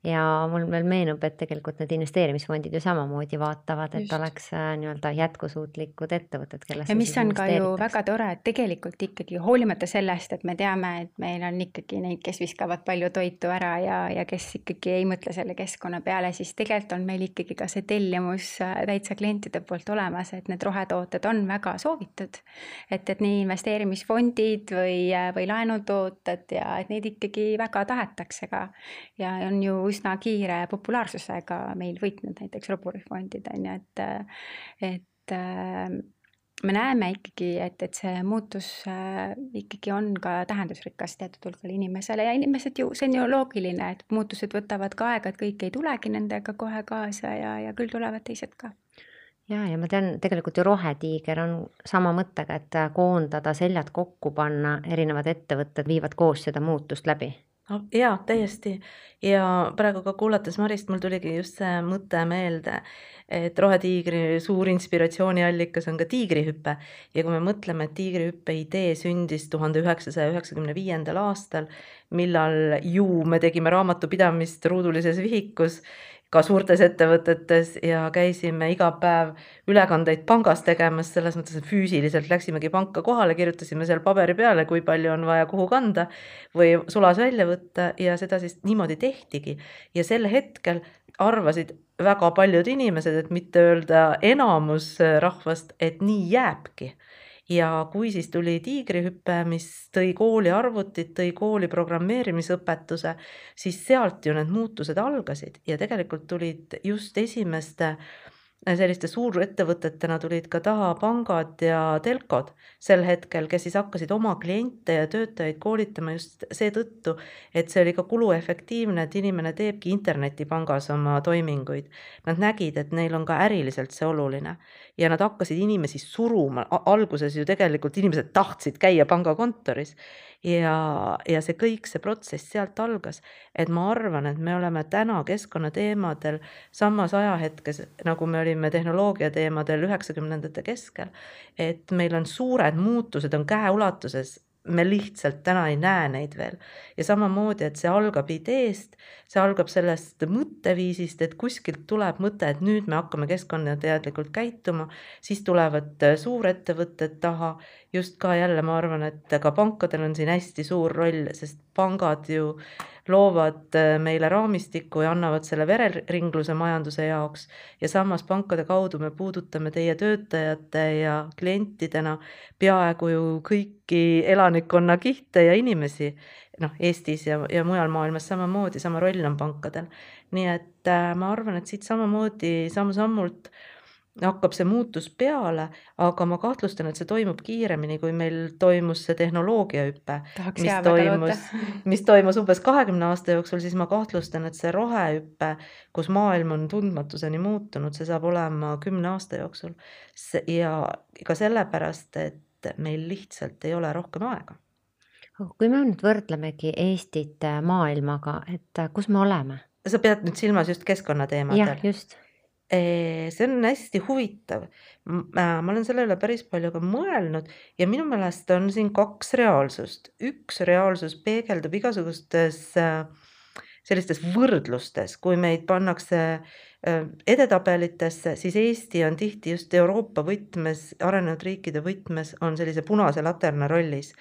ja 0.05 0.47
mul 0.51 0.63
veel 0.71 0.85
meenub, 0.87 1.23
et 1.27 1.35
tegelikult 1.41 1.81
need 1.83 1.91
investeerimisfondid 1.97 2.75
ju 2.75 2.81
samamoodi 2.81 3.39
vaatavad, 3.41 3.97
et 3.99 4.05
Just. 4.05 4.13
oleks 4.15 4.45
äh, 4.55 4.69
nii-öelda 4.79 5.11
jätkusuutlikud 5.17 6.13
ettevõtted, 6.15 6.63
kellesse. 6.69 6.93
ja 6.93 6.99
mis 6.99 7.15
on 7.19 7.33
ka 7.35 7.49
ju 7.51 7.73
väga 7.81 8.03
tore, 8.07 8.29
et 8.37 8.45
tegelikult 8.47 9.03
ikkagi 9.03 9.41
hoolimata 9.43 9.89
sellest, 9.91 10.37
et 10.37 10.45
me 10.47 10.55
teame, 10.59 10.93
et 11.03 11.11
meil 11.19 11.43
on 11.49 11.59
ikkagi 11.65 11.99
neid, 12.05 12.21
kes 12.23 12.39
viskavad 12.45 12.85
palju 12.87 13.11
toitu 13.17 13.51
ära 13.51 13.73
ja, 13.83 13.99
ja 14.15 14.27
kes 14.29 14.47
ikkagi 14.61 14.95
ei 15.01 15.09
mõtle 15.09 15.35
selle 15.35 15.59
keskkonna 15.59 16.01
peale, 16.07 16.31
siis 16.37 16.55
tegelikult 16.55 16.95
on 16.95 17.09
meil 17.09 17.27
ikkagi 17.27 17.59
ka 17.59 17.67
see 17.71 17.83
tellimus 17.89 18.53
äh, 18.63 18.77
täitsa 18.87 19.19
klientide 19.19 19.65
poolt 19.67 19.91
olemas, 19.91 20.31
et 20.39 20.47
need 20.47 20.63
rohetooted 20.63 21.27
on 21.27 21.43
väga 21.51 21.75
soovitud. 21.83 22.39
et, 22.91 23.03
et 23.03 23.19
nii 23.25 23.43
investeerimisfondid 23.43 24.77
või, 24.79 25.11
äh, 25.11 25.33
või 25.35 25.51
laenutooted 25.51 26.55
ja 26.55 26.79
et 26.79 26.95
neid 26.95 27.11
ikkagi 27.17 27.51
väga 27.59 27.83
tahetakse 27.91 28.47
ka 28.47 28.69
ja 29.19 29.35
on 29.51 29.59
ju 29.63 29.88
üsna 29.91 30.17
kiire 30.23 30.61
populaarsusega 30.71 31.61
meil 31.79 31.99
võitnud 32.03 32.39
näiteks 32.41 32.71
roburifondid 32.73 33.49
on 33.55 33.67
ju, 33.67 33.81
et, 33.81 34.05
et 34.93 35.35
äh, 35.35 35.99
me 36.63 36.73
näeme 36.73 37.11
ikkagi, 37.11 37.51
et, 37.63 37.83
et 37.83 37.95
see 37.95 38.23
muutus 38.27 38.69
äh, 38.89 39.35
ikkagi 39.55 39.93
on 39.95 40.13
ka 40.23 40.43
tähendusrikas 40.49 41.17
teatud 41.21 41.51
hulgal 41.51 41.75
inimesele 41.75 42.27
ja 42.27 42.35
inimesed 42.37 42.79
ju, 42.79 42.91
see 42.99 43.09
on 43.09 43.17
ju 43.19 43.29
loogiline, 43.31 43.93
et 43.95 44.05
muutused 44.13 44.55
võtavad 44.55 44.97
ka 44.99 45.13
aega, 45.15 45.33
et 45.33 45.41
kõik 45.41 45.65
ei 45.67 45.75
tulegi 45.75 46.13
nendega 46.13 46.55
kohe 46.59 46.83
kaasa 46.89 47.35
ja, 47.39 47.55
ja 47.69 47.75
küll 47.79 47.93
tulevad 47.93 48.27
teised 48.27 48.57
ka. 48.59 48.73
Ja, 49.49 49.63
ja 49.65 49.79
ma 49.81 49.89
tean, 49.89 50.19
tegelikult 50.21 50.59
ju 50.61 50.65
Rohetiiger 50.67 51.39
on 51.41 51.53
sama 51.89 52.13
mõttega, 52.13 52.59
et 52.59 52.77
koondada, 52.93 53.55
seljad 53.57 53.95
kokku 53.97 54.35
panna, 54.37 54.75
erinevad 54.85 55.31
ettevõtted 55.31 55.89
viivad 55.89 56.19
koos 56.19 56.43
seda 56.45 56.61
muutust 56.61 57.09
läbi 57.09 57.31
no 57.69 57.81
jaa, 57.95 58.17
täiesti. 58.27 58.79
Ja 59.23 59.45
praegu 59.77 60.03
ka 60.07 60.15
kuulates 60.19 60.59
Marist, 60.59 60.89
mul 60.89 61.03
tuligi 61.03 61.35
just 61.37 61.59
see 61.59 61.79
mõte 61.83 62.21
meelde, 62.29 62.81
et 63.29 63.59
Rohetiigri 63.59 64.39
suur 64.41 64.71
inspiratsiooniallikas 64.73 65.89
on 65.91 65.99
ka 66.01 66.07
tiigrihüpe. 66.09 66.77
Ja 67.15 67.25
kui 67.25 67.35
me 67.35 67.41
mõtleme, 67.45 67.89
et 67.89 67.97
tiigrihüppe 67.99 68.55
idee 68.61 68.95
sündis 68.99 69.49
tuhande 69.53 69.83
üheksasaja 69.83 70.33
üheksakümne 70.33 70.75
viiendal 70.77 71.21
aastal, 71.27 71.69
millal 72.15 72.79
ju 72.87 73.25
me 73.29 73.41
tegime 73.43 73.75
raamatupidamist 73.75 74.65
ruudulises 74.71 75.19
vihikus 75.21 75.83
ka 76.31 76.43
suurtes 76.45 76.81
ettevõtetes 76.85 77.79
ja 77.85 78.03
käisime 78.13 78.69
iga 78.75 78.91
päev 79.01 79.33
ülekandeid 79.71 80.27
pangas 80.29 80.61
tegemas, 80.67 81.13
selles 81.15 81.39
mõttes, 81.39 81.57
et 81.57 81.69
füüsiliselt 81.69 82.29
läksimegi 82.29 82.69
panka 82.73 83.03
kohale, 83.07 83.37
kirjutasime 83.39 83.89
seal 83.89 84.03
paberi 84.05 84.37
peale, 84.37 84.67
kui 84.69 84.83
palju 84.85 85.15
on 85.15 85.25
vaja 85.29 85.49
kuhu 85.49 85.69
kanda 85.71 86.09
või 86.57 86.75
sulas 86.93 87.21
välja 87.21 87.49
võtta 87.49 87.93
ja 88.01 88.19
seda 88.21 88.41
siis 88.43 88.59
niimoodi 88.69 88.99
tehtigi. 89.01 89.57
ja 89.95 90.05
sel 90.05 90.29
hetkel 90.29 90.83
arvasid 91.19 91.73
väga 91.99 92.31
paljud 92.37 92.69
inimesed, 92.69 93.15
et 93.15 93.31
mitte 93.35 93.63
öelda 93.65 94.19
enamus 94.23 94.99
rahvast, 95.25 95.73
et 95.81 96.03
nii 96.05 96.29
jääbki 96.31 96.93
ja 97.49 97.89
kui 97.93 98.13
siis 98.13 98.31
tuli 98.31 98.59
tiigrihüpe, 98.65 99.43
mis 99.49 99.69
tõi 99.95 100.13
kooli 100.17 100.51
arvutid, 100.53 101.15
tõi 101.17 101.33
kooli 101.37 101.69
programmeerimisõpetuse, 101.73 103.15
siis 103.57 103.79
sealt 103.87 104.27
ju 104.27 104.35
need 104.37 104.51
muutused 104.53 104.99
algasid 104.99 105.63
ja 105.67 105.79
tegelikult 105.81 106.27
tulid 106.29 106.81
just 106.85 107.19
esimeste 107.19 107.97
selliste 108.67 109.07
suurettevõtetena 109.09 110.19
tulid 110.19 110.49
ka 110.51 110.61
taha 110.61 110.89
pangad 111.01 111.63
ja 111.63 111.81
telkod 112.03 112.51
sel 112.83 113.05
hetkel, 113.07 113.47
kes 113.49 113.65
siis 113.69 113.77
hakkasid 113.79 114.11
oma 114.13 114.35
kliente 114.43 114.99
ja 114.99 115.07
töötajaid 115.11 115.61
koolitama 115.63 116.17
just 116.17 116.45
seetõttu, 116.53 117.15
et 117.55 117.71
see 117.71 117.85
oli 117.85 117.95
ka 117.97 118.05
kuluefektiivne, 118.11 119.07
et 119.07 119.15
inimene 119.21 119.55
teebki 119.57 119.95
internetipangas 119.95 120.91
oma 120.91 121.21
toiminguid. 121.25 121.87
Nad 122.27 122.43
nägid, 122.43 122.77
et 122.77 122.93
neil 122.93 123.15
on 123.15 123.25
ka 123.29 123.39
äriliselt 123.47 123.95
see 123.95 124.09
oluline 124.11 124.59
ja 124.99 125.09
nad 125.09 125.21
hakkasid 125.21 125.59
inimesi 125.59 125.99
suruma, 125.99 126.67
alguses 126.87 127.37
ju 127.37 127.45
tegelikult 127.47 127.97
inimesed 127.99 128.33
tahtsid 128.35 128.79
käia 128.83 129.07
pangakontoris 129.07 129.95
ja, 130.45 131.19
ja 131.29 131.43
see 131.43 131.57
kõik, 131.59 131.87
see 131.91 132.03
protsess 132.03 132.51
sealt 132.53 132.79
algas. 132.81 133.23
et 133.55 133.69
ma 133.69 133.91
arvan, 133.91 134.27
et 134.27 134.39
me 134.39 134.57
oleme 134.57 134.85
täna 134.91 135.23
keskkonnateemadel 135.27 136.39
samas 136.73 137.15
ajahetkes, 137.15 137.83
nagu 138.05 138.27
me 138.27 138.41
olime 138.41 138.71
tehnoloogia 138.71 139.31
teemadel 139.31 139.87
üheksakümnendate 139.89 140.63
keskel. 140.63 141.09
et 141.59 141.91
meil 141.91 142.15
on 142.15 142.27
suured 142.27 142.77
muutused 142.77 143.35
on 143.35 143.47
käeulatuses 143.47 144.39
me 144.69 144.85
lihtsalt 144.89 145.43
täna 145.45 145.67
ei 145.69 145.77
näe 145.81 146.09
neid 146.13 146.37
veel. 146.39 146.57
ja 146.97 147.05
samamoodi, 147.05 147.65
et 147.65 147.77
see 147.81 147.91
algab 147.91 148.31
ideest, 148.31 148.97
see 149.29 149.41
algab 149.43 149.71
sellest 149.73 150.25
mõtteviisist, 150.29 151.23
et 151.23 151.35
kuskilt 151.41 151.87
tuleb 151.91 152.21
mõte, 152.23 152.49
et 152.49 152.61
nüüd 152.65 152.89
me 152.89 152.99
hakkame 152.99 153.29
keskkonnateadlikult 153.31 154.33
käituma, 154.35 154.89
siis 155.25 155.45
tulevad 155.47 156.05
suurettevõtted 156.23 157.19
taha, 157.23 157.57
just 157.93 158.19
ka 158.21 158.35
jälle 158.37 158.63
ma 158.63 158.79
arvan, 158.79 159.07
et 159.09 159.39
ka 159.43 159.53
pankadel 159.57 160.09
on 160.09 160.17
siin 160.17 160.33
hästi 160.33 160.65
suur 160.67 160.93
roll, 160.93 161.31
sest 161.37 161.61
pangad 161.75 162.29
ju 162.33 162.55
loovad 163.09 163.77
äh, 163.79 163.97
meile 164.03 164.29
raamistiku 164.29 165.03
ja 165.05 165.13
annavad 165.15 165.47
selle 165.47 165.67
vereringluse 165.67 166.55
majanduse 166.55 167.07
jaoks 167.07 167.47
ja 167.81 167.89
samas 167.89 168.23
pankade 168.29 168.65
kaudu 168.69 168.99
me 168.99 169.11
puudutame 169.11 169.71
teie 169.71 169.95
töötajate 169.95 170.85
ja 171.01 171.15
klientidena 171.39 172.19
peaaegu 172.59 173.09
ju 173.13 173.25
kõiki 173.49 174.03
elanikkonnakihte 174.27 175.45
ja 175.49 175.57
inimesi, 175.59 176.13
noh, 176.61 176.77
Eestis 176.81 177.27
ja, 177.27 177.41
ja 177.53 177.65
mujal 177.65 177.91
maailmas 177.93 178.29
samamoodi, 178.29 178.83
sama 178.83 179.01
roll 179.01 179.25
on 179.25 179.37
pankadel. 179.37 179.91
nii 180.31 180.47
et 180.53 180.89
äh, 180.93 181.15
ma 181.17 181.33
arvan, 181.33 181.57
et 181.57 181.67
siit 181.67 181.87
samamoodi 181.87 182.69
samm-sammult 182.73 183.49
äh, 183.49 183.67
hakkab 184.23 184.55
see 184.57 184.67
muutus 184.69 185.09
peale, 185.11 185.69
aga 186.05 186.27
ma 186.27 186.39
kahtlustan, 186.43 186.91
et 186.91 186.99
see 186.99 187.09
toimub 187.09 187.41
kiiremini, 187.45 187.99
kui 188.03 188.13
meil 188.17 188.39
toimus 188.59 189.05
see 189.07 189.17
tehnoloogiahüpe. 189.19 190.19
mis 190.59 190.79
toimus, 190.85 191.45
mis 191.85 192.05
toimus 192.07 192.41
umbes 192.41 192.61
kahekümne 192.65 193.11
aasta 193.11 193.37
jooksul, 193.39 193.63
siis 193.65 193.77
ma 193.79 193.87
kahtlustan, 193.91 194.47
et 194.49 194.59
see 194.59 194.73
rohehüpe, 194.75 195.55
kus 195.93 196.11
maailm 196.13 196.57
on 196.57 196.69
tundmatuseni 196.69 197.39
muutunud, 197.43 197.97
see 197.97 198.09
saab 198.09 198.29
olema 198.31 198.77
kümne 198.83 199.15
aasta 199.15 199.43
jooksul. 199.43 199.75
ja 200.47 200.73
ka 201.27 201.35
sellepärast, 201.35 202.17
et 202.17 202.73
meil 202.79 203.09
lihtsalt 203.09 203.65
ei 203.65 203.75
ole 203.75 203.93
rohkem 203.93 204.27
aega 204.27 204.59
kui 205.59 205.69
me 205.71 205.79
nüüd 205.85 206.01
võrdlemegi 206.03 206.73
Eestit 206.75 207.45
maailmaga, 207.63 208.41
et 208.51 208.81
kus 208.95 209.07
me 209.09 209.23
oleme? 209.23 209.61
sa 209.89 210.01
pead 210.03 210.25
nüüd 210.27 210.37
silmas 210.37 210.69
just 210.69 210.83
keskkonnateemadel? 210.85 211.61
jah, 211.63 211.85
just 211.87 212.17
see 212.71 213.47
on 213.47 213.65
hästi 213.65 214.03
huvitav. 214.05 214.67
Ma 215.09 215.73
olen 215.73 215.87
selle 215.89 216.05
üle 216.05 216.19
päris 216.21 216.43
palju 216.45 216.71
ka 216.75 216.83
mõelnud 216.85 217.49
ja 217.81 217.89
minu 217.89 218.05
meelest 218.09 218.51
on 218.53 218.69
siin 218.73 218.91
kaks 218.93 219.33
reaalsust. 219.41 220.13
üks 220.21 220.61
reaalsus 220.69 221.17
peegeldub 221.25 221.75
igasugustes 221.81 222.61
äh, 222.77 223.07
sellistes 223.89 224.21
võrdlustes, 224.35 225.17
kui 225.17 225.39
meid 225.41 225.65
pannakse 225.69 226.21
äh, 226.37 227.07
edetabelitesse, 227.27 228.37
siis 228.37 228.57
Eesti 228.61 229.05
on 229.07 229.17
tihti 229.17 229.57
just 229.57 229.73
Euroopa 229.75 230.27
võtmes, 230.27 230.91
arenenud 231.01 231.43
riikide 231.43 231.81
võtmes 231.85 232.35
on 232.45 232.61
sellise 232.61 232.85
punase 232.85 233.25
laterna 233.25 233.69
rollis 233.71 234.13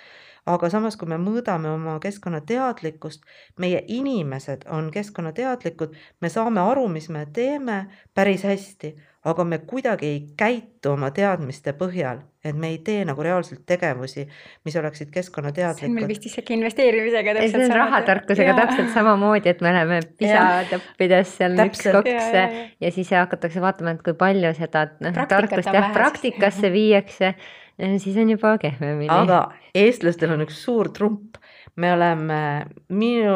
aga 0.48 0.70
samas, 0.72 0.96
kui 1.00 1.10
me 1.12 1.20
mõõdame 1.22 1.70
oma 1.74 1.98
keskkonnateadlikkust, 2.04 3.26
meie 3.60 3.84
inimesed 3.92 4.68
on 4.74 4.90
keskkonnateadlikud, 4.94 5.96
me 6.22 6.32
saame 6.32 6.64
aru, 6.64 6.88
mis 6.92 7.10
me 7.14 7.26
teeme 7.34 7.84
päris 8.16 8.46
hästi, 8.48 8.94
aga 9.28 9.44
me 9.44 9.60
kuidagi 9.68 10.08
ei 10.08 10.20
käitu 10.40 10.94
oma 10.94 11.10
teadmiste 11.12 11.74
põhjal, 11.76 12.22
et 12.48 12.56
me 12.56 12.70
ei 12.72 12.78
tee 12.86 13.04
nagu 13.08 13.24
reaalselt 13.26 13.66
tegevusi, 13.68 14.24
mis 14.64 14.78
oleksid 14.80 15.12
keskkonnateadlikud. 15.12 15.84
see 15.84 15.92
on 15.92 16.00
meil 16.00 16.08
vist 16.14 16.30
isegi 16.30 16.56
investeerimisega 16.56 17.36
täpselt 17.40 17.68
sama. 17.68 17.80
rahatarkusega 17.82 18.50
ja. 18.54 18.58
täpselt 18.62 18.96
samamoodi, 18.96 19.52
et 19.52 19.62
me 19.66 19.74
oleme 19.74 20.00
pisad 20.22 20.74
õppides 20.80 21.38
seal 21.42 21.60
üks-kaks 21.66 22.12
ja, 22.14 22.26
ja, 22.32 22.48
ja. 22.48 22.66
ja 22.88 22.96
siis 22.96 23.12
hakatakse 23.12 23.64
vaatama, 23.64 23.98
et 23.98 24.04
kui 24.08 24.16
palju 24.18 24.56
seda 24.62 24.88
noh, 25.04 25.24
tarkust 25.28 25.74
jah, 25.76 25.92
praktikasse 25.98 26.72
viiakse 26.72 27.36
siis 27.78 28.18
on 28.18 28.30
juba 28.30 28.58
kehvemini. 28.62 29.10
aga 29.14 29.42
eestlastel 29.76 30.34
on 30.34 30.46
üks 30.48 30.62
suur 30.66 30.90
trump 30.94 31.38
me 31.78 31.92
oleme 31.94 32.40
minu 32.90 33.34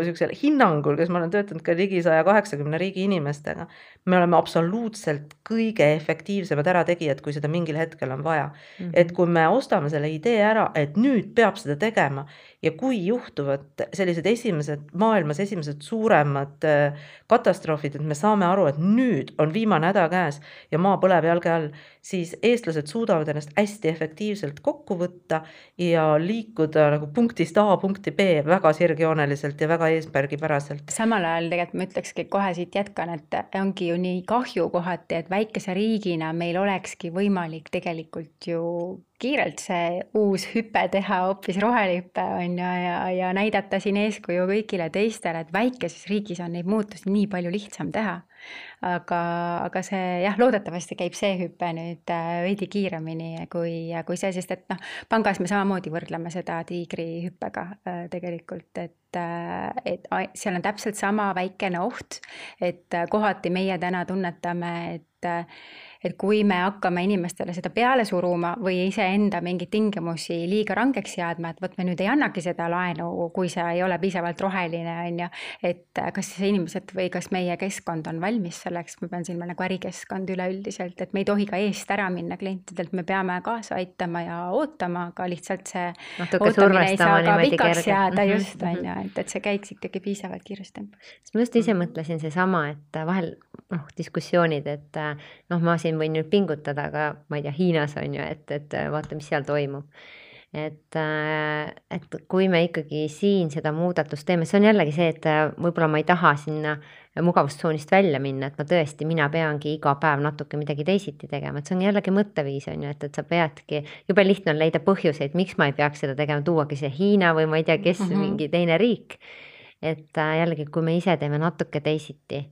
niisugusel 0.00 0.32
hinnangul, 0.34 0.96
kes 0.98 1.10
ma 1.12 1.20
olen 1.20 1.30
töötanud 1.30 1.62
ka 1.62 1.76
ligi 1.78 2.00
saja 2.02 2.24
kaheksakümne 2.26 2.78
riigi 2.80 3.04
inimestega, 3.06 3.68
me 4.10 4.18
oleme 4.18 4.36
absoluutselt 4.36 5.36
kõige 5.46 5.86
efektiivsemad 5.94 6.66
ärategijad, 6.74 7.22
kui 7.22 7.34
seda 7.36 7.50
mingil 7.50 7.78
hetkel 7.78 8.10
on 8.10 8.24
vaja 8.26 8.48
mm. 8.48 8.56
-hmm. 8.78 8.90
et 8.94 9.12
kui 9.12 9.30
me 9.30 9.46
ostame 9.48 9.90
selle 9.90 10.10
idee 10.10 10.42
ära, 10.42 10.70
et 10.74 10.96
nüüd 10.98 11.34
peab 11.38 11.60
seda 11.60 11.76
tegema 11.76 12.26
ja 12.62 12.72
kui 12.72 13.06
juhtuvad 13.06 13.86
sellised 13.92 14.26
esimesed, 14.26 14.80
maailmas 14.92 15.40
esimesed 15.40 15.82
suuremad 15.82 16.64
äh, 16.64 16.98
katastroofid, 17.26 17.94
et 17.94 18.02
me 18.02 18.14
saame 18.14 18.46
aru, 18.46 18.66
et 18.66 18.78
nüüd 18.78 19.34
on 19.38 19.52
viimane 19.54 19.92
häda 19.92 20.08
käes 20.08 20.40
ja 20.72 20.78
maa 20.78 20.96
põleb 21.02 21.24
jalge 21.28 21.50
all, 21.50 21.68
siis 22.02 22.34
eestlased 22.42 22.90
suudavad 22.90 23.28
ennast 23.28 23.54
hästi 23.56 23.88
efektiivselt 23.88 24.60
kokku 24.64 24.98
võtta 24.98 25.42
ja 25.78 26.18
liikuda 26.18 26.90
nagu 26.96 27.06
punktist 27.14 27.58
A 27.58 27.76
punkti 27.84 28.14
B 28.16 28.26
väga 28.46 28.72
sirgjooneliselt 28.76 29.60
ja 29.60 29.68
väga 29.68 29.90
eesmärgipäraselt. 29.94 30.88
samal 30.90 31.24
ajal 31.28 31.50
tegelikult 31.52 31.80
ma 31.80 31.88
ütlekski 31.88 32.26
kohe 32.32 32.52
siit 32.56 32.76
jätkan, 32.80 33.12
et 33.18 33.58
ongi 33.60 33.90
ju 33.90 33.98
nii 34.00 34.22
kahju 34.28 34.70
kohati, 34.72 35.20
et 35.20 35.32
väikese 35.32 35.76
riigina 35.76 36.32
meil 36.32 36.56
olekski 36.60 37.12
võimalik 37.14 37.68
tegelikult 37.74 38.48
ju 38.48 38.62
kiirelt 39.20 39.62
see 39.62 40.02
uus 40.18 40.46
hüpe 40.52 40.82
teha, 40.92 41.20
hoopis 41.28 41.58
rohelihüpe 41.62 42.24
on 42.40 42.58
ju, 42.58 42.70
ja, 42.86 42.96
ja 43.14 43.32
näidata 43.36 43.80
siin 43.80 43.98
eeskuju 44.02 44.48
kõigile 44.50 44.90
teistele, 44.92 45.44
et 45.44 45.52
väikeses 45.54 46.08
riigis 46.10 46.42
on 46.44 46.56
neid 46.56 46.68
muutusi 46.68 47.10
nii 47.12 47.28
palju 47.32 47.52
lihtsam 47.54 47.92
teha. 47.94 48.20
Aga, 48.84 49.20
aga 49.64 49.82
see 49.86 50.02
jah, 50.24 50.36
loodetavasti 50.40 50.98
käib 50.98 51.16
see 51.18 51.34
hüpe 51.40 51.70
nüüd 51.76 52.12
äh, 52.12 52.42
veidi 52.46 52.68
kiiremini 52.70 53.46
kui, 53.52 53.92
kui 54.06 54.20
see, 54.20 54.32
sest 54.36 54.54
et 54.54 54.66
noh, 54.72 54.80
pangas 55.12 55.40
me 55.42 55.48
samamoodi 55.50 55.92
võrdleme 55.94 56.32
seda 56.34 56.60
tiigrihüppega 56.68 57.66
äh, 57.72 58.02
tegelikult, 58.12 58.70
et 58.82 59.20
äh, 59.20 59.70
et 59.86 60.08
seal 60.34 60.58
on 60.58 60.64
täpselt 60.64 60.98
sama 60.98 61.30
väikene 61.36 61.80
oht, 61.84 62.20
et 62.60 62.92
kohati 63.10 63.52
meie 63.54 63.78
täna 63.82 64.04
tunnetame, 64.08 64.74
et 64.98 65.10
et 66.04 66.16
kui 66.18 66.42
me 66.44 66.58
hakkame 66.64 67.04
inimestele 67.06 67.54
seda 67.56 67.70
peale 67.74 68.04
suruma 68.04 68.54
või 68.60 68.84
iseenda 68.88 69.40
mingeid 69.44 69.70
tingimusi 69.72 70.44
liiga 70.50 70.76
rangeks 70.76 71.16
seadma, 71.16 71.54
et 71.54 71.62
vot 71.62 71.76
me 71.78 71.86
nüüd 71.88 72.00
ei 72.04 72.10
annagi 72.12 72.42
seda 72.44 72.68
laenu, 72.70 73.08
kui 73.34 73.48
see 73.52 73.64
ei 73.76 73.82
ole 73.82 73.98
piisavalt 74.02 74.40
roheline, 74.44 74.96
on 75.08 75.22
ju, 75.24 75.28
et 75.70 76.02
kas 76.14 76.32
siis 76.32 76.50
inimesed 76.50 76.94
või 76.96 77.08
kas 77.12 77.30
meie 77.34 77.56
keskkond 77.60 78.08
on 78.10 78.20
valmis 78.22 78.60
selleks, 78.66 78.98
ma 79.02 79.10
pean 79.12 79.24
silma 79.26 79.48
nagu 79.48 79.66
ärikeskkond 79.66 80.30
üleüldiselt, 80.34 81.00
et 81.00 81.14
me 81.16 81.24
ei 81.24 81.28
tohi 81.28 81.48
ka 81.48 81.60
eest 81.62 81.90
ära 81.94 82.10
minna 82.12 82.38
klientidelt, 82.40 82.92
me 82.92 83.06
peame 83.08 83.40
kaasa 83.44 83.78
aitama 83.80 84.24
ja 84.26 84.38
ootama, 84.54 85.08
aga 85.12 85.28
lihtsalt 85.30 85.72
see 85.72 85.86
Natuke 86.18 86.50
ootamine 86.50 86.84
ei 86.90 87.00
saa 87.00 87.22
ka 87.24 87.38
pikaks 87.40 87.80
kerge. 87.80 87.90
jääda 87.90 88.22
-hmm. 88.22 88.34
just, 88.34 88.62
on 88.62 88.84
ju, 88.84 88.98
et, 89.06 89.18
et 89.18 89.28
see 89.28 89.40
käiks 89.40 89.72
ikkagi 89.76 90.00
piisavalt 90.00 90.44
kiires 90.44 90.72
tempos. 90.72 91.14
ma 91.34 91.40
just 91.40 91.56
ise 91.56 91.74
mõtlesin 91.74 92.20
seesama, 92.20 92.68
et 92.68 93.00
vahel 93.06 93.34
noh, 93.72 93.86
diskussioonid, 93.98 94.66
et 94.66 94.98
noh, 95.50 95.60
ma 95.60 95.76
siin 95.78 95.93
võin 96.00 96.16
nüüd 96.16 96.28
pingutada, 96.32 96.88
aga 96.90 97.06
ma 97.28 97.38
ei 97.38 97.46
tea, 97.46 97.54
Hiinas 97.56 97.96
on 98.00 98.18
ju, 98.18 98.26
et, 98.26 98.44
et 98.54 98.76
vaata, 98.92 99.16
mis 99.18 99.30
seal 99.30 99.46
toimub. 99.46 99.88
et, 100.54 100.96
et 101.90 102.12
kui 102.30 102.46
me 102.46 102.60
ikkagi 102.62 103.08
siin 103.10 103.48
seda 103.50 103.72
muudatust 103.74 104.22
teeme, 104.28 104.46
see 104.46 104.60
on 104.60 104.68
jällegi 104.68 104.92
see, 104.94 105.08
et 105.10 105.26
võib-olla 105.58 105.88
ma 105.90 105.98
ei 105.98 106.06
taha 106.06 106.36
sinna 106.38 106.76
mugavustsoonist 107.26 107.90
välja 107.90 108.20
minna, 108.22 108.52
et 108.52 108.60
ma 108.60 108.66
tõesti, 108.70 109.06
mina 109.06 109.26
peangi 109.34 109.72
iga 109.74 109.96
päev 109.98 110.22
natuke 110.22 110.58
midagi 110.60 110.86
teisiti 110.86 111.26
tegema, 111.30 111.58
et 111.58 111.66
see 111.66 111.74
on 111.74 111.82
jällegi 111.82 112.14
mõtteviis 112.14 112.70
on 112.70 112.86
ju, 112.86 112.94
et, 112.94 113.08
et 113.08 113.18
sa 113.18 113.26
peadki, 113.26 113.82
jube 114.06 114.26
lihtne 114.26 114.54
on 114.54 114.62
leida 114.62 114.78
põhjuseid, 114.86 115.34
miks 115.34 115.58
ma 115.58 115.72
ei 115.72 115.74
peaks 115.74 116.06
seda 116.06 116.14
tegema, 116.18 116.46
tuuagi 116.46 116.78
see 116.78 116.92
Hiina 117.00 117.34
või 117.34 117.50
ma 117.50 117.58
ei 117.58 117.66
tea, 117.66 117.80
kes 117.82 118.04
mm, 118.04 118.10
-hmm. 118.12 118.26
mingi 118.28 118.48
teine 118.54 118.78
riik. 118.78 119.18
et 119.82 120.16
jällegi, 120.16 120.70
kui 120.70 120.82
me 120.82 120.94
ise 120.96 121.16
teeme 121.18 121.38
natuke 121.38 121.80
teisiti 121.82 122.44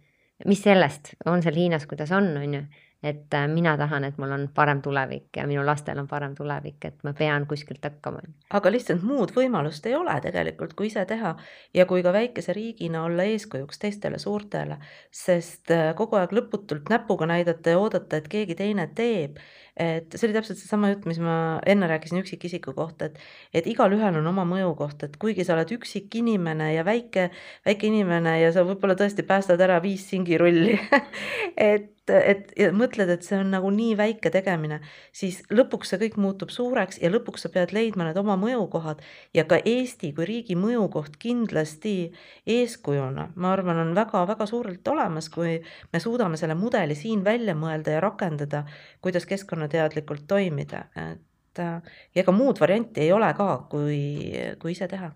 mis 0.47 0.62
sellest, 0.62 1.14
on 1.26 1.43
seal 1.43 1.57
Hiinas, 1.57 1.86
kuidas 1.90 2.12
on, 2.14 2.30
on 2.36 2.55
ju, 2.57 2.62
et 3.03 3.35
äh, 3.35 3.49
mina 3.49 3.77
tahan, 3.77 4.05
et 4.05 4.19
mul 4.19 4.33
on 4.33 4.49
parem 4.55 4.83
tulevik 4.83 5.37
ja 5.37 5.47
minu 5.47 5.65
lastel 5.67 5.99
on 5.99 6.09
parem 6.09 6.35
tulevik, 6.39 6.85
et 6.85 7.05
ma 7.05 7.13
pean 7.19 7.47
kuskilt 7.51 7.85
hakkama. 7.85 8.23
aga 8.51 8.73
lihtsalt 8.73 9.03
muud 9.03 9.35
võimalust 9.37 9.87
ei 9.87 9.97
ole 9.99 10.15
tegelikult, 10.23 10.75
kui 10.79 10.87
ise 10.87 11.05
teha 11.09 11.35
ja 11.75 11.87
kui 11.87 12.03
ka 12.03 12.13
väikese 12.13 12.55
riigina 12.57 13.05
olla 13.05 13.27
eeskujuks 13.33 13.83
teistele 13.83 14.19
suurtele, 14.19 14.79
sest 15.11 15.71
äh, 15.75 15.91
kogu 15.99 16.21
aeg 16.21 16.33
lõputult 16.33 16.93
näpuga 16.93 17.27
näidata 17.27 17.75
ja 17.75 17.83
oodata, 17.83 18.23
et 18.23 18.29
keegi 18.29 18.55
teine 18.55 18.87
teeb 18.95 19.43
et 19.77 20.12
see 20.12 20.29
oli 20.29 20.37
täpselt 20.37 20.61
seesama 20.61 20.91
jutt, 20.93 21.07
mis 21.09 21.20
ma 21.23 21.37
enne 21.66 21.89
rääkisin 21.89 22.20
üksikisiku 22.20 22.75
kohta, 22.77 23.09
et, 23.09 23.18
et 23.55 23.68
igalühel 23.70 24.18
on 24.20 24.29
oma 24.29 24.45
mõju 24.49 24.75
koht, 24.77 25.07
et 25.07 25.16
kuigi 25.20 25.47
sa 25.49 25.57
oled 25.57 25.73
üksik 25.79 26.12
inimene 26.20 26.73
ja 26.75 26.85
väike, 26.85 27.31
väike 27.66 27.89
inimene 27.89 28.39
ja 28.43 28.53
sa 28.53 28.66
võib-olla 28.68 28.99
tõesti 28.99 29.25
päästad 29.27 29.61
ära 29.64 29.81
viis 29.85 30.05
singirulli 30.12 30.77
et 31.73 31.91
et 32.11 32.51
ja 32.59 32.73
mõtled, 32.75 33.11
et 33.14 33.23
see 33.23 33.37
on 33.39 33.53
nagu 33.55 33.68
nii 33.70 33.93
väike 33.99 34.31
tegemine, 34.35 34.81
siis 35.14 35.39
lõpuks 35.55 35.93
see 35.93 36.01
kõik 36.01 36.16
muutub 36.18 36.51
suureks 36.51 36.99
ja 37.03 37.11
lõpuks 37.12 37.47
sa 37.47 37.51
pead 37.53 37.70
leidma 37.75 38.09
need 38.09 38.18
oma 38.18 38.35
mõjukohad 38.41 39.03
ja 39.37 39.45
ka 39.47 39.61
Eesti 39.62 40.11
kui 40.16 40.27
riigi 40.27 40.57
mõjukoht 40.59 41.14
kindlasti 41.23 42.11
eeskujuna, 42.47 43.29
ma 43.37 43.53
arvan, 43.55 43.79
on 43.85 43.95
väga-väga 43.95 44.49
suurelt 44.51 44.89
olemas, 44.91 45.31
kui 45.31 45.61
me 45.93 46.03
suudame 46.03 46.41
selle 46.41 46.57
mudeli 46.59 46.99
siin 46.99 47.23
välja 47.25 47.55
mõelda 47.55 47.95
ja 47.95 48.03
rakendada, 48.03 48.64
kuidas 49.01 49.27
keskkonnateadlikult 49.63 50.27
toimida, 50.29 50.85
et 50.97 51.59
ja 51.59 52.23
ega 52.23 52.33
muud 52.33 52.61
varianti 52.61 53.03
ei 53.05 53.13
ole 53.13 53.33
ka, 53.35 53.67
kui, 53.71 54.33
kui 54.59 54.73
ise 54.73 54.89
teha. 54.89 55.11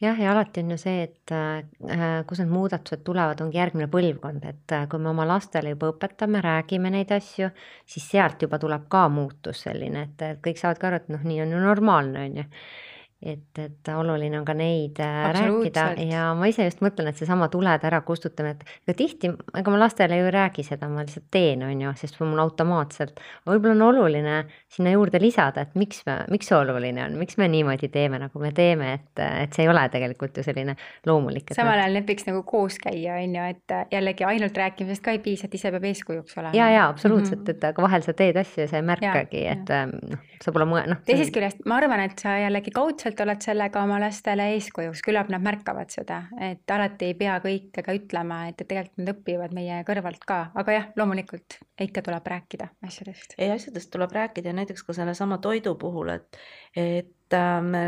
Jah, 0.00 0.18
ja 0.20 0.30
alati 0.30 0.62
on 0.62 0.70
ju 0.70 0.76
see, 0.78 1.02
et 1.08 1.32
äh, 1.34 2.22
kus 2.26 2.38
need 2.38 2.52
muudatused 2.52 3.02
tulevad, 3.02 3.40
ongi 3.42 3.58
järgmine 3.58 3.88
põlvkond, 3.90 4.44
et 4.46 4.74
äh, 4.76 4.84
kui 4.88 5.02
me 5.02 5.10
oma 5.10 5.26
lastele 5.26 5.72
juba 5.72 5.90
õpetame, 5.90 6.38
räägime 6.44 6.92
neid 6.94 7.10
asju, 7.16 7.48
siis 7.82 8.06
sealt 8.06 8.44
juba 8.46 8.60
tuleb 8.62 8.86
ka 8.88 9.08
muutus 9.10 9.64
selline, 9.66 10.04
et 10.06 10.38
kõik 10.44 10.60
saavad 10.60 10.78
ka 10.78 10.92
aru, 10.92 11.00
et 11.02 11.10
noh, 11.10 11.24
nii 11.26 11.42
on 11.42 11.56
ju 11.56 11.64
normaalne, 11.64 12.28
on 12.28 12.38
ju 12.38 12.46
et, 13.22 13.58
et 13.58 13.88
oluline 13.90 14.38
on 14.38 14.44
ka 14.46 14.54
neid 14.54 14.98
äh, 15.02 15.16
rääkida 15.34 15.86
ja 16.06 16.28
ma 16.38 16.46
ise 16.50 16.68
just 16.68 16.82
mõtlen, 16.84 17.10
et 17.10 17.18
seesama 17.18 17.48
tulede 17.50 17.88
ärakustutamine, 17.88 18.54
et 18.54 18.84
ega 18.86 18.94
tihti, 19.00 19.30
ega 19.58 19.72
ma 19.74 19.80
lastele 19.80 20.20
ju 20.20 20.28
ei 20.28 20.34
räägi 20.34 20.62
seda, 20.66 20.86
ma 20.92 21.02
lihtsalt 21.02 21.26
teen, 21.34 21.64
on 21.66 21.82
ju, 21.82 21.94
sest 21.98 22.20
mul 22.22 22.38
automaatselt. 22.44 23.18
võib-olla 23.48 23.74
on 23.74 23.82
oluline 23.88 24.36
sinna 24.70 24.92
juurde 24.94 25.18
lisada, 25.22 25.66
et 25.66 25.74
miks 25.78 26.04
me, 26.06 26.20
miks 26.30 26.50
see 26.50 26.58
oluline 26.58 27.02
on, 27.08 27.16
miks 27.18 27.40
me 27.40 27.48
niimoodi 27.50 27.90
teeme, 27.90 28.20
nagu 28.22 28.42
me 28.42 28.52
teeme, 28.54 28.92
et, 29.00 29.24
et 29.26 29.58
see 29.58 29.66
ei 29.66 29.72
ole 29.72 29.82
tegelikult 29.90 30.38
ju 30.38 30.46
selline 30.46 30.76
loomulik. 31.10 31.50
samal 31.58 31.82
ajal 31.82 31.98
need 31.98 32.06
võiks 32.12 32.30
nagu 32.30 32.44
koos 32.46 32.78
käia, 32.82 33.18
on 33.18 33.34
ju, 33.34 33.48
et 33.56 33.76
jällegi 33.96 34.28
ainult 34.30 34.62
rääkimisest 34.62 35.02
ka 35.02 35.16
ei 35.16 35.22
piisa, 35.26 35.50
et 35.50 35.58
ise 35.58 35.74
peab 35.74 35.90
eeskujuks 35.90 36.38
olema. 36.38 36.54
ja, 36.54 36.70
ja 36.76 36.86
absoluutselt 36.86 37.42
mm, 37.42 37.50
-hmm. 37.50 37.58
et 37.58 37.68
aga 37.72 37.82
vahel 37.88 38.06
sa 38.06 38.14
teed 38.14 38.38
asju 38.38 38.62
ja 38.62 38.70
sa 38.70 38.78
ei 38.78 38.86
märkagi, 38.94 39.44
et 39.56 39.74
noh, 40.06 40.22
sa 40.38 40.54
pole 40.54 40.70
mõe-, 40.70 40.86
noh. 40.86 41.02
teisest 41.08 41.34
küljest 41.34 41.66
ma 41.66 41.82
arvan, 41.82 42.06
et 42.06 42.18
sa 42.22 42.38
jällegi 42.38 42.70
kaudselt 42.74 43.07
vaikselt 43.08 43.24
oled 43.24 43.44
sellega 43.44 43.82
oma 43.82 43.98
lastele 44.02 44.44
eeskujuks, 44.54 45.00
küllap 45.04 45.30
nad 45.32 45.42
märkavad 45.42 45.90
seda, 45.92 46.20
et 46.44 46.68
alati 46.70 47.08
ei 47.08 47.14
pea 47.16 47.38
kõike 47.40 47.82
ka 47.84 47.94
ütlema, 47.96 48.42
et, 48.50 48.60
et 48.60 48.68
tegelikult 48.68 49.00
nad 49.00 49.12
õpivad 49.14 49.54
meie 49.56 49.78
kõrvalt 49.88 50.24
ka, 50.28 50.38
aga 50.58 50.74
jah, 50.74 50.88
loomulikult 50.98 51.58
ikka 51.80 52.02
tuleb 52.04 52.28
rääkida 52.28 52.68
asjadest. 52.84 53.34
ei, 53.38 53.50
asjadest 53.54 53.90
tuleb 53.94 54.12
rääkida 54.12 54.52
ja 54.52 54.58
näiteks 54.58 54.84
ka 54.84 54.96
sellesama 54.96 55.38
toidu 55.38 55.74
puhul, 55.80 56.12
et, 56.18 56.40
et 56.76 57.38
äh, 57.38 57.62
me 57.64 57.86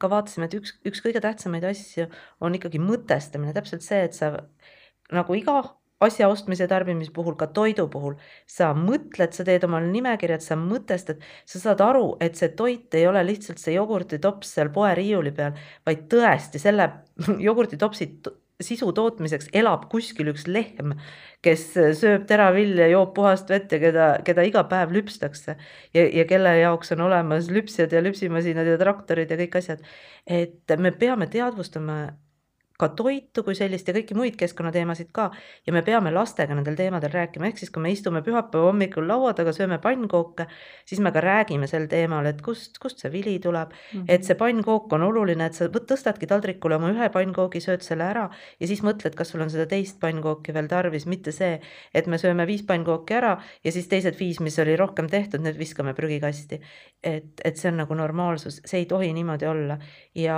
ka 0.00 0.10
vaatasime, 0.10 0.48
et 0.48 0.56
üks, 0.56 0.78
üks 0.88 1.04
kõige 1.04 1.20
tähtsamaid 1.24 1.68
asju 1.68 2.08
on 2.40 2.56
ikkagi 2.56 2.80
mõtestamine, 2.82 3.52
täpselt 3.56 3.84
see, 3.84 4.02
et 4.08 4.16
sa 4.16 4.32
nagu 5.12 5.36
iga 5.36 5.60
asja 6.04 6.28
ostmise 6.32 6.68
tarbimise 6.70 7.12
puhul, 7.14 7.36
ka 7.38 7.48
toidu 7.54 7.88
puhul, 7.92 8.18
sa 8.48 8.72
mõtled, 8.76 9.34
sa 9.36 9.46
teed 9.46 9.64
omale 9.68 9.90
nimekirjad, 9.92 10.44
sa 10.44 10.58
mõtestad, 10.58 11.22
sa 11.48 11.62
saad 11.62 11.82
aru, 11.84 12.16
et 12.24 12.38
see 12.38 12.52
toit 12.58 12.94
ei 12.98 13.06
ole 13.08 13.24
lihtsalt 13.26 13.62
see 13.62 13.76
jogurtitops 13.76 14.54
seal 14.58 14.72
poeriiuli 14.74 15.34
peal, 15.36 15.58
vaid 15.86 16.06
tõesti 16.12 16.62
selle 16.62 16.90
jogurtitopsi 17.48 18.10
sisu 18.62 18.92
tootmiseks 18.94 19.50
elab 19.58 19.88
kuskil 19.92 20.30
üks 20.32 20.46
lehm, 20.50 20.94
kes 21.44 21.64
sööb 21.98 22.26
teravilja, 22.30 22.88
joob 22.92 23.12
puhast 23.16 23.50
vett 23.50 23.72
ja 23.72 23.80
keda, 23.82 24.08
keda 24.26 24.44
iga 24.46 24.64
päev 24.70 24.94
lüpstakse 24.94 25.56
ja, 25.56 26.04
ja 26.04 26.26
kelle 26.30 26.54
jaoks 26.60 26.94
on 26.94 27.04
olemas 27.08 27.50
lüpsjad 27.52 27.92
ja 27.92 28.02
lüpsimasinad 28.04 28.68
ja 28.70 28.78
traktorid 28.80 29.32
ja 29.32 29.38
kõik 29.40 29.58
asjad. 29.62 29.82
et 30.26 30.76
me 30.78 30.92
peame 30.94 31.26
teadvustama 31.26 31.98
ka 32.82 32.90
toitu 32.98 33.44
kui 33.46 33.54
sellist 33.58 33.88
ja 33.88 33.94
kõiki 33.96 34.16
muid 34.18 34.36
keskkonnateemasid 34.40 35.12
ka. 35.14 35.30
Ja 35.66 35.74
me 35.76 35.84
peame 35.86 36.12
lastega 36.14 36.56
nendel 36.58 36.76
teemadel 36.78 37.12
rääkima, 37.14 37.48
ehk 37.48 37.62
siis 37.62 37.70
kui 37.72 37.82
me 37.84 37.92
istume 37.94 38.24
pühapäeva 38.26 38.70
hommikul 38.70 39.06
laua 39.08 39.32
taga, 39.38 39.54
sööme 39.54 39.78
pannkooke, 39.82 40.48
siis 40.88 41.02
me 41.04 41.12
ka 41.14 41.22
räägime 41.24 41.68
sel 41.70 41.88
teemal, 41.90 42.26
et 42.30 42.42
kust, 42.44 42.78
kust 42.82 43.02
see 43.02 43.12
vili 43.12 43.38
tuleb. 43.42 43.72
Mm, 43.72 44.00
-hmm. 44.00 44.04
et 44.08 44.24
see 44.24 44.38
pannkook 44.38 44.92
on 44.92 45.06
oluline, 45.08 45.46
et 45.46 45.54
sa 45.54 45.68
tõstadki 45.68 46.26
taldrikule 46.28 46.76
oma 46.76 46.90
ühe 46.92 47.08
pannkoogi, 47.12 47.60
sööd 47.60 47.82
selle 47.82 48.04
ära 48.04 48.28
ja 48.60 48.66
siis 48.66 48.82
mõtled, 48.82 49.14
kas 49.18 49.32
sul 49.32 49.42
on 49.44 49.50
seda 49.50 49.66
teist 49.70 50.00
pannkooki 50.00 50.54
veel 50.54 50.68
tarvis, 50.70 51.06
mitte 51.06 51.32
see, 51.32 51.60
et 51.94 52.06
me 52.06 52.18
sööme 52.18 52.46
viis 52.46 52.62
pannkooki 52.66 53.14
ära 53.18 53.36
ja 53.64 53.72
siis 53.72 53.88
teised 53.88 54.18
viis, 54.18 54.40
mis 54.40 54.58
oli 54.62 54.76
rohkem 54.76 55.08
tehtud, 55.12 55.42
need 55.44 55.58
viskame 55.58 55.94
prügikasti. 55.94 56.60
et, 57.02 57.40
et 57.44 57.56
see 57.58 57.68
on 57.68 57.80
nagu 57.82 57.94
normaalsus, 57.98 58.60
see 58.64 58.78
ei 58.78 58.86
tohi 58.86 59.12
niimoodi 59.12 59.46
olla. 59.46 59.78
Ja 60.14 60.36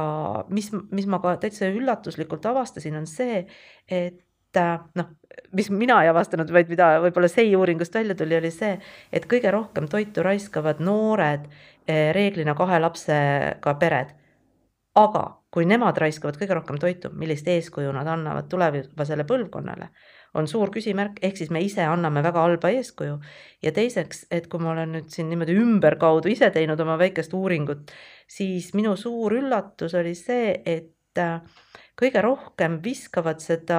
mis, 0.48 0.70
mis 0.90 1.06
ma 1.06 1.18
ka 1.20 1.36
täitsa 1.42 1.68
üllatuslikult 1.68 2.33
tegelikult 2.34 2.46
avastasin, 2.46 2.96
on 2.96 3.06
see, 3.06 3.46
et 3.88 4.56
äh, 4.56 4.80
noh, 4.94 5.12
mis 5.52 5.70
mina 5.70 6.02
ei 6.02 6.08
avastanud, 6.08 6.50
vaid 6.52 6.68
mida 6.68 6.98
võib-olla 7.02 7.28
SEI 7.28 7.54
uuringust 7.56 7.94
välja 7.94 8.14
tuli, 8.14 8.36
oli 8.36 8.50
see, 8.50 8.78
et 9.12 9.26
kõige 9.30 9.50
rohkem 9.50 9.88
toitu 9.88 10.22
raiskavad 10.22 10.80
noored 10.80 11.46
eh, 11.86 12.12
reeglina 12.14 12.54
kahe 12.54 12.80
lapsega 12.80 13.74
pered. 13.80 14.14
aga 14.94 15.24
kui 15.50 15.66
nemad 15.66 15.98
raiskavad 15.98 16.36
kõige 16.38 16.54
rohkem 16.54 16.78
toitu, 16.78 17.10
millist 17.14 17.46
eeskuju 17.50 17.92
nad 17.94 18.06
annavad 18.10 18.46
tulevasele 18.50 19.24
põlvkonnale, 19.26 19.88
on 20.38 20.48
suur 20.50 20.70
küsimärk, 20.74 21.20
ehk 21.22 21.38
siis 21.38 21.50
me 21.54 21.62
ise 21.62 21.82
anname 21.86 22.22
väga 22.22 22.42
halba 22.42 22.70
eeskuju. 22.74 23.18
ja 23.62 23.72
teiseks, 23.72 24.26
et 24.30 24.48
kui 24.50 24.62
ma 24.62 24.72
olen 24.72 24.92
nüüd 24.96 25.10
siin 25.10 25.28
niimoodi 25.30 25.54
ümberkaudu 25.58 26.30
ise 26.30 26.50
teinud 26.50 26.80
oma 26.80 26.98
väikest 26.98 27.34
uuringut, 27.34 27.90
siis 28.26 28.72
minu 28.74 28.96
suur 28.96 29.34
üllatus 29.34 29.94
oli 29.94 30.14
see, 30.18 30.62
et 30.66 31.18
äh, 31.18 31.40
kõige 32.00 32.22
rohkem 32.24 32.78
viskavad 32.84 33.42
seda 33.42 33.78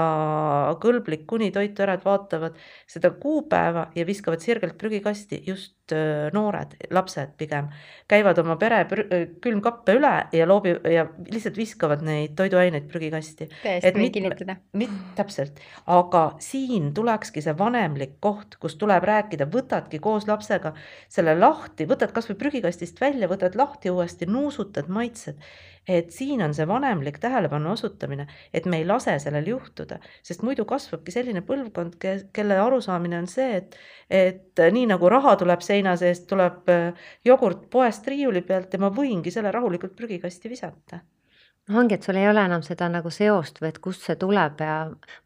kõlblik 0.82 1.26
kuni 1.30 1.52
toitu 1.56 1.84
ära, 1.86 1.98
et 1.98 2.06
vaatavad 2.06 2.58
seda 2.88 3.12
kuupäeva 3.22 3.90
ja 3.96 4.06
viskavad 4.08 4.44
sirgelt 4.44 4.78
prügikasti 4.80 5.42
just 5.48 5.85
noored, 6.34 6.74
lapsed 6.94 7.36
pigem, 7.38 7.68
käivad 8.10 8.40
oma 8.42 8.56
pere 8.62 8.84
külmkappe 9.44 9.96
üle 9.98 10.14
ja 10.34 10.48
loobi 10.48 10.76
ja 10.94 11.06
lihtsalt 11.32 11.58
viskavad 11.60 12.02
neid 12.06 12.34
toiduaineid 12.40 12.88
prügikasti. 12.90 13.50
täiesti 13.64 13.94
võin 13.98 14.12
kinnitada. 14.16 14.58
täpselt, 15.16 15.62
aga 15.86 16.26
siin 16.40 16.94
tulekski 16.94 17.44
see 17.46 17.56
vanemlik 17.58 18.18
koht, 18.20 18.58
kus 18.62 18.80
tuleb 18.82 19.04
rääkida, 19.06 19.50
võtadki 19.52 20.00
koos 20.00 20.28
lapsega 20.28 20.74
selle 21.10 21.38
lahti, 21.40 21.88
võtad 21.90 22.16
kasvõi 22.16 22.40
prügikastist 22.40 23.02
välja, 23.02 23.30
võtad 23.32 23.56
lahti 23.60 23.94
uuesti, 23.94 24.26
nuusutad, 24.26 24.90
maitsed 24.90 25.42
et 25.88 26.12
siin 26.12 26.42
on 26.42 26.54
see 26.58 26.66
vanemlik 26.68 27.20
tähelepanu 27.22 27.72
osutamine, 27.76 28.28
et 28.54 28.66
me 28.66 28.80
ei 28.82 28.86
lase 28.88 29.18
sellel 29.22 29.48
juhtuda, 29.50 30.00
sest 30.26 30.42
muidu 30.46 30.66
kasvabki 30.70 31.14
selline 31.14 31.44
põlvkond, 31.46 31.98
kelle 32.34 32.58
arusaamine 32.62 33.20
on 33.22 33.30
see, 33.30 33.62
et, 33.62 33.78
et 34.10 34.64
nii 34.74 34.88
nagu 34.90 35.10
raha 35.12 35.36
tuleb 35.42 35.62
seina 35.76 35.98
seest, 36.00 36.28
tuleb 36.32 36.72
äh, 36.74 37.10
jogurt 37.28 37.68
poest 37.70 38.08
riiuli 38.08 38.42
pealt 38.48 38.74
ja 38.74 38.82
ma 38.82 38.94
võingi 38.96 39.34
selle 39.36 39.54
rahulikult 39.54 39.96
prügikasti 40.00 40.52
visata 40.52 41.04
noh, 41.70 41.80
ongi, 41.82 41.98
et 41.98 42.06
sul 42.06 42.20
ei 42.20 42.28
ole 42.30 42.44
enam 42.46 42.64
seda 42.66 42.88
nagu 42.92 43.12
seost 43.14 43.62
või 43.62 43.72
et 43.72 43.82
kust 43.84 44.06
see 44.06 44.18
tuleb 44.22 44.62
ja 44.62 44.76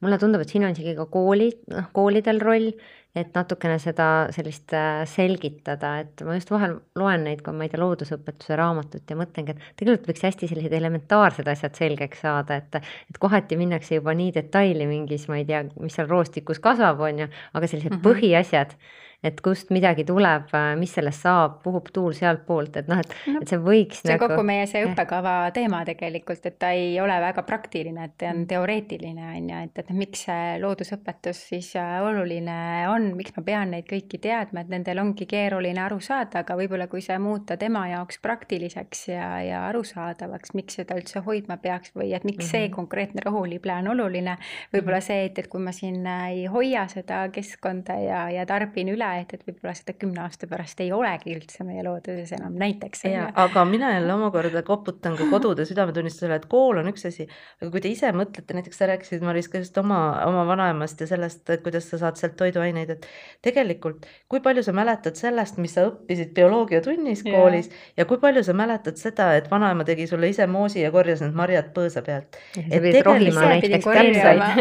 mulle 0.04 0.20
tundub, 0.22 0.44
et 0.44 0.54
siin 0.54 0.66
on 0.68 0.76
isegi 0.76 0.96
ka 0.98 1.06
kooli, 1.12 1.50
noh 1.74 1.90
koolidel 1.96 2.40
roll, 2.44 2.72
et 3.18 3.34
natukene 3.34 3.80
seda 3.82 4.06
sellist 4.34 4.74
äh, 4.78 5.02
selgitada, 5.10 5.96
et 6.04 6.22
ma 6.28 6.38
just 6.38 6.52
vahel 6.54 6.78
loen 7.00 7.26
neid 7.26 7.42
ka, 7.46 7.52
ma 7.56 7.66
ei 7.66 7.72
tea, 7.72 7.82
loodusõpetuse 7.82 8.58
raamatut 8.60 9.10
ja 9.10 9.18
mõtlengi, 9.20 9.56
et 9.56 9.82
tegelikult 9.82 10.12
võiks 10.12 10.28
hästi 10.28 10.52
sellised 10.52 10.78
elementaarsed 10.78 11.50
asjad 11.50 11.76
selgeks 11.80 12.24
saada, 12.26 12.60
et 12.62 12.80
et 12.80 13.20
kohati 13.20 13.58
minnakse 13.60 13.98
juba 13.98 14.14
nii 14.16 14.32
detaili 14.38 14.88
mingis, 14.90 15.28
ma 15.32 15.42
ei 15.42 15.48
tea, 15.50 15.66
mis 15.82 15.98
seal 15.98 16.08
roostikus 16.12 16.62
kasvab, 16.64 17.02
on 17.10 17.26
ju, 17.26 17.30
aga 17.54 17.68
sellised 17.68 17.98
mm 17.98 18.00
-hmm. 18.00 18.06
põhiasjad 18.08 18.78
et 19.20 19.42
kust 19.44 19.74
midagi 19.76 20.06
tuleb, 20.08 20.48
mis 20.80 20.94
sellest 20.96 21.26
saab, 21.26 21.58
puhub 21.64 21.90
tuul 21.92 22.14
sealtpoolt, 22.16 22.78
et 22.80 22.88
noh, 22.88 23.02
et 23.04 23.16
no,, 23.28 23.42
et 23.44 23.52
see 23.52 23.60
võiks. 23.60 24.00
see 24.00 24.14
on 24.14 24.16
nagu... 24.16 24.30
kogu 24.32 24.46
meie 24.48 24.68
see 24.72 24.86
õppekava 24.88 25.34
teema 25.56 25.82
tegelikult, 25.88 26.46
et 26.48 26.56
ta 26.62 26.70
ei 26.72 26.94
ole 27.04 27.18
väga 27.20 27.44
praktiline, 27.48 28.06
et 28.08 28.16
ta 28.16 28.30
on 28.32 28.42
mm. 28.42 28.50
teoreetiline 28.54 29.26
on 29.34 29.50
ju, 29.52 29.64
et, 29.68 29.82
et 29.84 29.92
miks 29.98 30.24
see 30.30 30.54
loodusõpetus 30.64 31.42
siis 31.50 31.74
äh, 31.80 31.98
oluline 32.06 32.56
on, 32.94 33.10
miks 33.20 33.36
ma 33.36 33.44
pean 33.50 33.76
neid 33.76 33.90
kõiki 33.90 34.22
teadma, 34.24 34.64
et 34.64 34.72
nendel 34.72 35.04
ongi 35.04 35.28
keeruline 35.28 35.84
aru 35.84 36.00
saada, 36.04 36.46
aga 36.46 36.56
võib-olla 36.62 36.88
kui 36.92 37.04
see 37.04 37.20
muuta 37.20 37.60
tema 37.60 37.90
jaoks 37.92 38.22
praktiliseks 38.24 39.04
ja, 39.12 39.28
ja 39.44 39.66
arusaadavaks, 39.68 40.56
miks 40.56 40.80
seda 40.80 40.96
üldse 40.96 41.26
hoidma 41.28 41.60
peaks 41.60 41.92
või 41.92 42.14
et 42.16 42.24
miks 42.24 42.46
mm 42.46 42.48
-hmm. 42.48 42.52
see 42.56 42.68
mhm. 42.70 42.76
konkreetne 42.80 43.28
rohulible 43.28 43.76
on 43.84 43.92
oluline, 43.98 44.40
võib-olla 44.72 45.04
mhm. 45.04 45.08
see, 45.12 45.28
et, 45.28 45.44
et 45.44 45.52
kui 45.52 45.60
ma 45.60 45.76
siin 45.76 46.08
äh, 46.08 46.26
ei 46.32 46.48
hoia 46.48 46.88
seda 46.88 47.26
keskkonda 47.36 48.00
ja, 48.00 48.24
ja 48.32 48.48
tarbin 48.48 48.96
üle 48.96 49.09
et, 49.20 49.34
et 49.34 49.46
võib-olla 49.48 49.74
seda 49.78 49.96
kümne 50.00 50.24
aasta 50.24 50.48
pärast 50.50 50.82
ei 50.84 50.92
olegi 50.96 51.34
üldse 51.36 51.66
meie 51.68 51.84
looduses 51.86 52.32
enam 52.38 52.56
näiteks. 52.60 53.06
aga 53.34 53.66
mina 53.66 53.94
jälle 53.96 54.14
omakorda 54.14 54.64
koputan 54.68 55.18
ka 55.20 55.28
kodude 55.32 55.66
südametunnistusele, 55.70 56.40
et 56.40 56.48
kool 56.52 56.82
on 56.82 56.92
üks 56.92 57.08
asi, 57.10 57.28
aga 57.62 57.72
kui 57.74 57.84
te 57.84 57.92
ise 57.94 58.12
mõtlete, 58.16 58.58
näiteks 58.58 58.82
sa 58.82 58.90
rääkisid, 58.92 59.26
Maris, 59.26 59.50
ka 59.52 59.62
just 59.64 59.78
oma, 59.82 60.00
oma 60.28 60.46
vanaemast 60.50 61.02
ja 61.02 61.10
sellest, 61.10 61.50
kuidas 61.64 61.90
sa 61.90 62.02
saad 62.02 62.20
sealt 62.20 62.38
toiduaineid, 62.40 62.96
et 62.98 63.10
tegelikult 63.46 64.08
kui 64.30 64.42
palju 64.46 64.64
sa 64.64 64.74
mäletad 64.76 65.18
sellest, 65.18 65.58
mis 65.62 65.74
sa 65.74 65.88
õppisid 65.90 66.34
bioloogiatunnis 66.38 67.24
koolis 67.26 67.70
ja. 67.70 67.78
ja 68.02 68.06
kui 68.10 68.20
palju 68.22 68.44
sa 68.46 68.54
mäletad 68.58 69.00
seda, 69.00 69.32
et 69.40 69.50
vanaema 69.52 69.86
tegi 69.88 70.06
sulle 70.10 70.30
ise 70.30 70.46
moosi 70.50 70.84
ja 70.84 70.92
korjas 70.94 71.24
need 71.24 71.38
marjad 71.38 71.72
põõsa 71.76 72.04
pealt. 72.06 72.38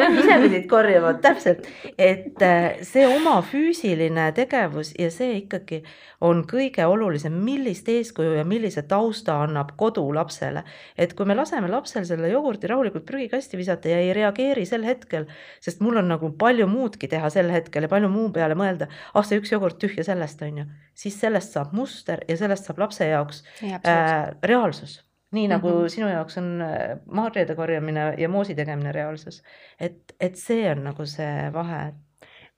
ise 0.23 0.39
pidid 0.45 0.69
korjama, 0.71 1.15
täpselt, 1.25 1.69
et 1.99 2.45
äh, 2.45 2.81
see 2.87 3.05
oma 3.09 3.39
füüsiline 3.45 4.31
tegevus 4.39 4.93
ja 4.99 5.11
see 5.13 5.41
ikkagi 5.41 5.81
on 6.25 6.45
kõige 6.49 6.87
olulisem, 6.89 7.35
millist 7.45 7.89
eeskuju 7.93 8.37
ja 8.39 8.45
millise 8.49 8.85
tausta 8.89 9.41
annab 9.45 9.75
kodu 9.81 10.05
lapsele. 10.15 10.63
et 10.97 11.15
kui 11.19 11.27
me 11.27 11.37
laseme 11.39 11.69
lapsel 11.71 12.07
selle 12.09 12.31
jogurti 12.33 12.71
rahulikult 12.71 13.07
prügikasti 13.09 13.59
visata 13.61 13.93
ja 13.93 13.99
ei 14.05 14.13
reageeri 14.17 14.67
sel 14.67 14.87
hetkel, 14.87 15.27
sest 15.61 15.83
mul 15.85 16.01
on 16.03 16.09
nagu 16.15 16.31
palju 16.39 16.67
muudki 16.71 17.09
teha 17.09 17.31
sel 17.31 17.51
hetkel 17.55 17.87
ja 17.87 17.93
palju 17.93 18.11
muu 18.13 18.31
peale 18.35 18.57
mõelda, 18.59 18.89
ah 19.15 19.27
see 19.27 19.43
üks 19.43 19.53
jogurt 19.53 19.81
tühja 19.83 20.07
sellest 20.07 20.43
on 20.47 20.63
ju, 20.63 20.71
siis 20.95 21.19
sellest 21.21 21.55
saab 21.57 21.75
muster 21.77 22.25
ja 22.29 22.39
sellest 22.41 22.71
saab 22.71 22.87
lapse 22.87 23.07
jaoks 23.07 23.45
ja, 23.63 23.83
äh, 23.83 24.33
reaalsus 24.43 25.03
nii 25.31 25.49
nagu 25.49 25.69
mm 25.69 25.85
-hmm. 25.85 25.89
sinu 25.89 26.09
jaoks 26.09 26.39
on 26.39 26.63
äh, 26.63 26.99
marjade 27.07 27.55
korjamine 27.55 28.15
ja 28.19 28.29
moosi 28.29 28.55
tegemine 28.55 28.93
reaalsus. 28.93 29.43
et, 29.81 30.15
et 30.21 30.37
see 30.37 30.71
on 30.71 30.85
nagu 30.85 31.07
see 31.07 31.53
vahe, 31.53 31.89
et 31.89 32.08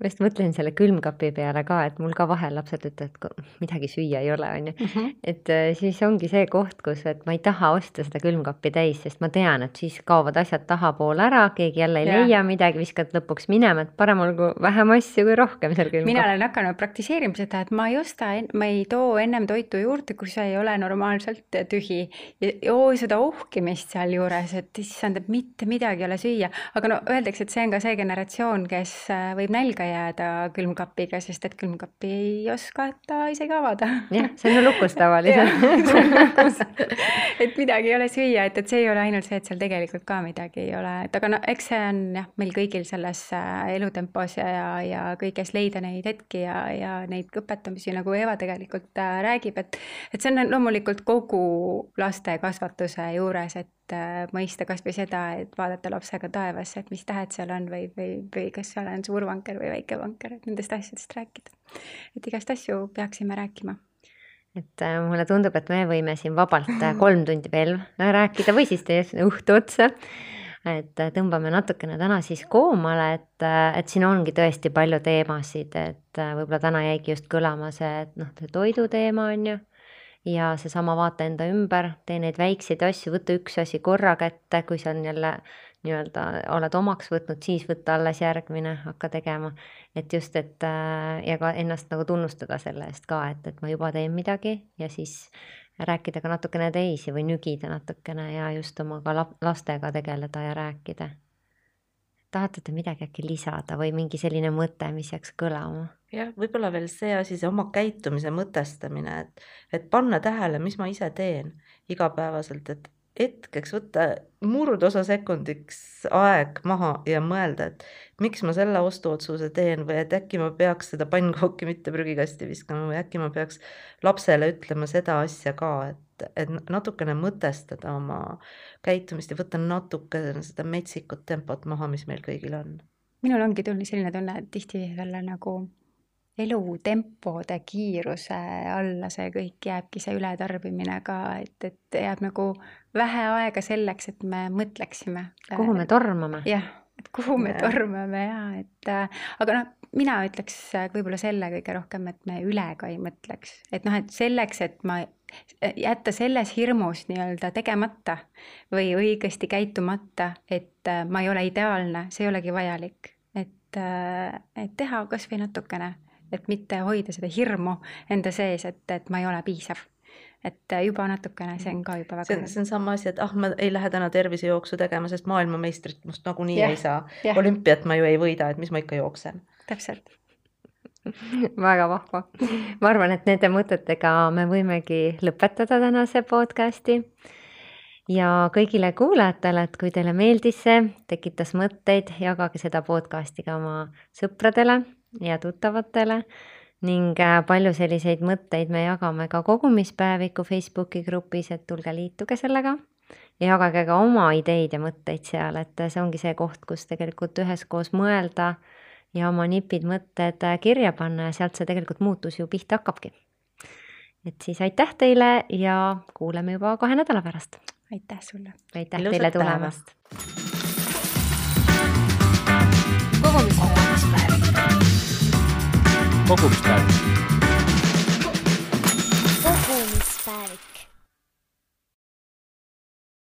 ma 0.00 0.08
just 0.08 0.22
mõtlen 0.22 0.54
selle 0.56 0.72
külmkapi 0.76 1.28
peale 1.36 1.62
ka, 1.68 1.82
et 1.88 1.98
mul 2.00 2.14
ka 2.16 2.24
vahel 2.30 2.54
lapsed 2.56 2.86
ütlevad, 2.88 3.36
et 3.36 3.60
midagi 3.60 3.90
süüa 3.92 4.22
ei 4.24 4.30
ole, 4.32 4.48
on 4.48 4.70
ju. 4.70 4.74
Mhm. 4.86 5.10
et 5.24 5.50
äh, 5.52 5.70
siis 5.76 6.00
ongi 6.06 6.30
see 6.32 6.46
koht, 6.50 6.80
kus, 6.84 7.04
et 7.06 7.20
ma 7.28 7.34
ei 7.36 7.42
taha 7.44 7.72
osta 7.76 8.04
seda 8.06 8.22
külmkappi 8.22 8.72
täis, 8.72 9.02
sest 9.04 9.20
ma 9.20 9.28
tean, 9.32 9.66
et 9.66 9.76
siis 9.76 9.98
kaovad 10.06 10.38
asjad 10.40 10.64
tahapoole 10.70 11.26
ära, 11.26 11.42
keegi 11.56 11.82
jälle 11.82 12.04
ei 12.04 12.08
ja. 12.08 12.20
leia 12.20 12.42
midagi, 12.46 12.80
viskad 12.80 13.12
lõpuks 13.16 13.50
minema, 13.52 13.84
et 13.84 13.92
parem 14.00 14.22
olgu 14.24 14.52
vähem 14.62 14.94
asju 14.96 15.26
kui 15.28 15.36
rohkem 15.38 15.76
seal 15.76 15.92
külmkapis. 15.92 16.08
mina 16.08 16.24
olen 16.24 16.46
hakanud 16.48 16.80
praktiseerima 16.80 17.36
seda, 17.36 17.60
et 17.66 17.74
ma 17.76 17.90
ei 17.92 17.98
osta, 18.00 18.32
ma 18.56 18.70
ei 18.72 18.86
too 18.88 19.18
ennem 19.20 19.48
toitu 19.50 19.82
juurde, 19.82 20.16
kui 20.16 20.32
see 20.32 20.48
ei 20.52 20.56
ole 20.60 20.76
normaalselt 20.80 21.60
tühi. 21.68 22.00
ja 22.40 22.72
oo 22.72 22.88
seda 22.96 23.20
ohkimist 23.20 23.92
sealjuures, 23.92 24.56
et 24.56 24.80
issand, 24.80 25.20
et 25.20 25.28
mitte 25.28 25.68
midagi 25.68 26.04
ei 26.04 26.08
ole 26.08 26.20
süüa, 26.20 26.50
aga 26.78 26.94
no 26.94 27.00
öeldakse, 27.10 27.44
et 27.44 27.52
see 27.52 27.66
on 27.66 27.74
ka 27.74 27.82
see 27.84 27.96
generatsioon, 28.00 28.66
kes 28.70 28.94
äh, 29.12 29.30
võib 29.38 29.52
nälga 29.54 29.89
jääda 29.90 30.28
külmkapiga, 30.56 31.20
sest 31.22 31.44
et 31.48 31.56
külmkappi 31.58 32.10
ei 32.10 32.50
oska 32.52 32.90
ta 33.06 33.26
isegi 33.32 33.54
avada. 33.54 33.88
jah, 34.14 34.30
see 34.40 34.52
on 34.56 34.64
lukus 34.68 34.96
tavaliselt. 34.98 35.50
Et 37.40 37.56
midagi 37.56 37.88
ei 37.88 37.96
ole 37.96 38.06
süüa, 38.12 38.44
et, 38.50 38.58
et 38.60 38.68
see 38.68 38.82
ei 38.82 38.88
ole 38.92 39.00
ainult 39.00 39.24
see, 39.24 39.38
et 39.40 39.48
seal 39.48 39.56
tegelikult 39.60 40.02
ka 40.04 40.18
midagi 40.20 40.60
ei 40.66 40.74
ole, 40.76 40.90
et 41.06 41.14
aga 41.16 41.30
no 41.32 41.38
eks 41.48 41.70
see 41.70 41.78
on 41.80 42.00
jah, 42.18 42.26
meil 42.40 42.52
kõigil 42.52 42.84
selles 42.88 43.22
äh, 43.36 43.70
elutempos 43.78 44.36
ja, 44.36 44.48
ja, 44.52 44.66
ja 44.84 45.04
kõiges 45.20 45.54
leida 45.56 45.80
neid 45.80 46.04
hetki 46.04 46.42
ja, 46.44 46.58
ja 46.74 46.92
neid 47.08 47.32
õpetamisi, 47.40 47.94
nagu 47.96 48.12
Eva 48.16 48.36
tegelikult 48.40 49.00
äh, 49.00 49.22
räägib, 49.24 49.62
et 49.62 49.80
et 50.12 50.20
see 50.20 50.34
on 50.34 50.52
loomulikult 50.52 51.00
kogu 51.08 51.40
laste 52.00 52.36
kasvatuse 52.42 53.08
juures, 53.16 53.56
et 53.56 53.72
mõista 54.36 54.66
kasvõi 54.68 54.94
seda, 54.96 55.22
et 55.42 55.54
vaadata 55.58 55.92
lapsega 55.92 56.30
taevasse, 56.32 56.80
et 56.80 56.90
mis 56.92 57.04
tähed 57.06 57.34
seal 57.34 57.52
on 57.54 57.68
või, 57.72 57.90
või, 57.96 58.16
või 58.34 58.48
kas 58.54 58.72
seal 58.74 58.88
on 58.90 59.04
suur 59.06 59.26
vanker 59.28 59.60
või 59.60 59.72
väike 59.76 59.98
vanker, 60.00 60.38
et 60.38 60.50
nendest 60.50 60.72
asjadest 60.76 61.14
rääkida. 61.16 61.54
et 62.16 62.26
igast 62.32 62.50
asju 62.50 62.88
peaksime 62.94 63.38
rääkima 63.38 63.76
et 64.56 64.82
äh, 64.82 64.98
mulle 65.06 65.24
tundub, 65.28 65.54
et 65.54 65.68
me 65.70 65.84
võime 65.86 66.16
siin 66.18 66.34
vabalt 66.34 66.70
äh, 66.80 66.96
kolm 67.02 67.24
tundi 67.28 67.52
veel 67.52 67.76
rääkida 67.98 68.54
või 68.56 68.66
siis 68.66 68.82
teie 68.86 69.06
õhtu 69.26 69.56
otsa. 69.60 69.90
et 70.66 71.02
tõmbame 71.14 71.52
natukene 71.54 71.96
täna 71.98 72.20
siis 72.24 72.42
koomale, 72.50 73.14
et, 73.16 73.46
et 73.78 73.88
siin 73.88 74.04
ongi 74.04 74.34
tõesti 74.36 74.72
palju 74.74 74.98
teemasid, 75.04 75.76
et 75.78 76.20
võib-olla 76.20 76.60
täna 76.60 76.82
jäigi 76.84 77.14
just 77.14 77.30
kõlama 77.32 77.70
see, 77.72 78.02
et 78.04 78.12
noh, 78.20 78.28
see 78.38 78.50
toiduteema 78.52 79.30
on 79.32 79.46
ju 79.54 79.58
ja 80.24 80.56
seesama 80.56 80.96
vaata 80.96 81.24
enda 81.24 81.46
ümber, 81.48 81.90
tee 82.06 82.18
neid 82.18 82.38
väikseid 82.38 82.82
asju, 82.84 83.14
võta 83.14 83.36
üks 83.38 83.58
asi 83.62 83.78
korra 83.78 84.16
kätte, 84.20 84.62
kui 84.68 84.78
sa 84.78 84.90
on 84.90 85.04
jälle 85.04 85.38
nii-öelda 85.84 86.24
oled 86.56 86.74
omaks 86.76 87.08
võtnud, 87.12 87.40
siis 87.44 87.64
võtta 87.68 87.94
alles 87.96 88.20
järgmine, 88.20 88.74
hakka 88.84 89.08
tegema. 89.08 89.52
et 89.96 90.12
just, 90.12 90.36
et 90.36 90.64
äh, 90.64 91.22
ja 91.26 91.38
ka 91.38 91.52
ennast 91.52 91.90
nagu 91.90 92.04
tunnustada 92.04 92.58
selle 92.58 92.84
eest 92.92 93.06
ka, 93.08 93.22
et, 93.30 93.46
et 93.46 93.62
ma 93.62 93.72
juba 93.72 93.92
teen 93.92 94.12
midagi 94.12 94.60
ja 94.78 94.88
siis 94.88 95.30
rääkida 95.78 96.20
ka 96.20 96.28
natukene 96.28 96.70
teisi 96.70 97.12
või 97.12 97.24
nügida 97.24 97.72
natukene 97.72 98.32
ja 98.34 98.52
just 98.52 98.80
oma 98.80 99.00
ka 99.00 99.16
lastega 99.40 99.92
tegeleda 99.92 100.42
ja 100.50 100.54
rääkida 100.54 101.10
tahate 102.30 102.62
te 102.64 102.72
midagi 102.72 103.06
äkki 103.06 103.24
lisada 103.26 103.76
või 103.80 103.92
mingi 103.96 104.18
selline 104.20 104.52
mõte, 104.54 104.90
mis 104.94 105.12
jääks 105.14 105.34
kõlama? 105.40 105.88
jah, 106.12 106.32
võib-olla 106.38 106.72
veel 106.74 106.88
see 106.90 107.12
asi, 107.14 107.38
see 107.38 107.48
oma 107.48 107.68
käitumise 107.74 108.32
mõtestamine, 108.34 109.18
et, 109.24 109.44
et 109.72 109.90
panna 109.90 110.18
tähele, 110.22 110.58
mis 110.62 110.78
ma 110.78 110.88
ise 110.90 111.10
teen 111.14 111.52
igapäevaselt, 111.90 112.70
et 112.74 112.90
hetkeks 113.18 113.74
võtta 113.74 114.04
murdosa 114.46 115.02
sekundiks 115.04 116.06
aeg 116.14 116.60
maha 116.64 116.92
ja 117.08 117.20
mõelda, 117.24 117.70
et 117.72 117.84
miks 118.22 118.44
ma 118.46 118.54
selle 118.56 118.80
ostuotsuse 118.86 119.50
teen 119.56 119.82
või 119.88 119.98
et 120.04 120.14
äkki 120.16 120.40
ma 120.40 120.50
peaks 120.56 120.94
seda 120.94 121.08
pannkooki 121.10 121.68
mitte 121.68 121.92
prügikasti 121.94 122.48
viskama 122.48 122.86
või 122.88 123.00
äkki 123.00 123.20
ma 123.20 123.30
peaks 123.34 123.60
lapsele 124.06 124.52
ütlema 124.54 124.88
seda 124.90 125.20
asja 125.24 125.52
ka, 125.58 125.72
et 125.90 126.06
et, 126.36 126.50
natukene 126.70 127.14
mõtestada 127.16 127.94
oma 127.96 128.20
käitumist 128.84 129.32
ja 129.32 129.38
võtta 129.38 129.60
natuke 129.60 130.20
seda 130.44 130.66
metsikut 130.68 131.24
tempot 131.26 131.64
maha, 131.70 131.88
mis 131.88 132.06
meil 132.10 132.20
kõigil 132.24 132.56
on. 132.58 132.78
minul 133.22 133.44
ongi 133.44 133.64
tulnud 133.64 133.88
selline 133.88 134.12
tunne, 134.12 134.38
et 134.38 134.50
tihti 134.52 134.82
selle 134.96 135.22
nagu 135.24 135.54
elutempode 136.40 137.58
kiiruse 137.66 138.36
alla 138.72 139.10
see 139.12 139.28
kõik 139.34 139.66
jääbki, 139.66 140.00
see 140.00 140.14
ületarbimine 140.16 141.00
ka, 141.04 141.18
et, 141.42 141.56
et 141.64 142.00
jääb 142.00 142.22
nagu 142.24 142.52
vähe 142.94 143.26
aega 143.36 143.62
selleks, 143.64 144.10
et 144.12 144.22
me 144.22 144.46
mõtleksime. 144.54 145.30
kuhu 145.54 145.74
me 145.76 145.86
tormame. 145.86 146.42
jah, 146.48 146.66
et 146.98 147.08
kuhu 147.14 147.38
me 147.38 147.54
ja. 147.54 147.60
tormame 147.62 148.24
ja 148.24 148.40
et 148.60 148.90
äh, 148.90 149.22
aga 149.40 149.58
noh, 149.58 149.70
mina 149.96 150.20
ütleks 150.26 150.58
võib-olla 150.94 151.18
selle 151.20 151.50
kõige 151.54 151.74
rohkem, 151.76 152.10
et 152.12 152.20
me 152.28 152.40
üle 152.46 152.66
ka 152.78 152.90
ei 152.90 152.98
mõtleks, 153.02 153.56
et 153.72 153.86
noh, 153.88 153.96
et 153.98 154.10
selleks, 154.14 154.62
et 154.66 154.84
ma 154.86 155.00
jätta 155.76 156.12
selles 156.14 156.54
hirmus 156.56 157.06
nii-öelda 157.10 157.52
tegemata 157.54 158.16
või 158.72 158.92
õigesti 158.98 159.50
käitumata, 159.50 160.32
et 160.50 160.90
äh, 160.90 161.04
ma 161.06 161.24
ei 161.24 161.30
ole 161.32 161.46
ideaalne, 161.50 162.08
see 162.10 162.26
ei 162.26 162.32
olegi 162.32 162.54
vajalik. 162.54 163.14
et, 163.34 163.78
äh, 163.78 164.40
et 164.56 164.76
teha 164.76 165.04
kas 165.10 165.28
või 165.30 165.44
natukene, 165.44 165.94
et 166.32 166.48
mitte 166.48 166.82
hoida 166.86 167.14
seda 167.14 167.30
hirmu 167.30 167.78
enda 168.10 168.32
sees, 168.34 168.64
et, 168.66 168.84
et 168.90 169.10
ma 169.10 169.22
ei 169.22 169.26
ole 169.30 169.42
piisav 169.46 169.78
et 170.44 170.72
äh, 170.72 170.84
juba 170.86 171.08
natukene, 171.08 171.58
see 171.60 171.72
on 171.74 171.82
ka 171.84 171.98
juba 172.00 172.20
väga 172.20 172.38
see 172.48 172.62
on, 172.62 172.68
sama 172.68 172.94
asi, 172.96 173.10
et 173.12 173.18
ah, 173.20 173.32
ma 173.36 173.52
ei 173.58 173.72
lähe 173.72 173.90
täna 173.92 174.08
tervisejooksu 174.10 174.78
tegema, 174.80 175.10
sest 175.12 175.28
maailmameistrit 175.30 176.00
must 176.08 176.24
nagunii 176.26 176.56
yeah, 176.58 176.72
ei 176.72 176.80
saa. 176.80 177.02
olümpiat 177.36 177.84
ma 177.84 177.98
ju 178.00 178.08
ei 178.08 178.16
võida, 178.20 178.48
et 178.50 178.60
mis 178.62 178.72
ma 178.72 178.80
ikka 178.80 178.98
jooksen. 179.00 179.42
täpselt 179.68 180.16
väga 181.66 181.88
vahva. 181.88 182.24
ma 182.80 182.92
arvan, 182.92 183.12
et 183.16 183.28
nende 183.28 183.50
mõtetega 183.52 184.14
me 184.36 184.46
võimegi 184.50 185.02
lõpetada 185.24 185.80
tänase 185.82 186.22
podcasti. 186.28 187.00
ja 188.08 188.50
kõigile 188.54 188.92
kuulajatele, 188.96 189.66
et 189.68 189.76
kui 189.80 189.92
teile 189.94 190.14
meeldis 190.16 190.62
see, 190.64 190.86
tekitas 191.08 191.52
mõtteid, 191.54 192.14
jagage 192.20 192.62
seda 192.62 192.82
podcasti 192.86 193.44
ka 193.44 193.58
oma 193.60 193.76
sõpradele 194.16 194.80
ja 195.20 195.38
tuttavatele 195.42 196.22
ning 196.86 197.18
äh, 197.20 197.40
palju 197.46 197.72
selliseid 197.76 198.22
mõtteid 198.24 198.70
me 198.72 198.84
jagame 198.86 199.28
ka 199.28 199.42
kogumispäeviku 199.44 200.44
Facebooki 200.48 201.02
grupis, 201.04 201.50
et 201.52 201.66
tulge 201.68 201.92
liituge 201.94 202.36
sellega 202.40 202.76
ja 203.40 203.54
jagage 203.54 203.84
ka 203.88 203.98
oma 204.00 204.30
ideid 204.36 204.72
ja 204.76 204.80
mõtteid 204.82 205.26
seal, 205.28 205.60
et 205.60 205.84
see 205.88 206.02
ongi 206.02 206.20
see 206.20 206.34
koht, 206.38 206.64
kus 206.68 206.86
tegelikult 206.88 207.38
üheskoos 207.44 207.92
mõelda 207.96 208.54
ja 209.16 209.28
oma 209.28 209.46
nipid, 209.50 209.84
mõtted 209.88 210.46
äh, 210.46 210.58
kirja 210.62 210.94
panna 210.96 211.30
ja 211.30 211.36
sealt 211.36 211.58
see 211.58 211.68
tegelikult 211.68 212.00
muutus 212.04 212.40
ju 212.40 212.48
pihta 212.48 212.80
hakkabki. 212.80 213.12
et 214.26 214.36
siis 214.42 214.60
aitäh 214.60 214.94
teile 214.96 215.44
ja 215.48 215.96
kuuleme 216.14 216.52
juba 216.56 216.76
kahe 216.76 216.96
nädala 216.96 217.22
pärast. 217.22 217.60
aitäh 217.92 218.20
sulle. 218.20 218.54
aitäh 218.74 219.00
Ilusat 219.00 219.18
teile 219.18 219.30
tulemast. 219.30 220.39
Kogumispäev 226.30 227.29